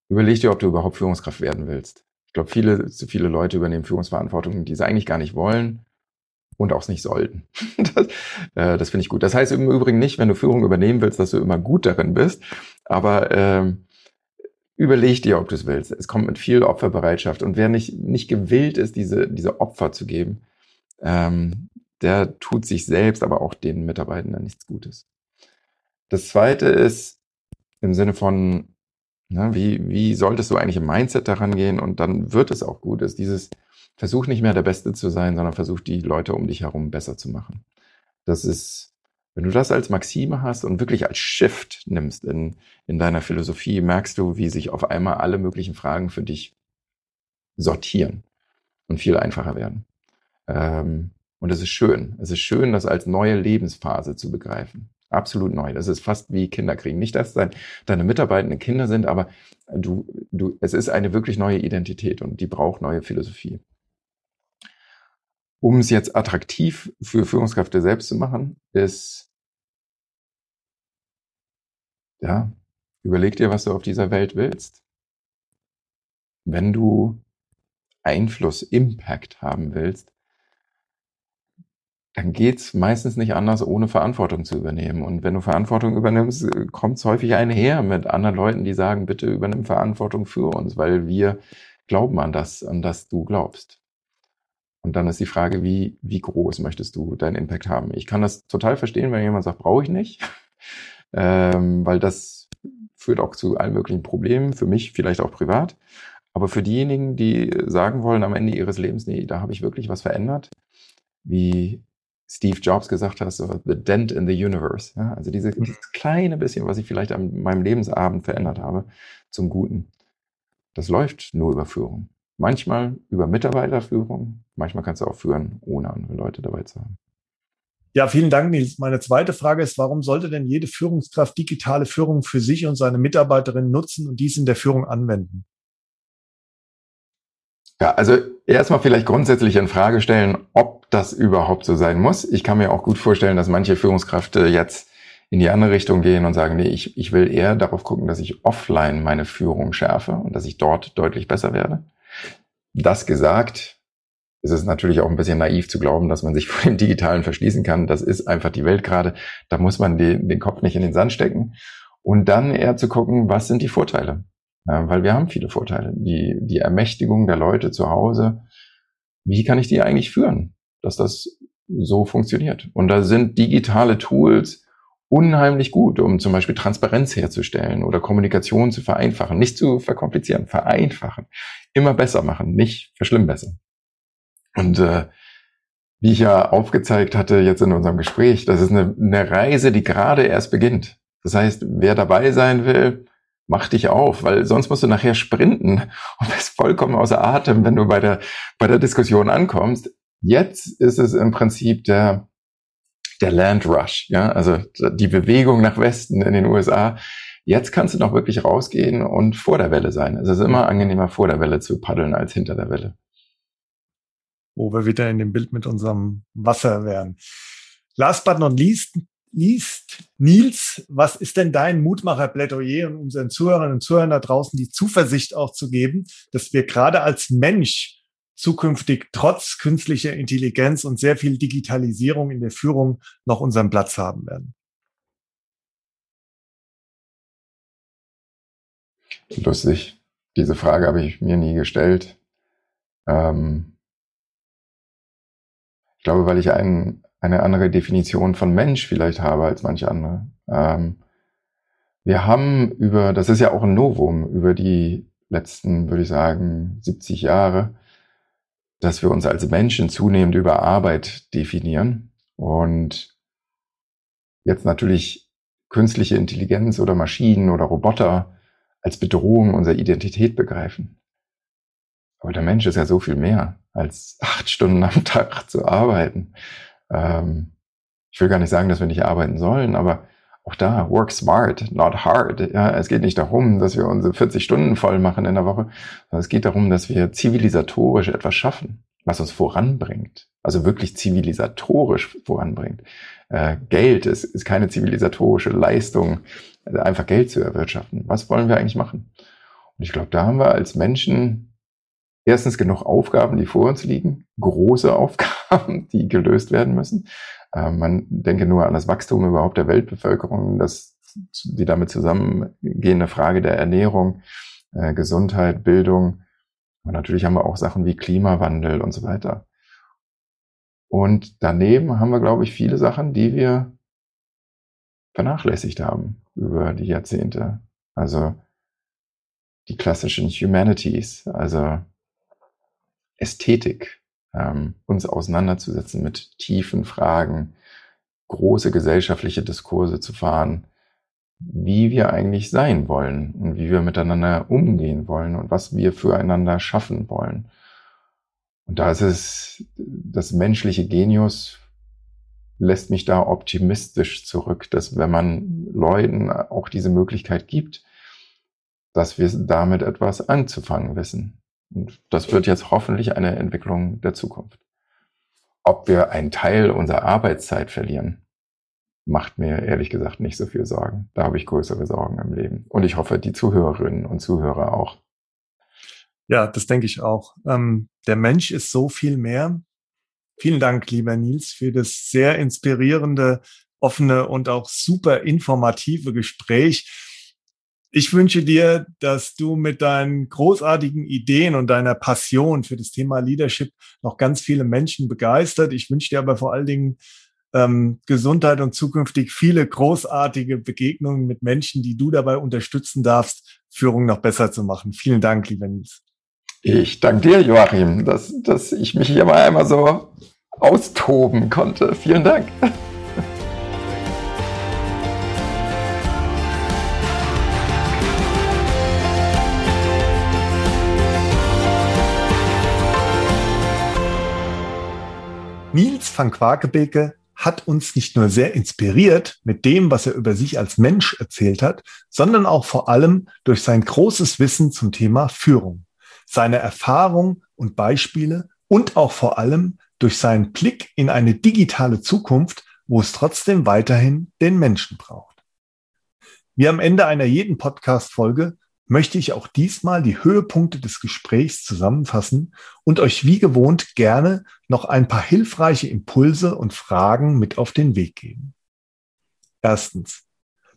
[0.07, 2.05] überleg dir, ob du überhaupt Führungskraft werden willst.
[2.27, 5.85] Ich glaube, viele, zu viele Leute übernehmen Führungsverantwortung, die sie eigentlich gar nicht wollen
[6.59, 7.43] und auch nicht sollten.
[7.77, 8.07] das,
[8.55, 9.23] äh, das finde ich gut.
[9.23, 12.13] Das heißt im Übrigen nicht, wenn du Führung übernehmen willst, dass du immer gut darin
[12.13, 12.43] bist,
[12.83, 13.85] aber ähm,
[14.75, 15.91] überleg dir, ob du es willst.
[15.93, 20.05] Es kommt mit viel Opferbereitschaft und wer nicht, nicht gewillt ist, diese, diese Opfer zu
[20.05, 20.41] geben,
[21.01, 21.69] ähm,
[22.01, 25.07] der tut sich selbst, aber auch den Mitarbeitenden nichts Gutes.
[26.09, 27.19] Das zweite ist
[27.79, 28.67] im Sinne von,
[29.29, 32.81] na, wie, wie solltest du eigentlich im Mindset daran gehen und dann wird es auch
[32.81, 33.49] gut, ist dieses,
[33.99, 37.17] versuch nicht mehr der Beste zu sein, sondern versuch die Leute um dich herum besser
[37.17, 37.65] zu machen.
[38.23, 38.93] Das ist,
[39.35, 42.55] wenn du das als Maxime hast und wirklich als Shift nimmst in,
[42.87, 46.55] in deiner Philosophie, merkst du, wie sich auf einmal alle möglichen Fragen für dich
[47.57, 48.23] sortieren
[48.87, 49.83] und viel einfacher werden.
[50.47, 51.09] Ähm,
[51.39, 52.15] und es ist schön.
[52.21, 54.87] Es ist schön, das als neue Lebensphase zu begreifen.
[55.09, 55.73] Absolut neu.
[55.73, 56.99] Das ist fast wie Kinderkriegen.
[56.99, 57.49] Nicht, dass dein,
[57.85, 59.27] deine Mitarbeitenden Kinder sind, aber
[59.67, 63.59] du, du, es ist eine wirklich neue Identität und die braucht neue Philosophie
[65.59, 69.29] um es jetzt attraktiv für Führungskräfte selbst zu machen, ist,
[72.21, 72.51] ja,
[73.03, 74.83] überleg dir, was du auf dieser Welt willst.
[76.45, 77.21] Wenn du
[78.03, 80.11] Einfluss, Impact haben willst,
[82.15, 85.03] dann geht's meistens nicht anders, ohne Verantwortung zu übernehmen.
[85.03, 89.27] Und wenn du Verantwortung übernimmst, kommt es häufig einher mit anderen Leuten, die sagen, bitte
[89.27, 91.39] übernimm Verantwortung für uns, weil wir
[91.87, 93.79] glauben an das, an das du glaubst.
[94.81, 97.91] Und dann ist die Frage, wie, wie groß möchtest du deinen Impact haben?
[97.93, 100.21] Ich kann das total verstehen, wenn jemand sagt, brauche ich nicht,
[101.13, 102.47] ähm, weil das
[102.95, 105.77] führt auch zu allen möglichen Problemen, für mich vielleicht auch privat.
[106.33, 109.89] Aber für diejenigen, die sagen wollen am Ende ihres Lebens, nee, da habe ich wirklich
[109.89, 110.49] was verändert,
[111.23, 111.83] wie
[112.31, 114.93] Steve Jobs gesagt hat, so the dent in the universe.
[114.95, 115.63] Ja, also diese, mhm.
[115.63, 118.85] dieses kleine bisschen, was ich vielleicht an meinem Lebensabend verändert habe,
[119.31, 119.87] zum Guten.
[120.75, 122.09] Das läuft nur über Führung.
[122.39, 126.97] Manchmal über Mitarbeiterführung, manchmal kannst du auch führen, ohne andere Leute dabei zu haben.
[127.93, 128.79] Ja, vielen Dank, Nils.
[128.79, 132.97] Meine zweite Frage ist, warum sollte denn jede Führungskraft digitale Führung für sich und seine
[132.97, 135.43] Mitarbeiterinnen nutzen und dies in der Führung anwenden?
[137.81, 142.23] Ja, also erstmal vielleicht grundsätzlich in Frage stellen, ob das überhaupt so sein muss.
[142.23, 144.89] Ich kann mir auch gut vorstellen, dass manche Führungskräfte jetzt
[145.29, 148.19] in die andere Richtung gehen und sagen, nee, ich, ich will eher darauf gucken, dass
[148.19, 151.83] ich offline meine Führung schärfe und dass ich dort deutlich besser werde.
[152.73, 153.79] Das gesagt,
[154.41, 157.23] ist es natürlich auch ein bisschen naiv zu glauben, dass man sich vor dem Digitalen
[157.23, 157.87] verschließen kann.
[157.87, 159.13] Das ist einfach die Welt gerade.
[159.49, 161.53] Da muss man den, den Kopf nicht in den Sand stecken.
[162.01, 164.23] Und dann eher zu gucken, was sind die Vorteile?
[164.65, 165.93] Ja, weil wir haben viele Vorteile.
[165.95, 168.41] Die, die Ermächtigung der Leute zu Hause.
[169.25, 172.69] Wie kann ich die eigentlich führen, dass das so funktioniert?
[172.73, 174.65] Und da sind digitale Tools
[175.09, 179.37] unheimlich gut, um zum Beispiel Transparenz herzustellen oder Kommunikation zu vereinfachen.
[179.37, 181.25] Nicht zu verkomplizieren, vereinfachen.
[181.73, 183.59] Immer besser machen, nicht verschlimmbessern.
[184.55, 185.07] Und äh,
[185.99, 189.83] wie ich ja aufgezeigt hatte jetzt in unserem Gespräch, das ist eine, eine Reise, die
[189.83, 190.97] gerade erst beginnt.
[191.23, 193.05] Das heißt, wer dabei sein will,
[193.47, 197.75] mach dich auf, weil sonst musst du nachher sprinten und bist vollkommen außer Atem, wenn
[197.75, 198.19] du bei der,
[198.59, 199.89] bei der Diskussion ankommst.
[200.21, 202.28] Jetzt ist es im Prinzip der,
[203.21, 206.97] der Land Rush, ja, also die Bewegung nach Westen in den USA.
[207.45, 210.17] Jetzt kannst du noch wirklich rausgehen und vor der Welle sein.
[210.17, 212.97] Es ist immer angenehmer, vor der Welle zu paddeln als hinter der Welle.
[214.55, 217.17] Wo wir wieder in dem Bild mit unserem Wasser wären.
[217.95, 218.97] Last but not least,
[219.31, 220.03] liest.
[220.17, 225.35] Nils, was ist denn dein Mutmacher-Plädoyer, um unseren Zuhörern und Zuhörern da draußen die Zuversicht
[225.35, 227.98] auch zu geben, dass wir gerade als Mensch
[228.39, 234.25] zukünftig trotz künstlicher Intelligenz und sehr viel Digitalisierung in der Führung noch unseren Platz haben
[234.25, 234.53] werden?
[239.35, 240.01] Lustig.
[240.37, 242.17] Diese Frage habe ich mir nie gestellt.
[243.07, 243.77] Ähm
[245.97, 250.27] ich glaube, weil ich einen eine andere Definition von Mensch vielleicht habe als manche andere.
[250.47, 250.99] Ähm,
[252.03, 256.79] wir haben über, das ist ja auch ein Novum, über die letzten, würde ich sagen,
[256.81, 257.75] 70 Jahre,
[258.79, 263.17] dass wir uns als Menschen zunehmend über Arbeit definieren und
[264.45, 265.29] jetzt natürlich
[265.69, 268.37] künstliche Intelligenz oder Maschinen oder Roboter
[268.81, 270.99] als Bedrohung unserer Identität begreifen.
[272.19, 276.33] Aber der Mensch ist ja so viel mehr als acht Stunden am Tag zu arbeiten.
[276.91, 277.53] Ähm,
[278.11, 280.07] ich will gar nicht sagen, dass wir nicht arbeiten sollen, aber
[280.49, 282.39] auch da, work smart, not hard.
[282.53, 285.69] Ja, es geht nicht darum, dass wir unsere 40 Stunden voll machen in der Woche,
[286.09, 290.27] sondern es geht darum, dass wir zivilisatorisch etwas schaffen, was uns voranbringt.
[290.41, 292.81] Also wirklich zivilisatorisch voranbringt.
[293.29, 296.21] Äh, Geld ist, ist keine zivilisatorische Leistung,
[296.65, 298.03] also einfach Geld zu erwirtschaften.
[298.07, 299.11] Was wollen wir eigentlich machen?
[299.77, 301.53] Und ich glaube, da haben wir als Menschen
[302.25, 307.07] erstens genug Aufgaben, die vor uns liegen, große Aufgaben, die gelöst werden müssen.
[307.53, 310.95] Äh, man denke nur an das Wachstum überhaupt der Weltbevölkerung, das
[311.43, 314.21] die damit zusammengehende Frage der Ernährung,
[314.73, 316.21] äh, Gesundheit, Bildung.
[316.83, 319.45] Und natürlich haben wir auch Sachen wie Klimawandel und so weiter.
[320.87, 323.71] Und daneben haben wir, glaube ich, viele Sachen, die wir
[325.13, 327.59] vernachlässigt haben über die Jahrzehnte.
[327.95, 328.35] Also
[329.67, 331.79] die klassischen Humanities, also
[333.17, 334.01] Ästhetik,
[334.33, 337.53] ähm, uns auseinanderzusetzen mit tiefen Fragen,
[338.27, 340.65] große gesellschaftliche Diskurse zu fahren,
[341.39, 346.59] wie wir eigentlich sein wollen und wie wir miteinander umgehen wollen und was wir füreinander
[346.59, 347.49] schaffen wollen.
[348.65, 351.57] Und da ist es, das menschliche Genius
[352.59, 357.83] lässt mich da optimistisch zurück, dass wenn man Leuten auch diese Möglichkeit gibt,
[358.93, 361.38] dass wir damit etwas anzufangen wissen.
[361.73, 364.59] Und das wird jetzt hoffentlich eine Entwicklung der Zukunft.
[365.63, 368.25] Ob wir einen Teil unserer Arbeitszeit verlieren,
[369.05, 371.09] macht mir ehrlich gesagt nicht so viel Sorgen.
[371.13, 372.65] Da habe ich größere Sorgen im Leben.
[372.69, 374.97] Und ich hoffe, die Zuhörerinnen und Zuhörer auch.
[376.27, 377.35] Ja, das denke ich auch.
[377.47, 379.59] Ähm, der Mensch ist so viel mehr.
[380.39, 383.41] Vielen Dank, lieber Nils, für das sehr inspirierende,
[383.79, 387.08] offene und auch super informative Gespräch.
[387.91, 393.19] Ich wünsche dir, dass du mit deinen großartigen Ideen und deiner Passion für das Thema
[393.19, 393.71] Leadership
[394.03, 395.73] noch ganz viele Menschen begeistert.
[395.73, 396.97] Ich wünsche dir aber vor allen Dingen
[397.53, 404.05] ähm, Gesundheit und zukünftig viele großartige Begegnungen mit Menschen, die du dabei unterstützen darfst, Führung
[404.05, 404.93] noch besser zu machen.
[404.93, 406.01] Vielen Dank, lieber Nils.
[406.61, 410.13] Ich danke dir, Joachim, dass, dass ich mich hier mal einmal so
[410.51, 411.95] austoben konnte.
[411.95, 412.49] Vielen Dank.
[426.09, 430.57] Nils van Quakebeke hat uns nicht nur sehr inspiriert mit dem, was er über sich
[430.57, 435.85] als Mensch erzählt hat, sondern auch vor allem durch sein großes Wissen zum Thema Führung,
[436.25, 442.65] seine Erfahrung und Beispiele und auch vor allem durch seinen Blick in eine digitale Zukunft,
[442.87, 445.43] wo es trotzdem weiterhin den Menschen braucht.
[446.55, 448.57] Wie am Ende einer jeden Podcast-Folge
[448.89, 454.83] möchte ich auch diesmal die Höhepunkte des Gesprächs zusammenfassen und euch wie gewohnt gerne noch
[454.85, 458.53] ein paar hilfreiche Impulse und Fragen mit auf den Weg geben.
[459.61, 460.23] Erstens.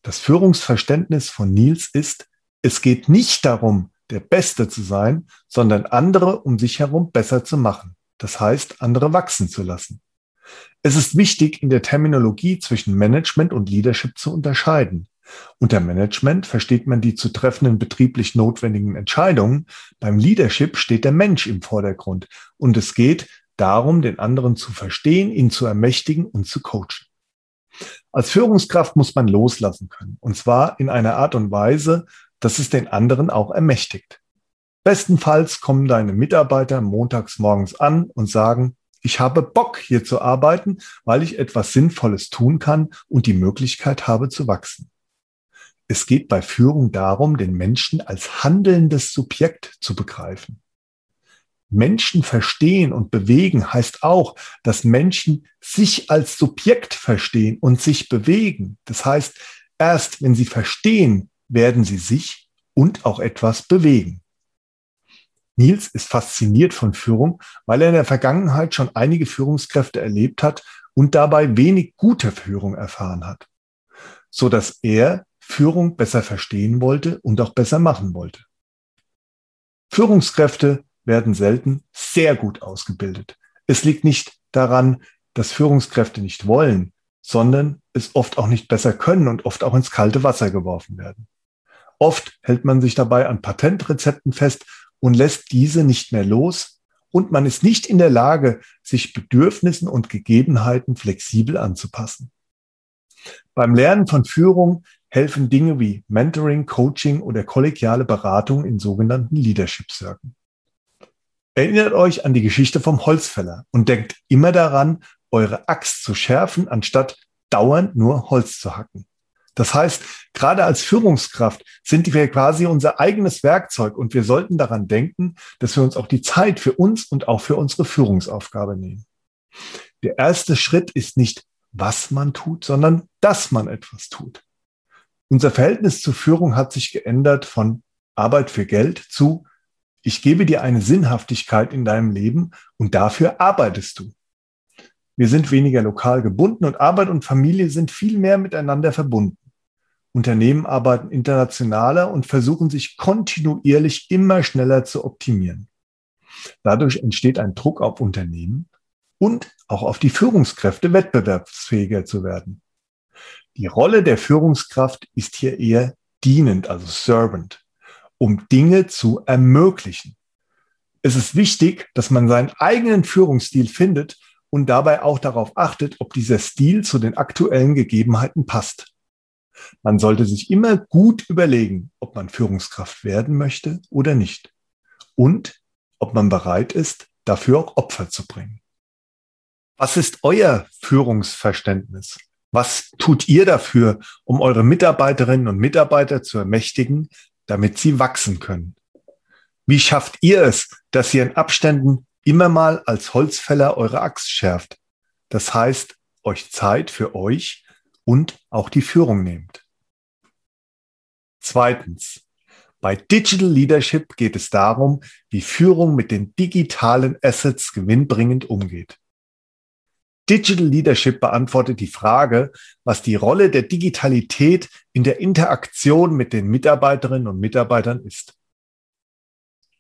[0.02, 2.28] Das Führungsverständnis von Nils ist,
[2.60, 7.56] es geht nicht darum, der Beste zu sein, sondern andere um sich herum besser zu
[7.56, 7.96] machen.
[8.18, 10.00] Das heißt, andere wachsen zu lassen.
[10.82, 15.08] Es ist wichtig, in der Terminologie zwischen Management und Leadership zu unterscheiden.
[15.58, 19.66] Unter Management versteht man die zu treffenden betrieblich notwendigen Entscheidungen.
[20.00, 25.30] Beim Leadership steht der Mensch im Vordergrund und es geht darum, den anderen zu verstehen,
[25.30, 27.06] ihn zu ermächtigen und zu coachen.
[28.12, 32.06] Als Führungskraft muss man loslassen können und zwar in einer Art und Weise,
[32.40, 34.20] dass es den anderen auch ermächtigt.
[34.84, 40.78] Bestenfalls kommen deine Mitarbeiter montags morgens an und sagen, ich habe Bock hier zu arbeiten,
[41.04, 44.91] weil ich etwas Sinnvolles tun kann und die Möglichkeit habe zu wachsen.
[45.92, 50.62] Es geht bei Führung darum, den Menschen als handelndes Subjekt zu begreifen.
[51.68, 58.78] Menschen verstehen und bewegen heißt auch, dass Menschen sich als Subjekt verstehen und sich bewegen.
[58.86, 59.38] Das heißt,
[59.76, 64.22] erst wenn sie verstehen, werden sie sich und auch etwas bewegen.
[65.56, 70.64] Nils ist fasziniert von Führung, weil er in der Vergangenheit schon einige Führungskräfte erlebt hat
[70.94, 73.46] und dabei wenig gute Führung erfahren hat,
[74.30, 78.40] so dass er Führung besser verstehen wollte und auch besser machen wollte.
[79.90, 83.36] Führungskräfte werden selten sehr gut ausgebildet.
[83.66, 85.02] Es liegt nicht daran,
[85.34, 89.90] dass Führungskräfte nicht wollen, sondern es oft auch nicht besser können und oft auch ins
[89.90, 91.28] kalte Wasser geworfen werden.
[91.98, 94.64] Oft hält man sich dabei an Patentrezepten fest
[95.00, 96.80] und lässt diese nicht mehr los
[97.10, 102.30] und man ist nicht in der Lage, sich Bedürfnissen und Gegebenheiten flexibel anzupassen.
[103.54, 109.92] Beim Lernen von Führung helfen Dinge wie Mentoring, Coaching oder kollegiale Beratung in sogenannten Leadership
[109.92, 110.30] Circle.
[111.54, 116.66] Erinnert euch an die Geschichte vom Holzfäller und denkt immer daran, eure Axt zu schärfen,
[116.66, 117.18] anstatt
[117.50, 119.04] dauernd nur Holz zu hacken.
[119.54, 120.02] Das heißt,
[120.32, 125.76] gerade als Führungskraft sind wir quasi unser eigenes Werkzeug und wir sollten daran denken, dass
[125.76, 129.04] wir uns auch die Zeit für uns und auch für unsere Führungsaufgabe nehmen.
[130.02, 134.42] Der erste Schritt ist nicht, was man tut, sondern dass man etwas tut.
[135.32, 137.82] Unser Verhältnis zur Führung hat sich geändert von
[138.14, 139.46] Arbeit für Geld zu
[140.02, 144.12] ich gebe dir eine Sinnhaftigkeit in deinem Leben und dafür arbeitest du.
[145.16, 149.38] Wir sind weniger lokal gebunden und Arbeit und Familie sind viel mehr miteinander verbunden.
[150.12, 155.66] Unternehmen arbeiten internationaler und versuchen sich kontinuierlich immer schneller zu optimieren.
[156.62, 158.68] Dadurch entsteht ein Druck auf Unternehmen
[159.16, 162.60] und auch auf die Führungskräfte wettbewerbsfähiger zu werden.
[163.56, 167.64] Die Rolle der Führungskraft ist hier eher dienend, also servant,
[168.18, 170.16] um Dinge zu ermöglichen.
[171.02, 174.18] Es ist wichtig, dass man seinen eigenen Führungsstil findet
[174.50, 178.92] und dabei auch darauf achtet, ob dieser Stil zu den aktuellen Gegebenheiten passt.
[179.82, 184.52] Man sollte sich immer gut überlegen, ob man Führungskraft werden möchte oder nicht
[185.14, 185.60] und
[185.98, 188.60] ob man bereit ist, dafür auch Opfer zu bringen.
[189.76, 192.18] Was ist euer Führungsverständnis?
[192.52, 197.08] Was tut ihr dafür, um eure Mitarbeiterinnen und Mitarbeiter zu ermächtigen,
[197.46, 198.76] damit sie wachsen können?
[199.66, 204.78] Wie schafft ihr es, dass ihr in Abständen immer mal als Holzfäller eure Axt schärft?
[205.30, 207.64] Das heißt, euch Zeit für euch
[208.04, 209.64] und auch die Führung nehmt.
[211.40, 212.20] Zweitens.
[212.80, 218.98] Bei Digital Leadership geht es darum, wie Führung mit den digitalen Assets gewinnbringend umgeht.
[220.28, 222.52] Digital Leadership beantwortet die Frage,
[222.84, 228.34] was die Rolle der Digitalität in der Interaktion mit den Mitarbeiterinnen und Mitarbeitern ist.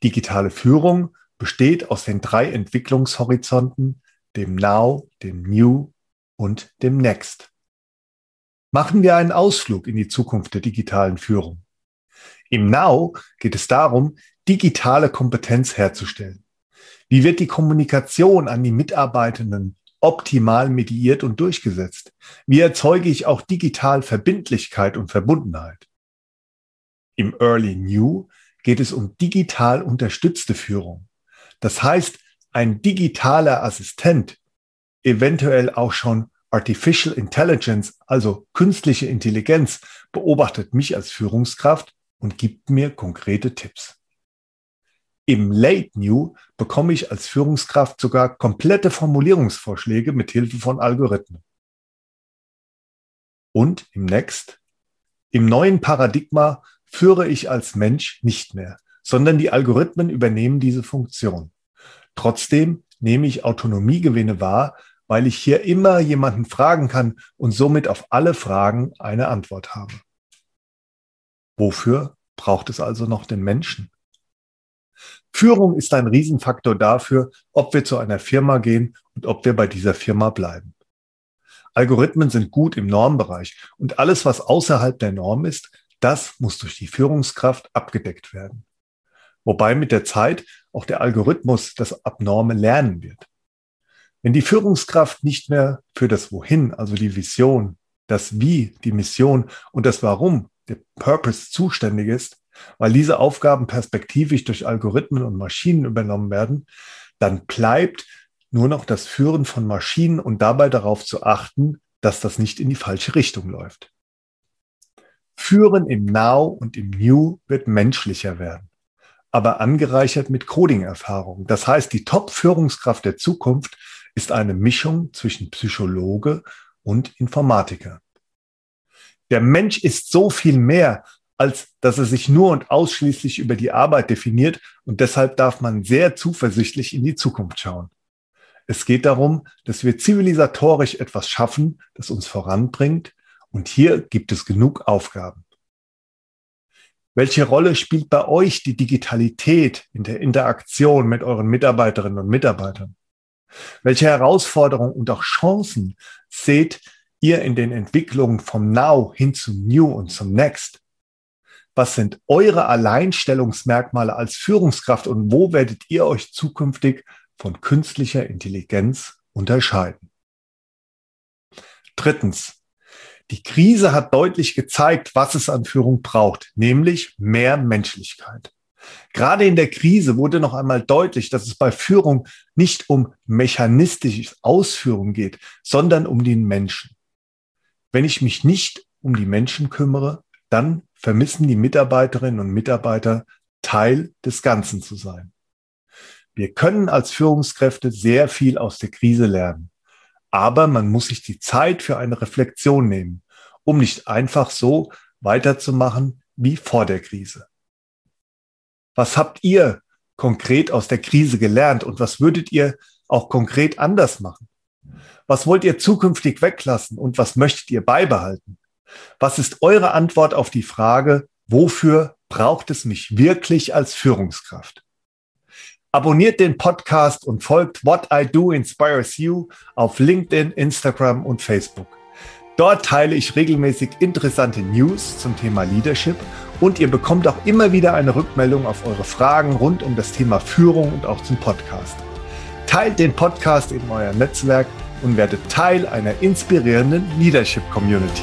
[0.02, 4.02] Digitale Führung besteht aus den drei Entwicklungshorizonten,
[4.36, 5.92] dem Now, dem New
[6.36, 7.52] und dem Next.
[8.72, 11.62] Machen wir einen Ausflug in die Zukunft der digitalen Führung.
[12.50, 14.16] Im Now geht es darum,
[14.48, 16.44] digitale Kompetenz herzustellen.
[17.08, 22.12] Wie wird die Kommunikation an die Mitarbeitenden optimal mediiert und durchgesetzt?
[22.46, 25.88] Wie erzeuge ich auch digital Verbindlichkeit und Verbundenheit?
[27.16, 28.28] Im Early New
[28.62, 31.08] geht es um digital unterstützte Führung.
[31.60, 32.18] Das heißt,
[32.50, 34.38] ein digitaler Assistent
[35.02, 39.80] eventuell auch schon Artificial Intelligence, also künstliche Intelligenz,
[40.12, 44.01] beobachtet mich als Führungskraft und gibt mir konkrete Tipps.
[45.24, 51.42] Im Late New bekomme ich als Führungskraft sogar komplette Formulierungsvorschläge mit Hilfe von Algorithmen.
[53.52, 54.60] Und im Next,
[55.30, 61.52] im neuen Paradigma führe ich als Mensch nicht mehr, sondern die Algorithmen übernehmen diese Funktion.
[62.16, 64.76] Trotzdem nehme ich Autonomiegewinne wahr,
[65.06, 69.94] weil ich hier immer jemanden fragen kann und somit auf alle Fragen eine Antwort habe.
[71.56, 73.91] Wofür braucht es also noch den Menschen?
[75.32, 79.66] Führung ist ein Riesenfaktor dafür, ob wir zu einer Firma gehen und ob wir bei
[79.66, 80.74] dieser Firma bleiben.
[81.74, 86.76] Algorithmen sind gut im Normbereich und alles, was außerhalb der Norm ist, das muss durch
[86.76, 88.64] die Führungskraft abgedeckt werden.
[89.44, 93.26] Wobei mit der Zeit auch der Algorithmus das Abnorme lernen wird.
[94.22, 97.76] Wenn die Führungskraft nicht mehr für das Wohin, also die Vision,
[98.06, 102.41] das Wie, die Mission und das Warum, der Purpose zuständig ist,
[102.78, 106.66] weil diese Aufgaben perspektivisch durch Algorithmen und Maschinen übernommen werden,
[107.18, 108.06] dann bleibt
[108.50, 112.68] nur noch das Führen von Maschinen und dabei darauf zu achten, dass das nicht in
[112.68, 113.92] die falsche Richtung läuft.
[115.36, 118.68] Führen im Now und im New wird menschlicher werden,
[119.30, 121.46] aber angereichert mit Coding-Erfahrung.
[121.46, 123.78] Das heißt, die Top-Führungskraft der Zukunft
[124.14, 126.42] ist eine Mischung zwischen Psychologe
[126.82, 128.00] und Informatiker.
[129.30, 131.04] Der Mensch ist so viel mehr,
[131.42, 135.82] als dass er sich nur und ausschließlich über die Arbeit definiert und deshalb darf man
[135.82, 137.90] sehr zuversichtlich in die Zukunft schauen.
[138.68, 143.12] Es geht darum, dass wir zivilisatorisch etwas schaffen, das uns voranbringt
[143.50, 145.44] und hier gibt es genug Aufgaben.
[147.16, 152.94] Welche Rolle spielt bei euch die Digitalität in der Interaktion mit euren Mitarbeiterinnen und Mitarbeitern?
[153.82, 155.96] Welche Herausforderungen und auch Chancen
[156.30, 156.80] seht
[157.18, 160.81] ihr in den Entwicklungen vom Now hin zum New und zum Next?
[161.74, 167.04] Was sind eure Alleinstellungsmerkmale als Führungskraft und wo werdet ihr euch zukünftig
[167.38, 170.10] von künstlicher Intelligenz unterscheiden?
[171.96, 172.58] Drittens.
[173.30, 178.52] Die Krise hat deutlich gezeigt, was es an Führung braucht, nämlich mehr Menschlichkeit.
[179.14, 184.36] Gerade in der Krise wurde noch einmal deutlich, dass es bei Führung nicht um mechanistisches
[184.42, 186.90] Ausführen geht, sondern um den Menschen.
[187.92, 193.26] Wenn ich mich nicht um die Menschen kümmere, dann vermissen die Mitarbeiterinnen und Mitarbeiter
[193.60, 195.32] Teil des Ganzen zu sein.
[196.34, 199.70] Wir können als Führungskräfte sehr viel aus der Krise lernen,
[200.30, 203.22] aber man muss sich die Zeit für eine Reflexion nehmen,
[203.64, 207.46] um nicht einfach so weiterzumachen wie vor der Krise.
[208.94, 209.82] Was habt ihr
[210.16, 212.76] konkret aus der Krise gelernt und was würdet ihr
[213.08, 214.48] auch konkret anders machen?
[215.26, 218.58] Was wollt ihr zukünftig weglassen und was möchtet ihr beibehalten?
[219.18, 224.82] Was ist eure Antwort auf die Frage, wofür braucht es mich wirklich als Führungskraft?
[225.92, 231.88] Abonniert den Podcast und folgt What I Do Inspires You auf LinkedIn, Instagram und Facebook.
[232.56, 236.16] Dort teile ich regelmäßig interessante News zum Thema Leadership
[236.60, 240.38] und ihr bekommt auch immer wieder eine Rückmeldung auf eure Fragen rund um das Thema
[240.38, 241.96] Führung und auch zum Podcast.
[242.66, 244.66] Teilt den Podcast in euer Netzwerk
[245.02, 248.22] und werdet Teil einer inspirierenden Leadership Community.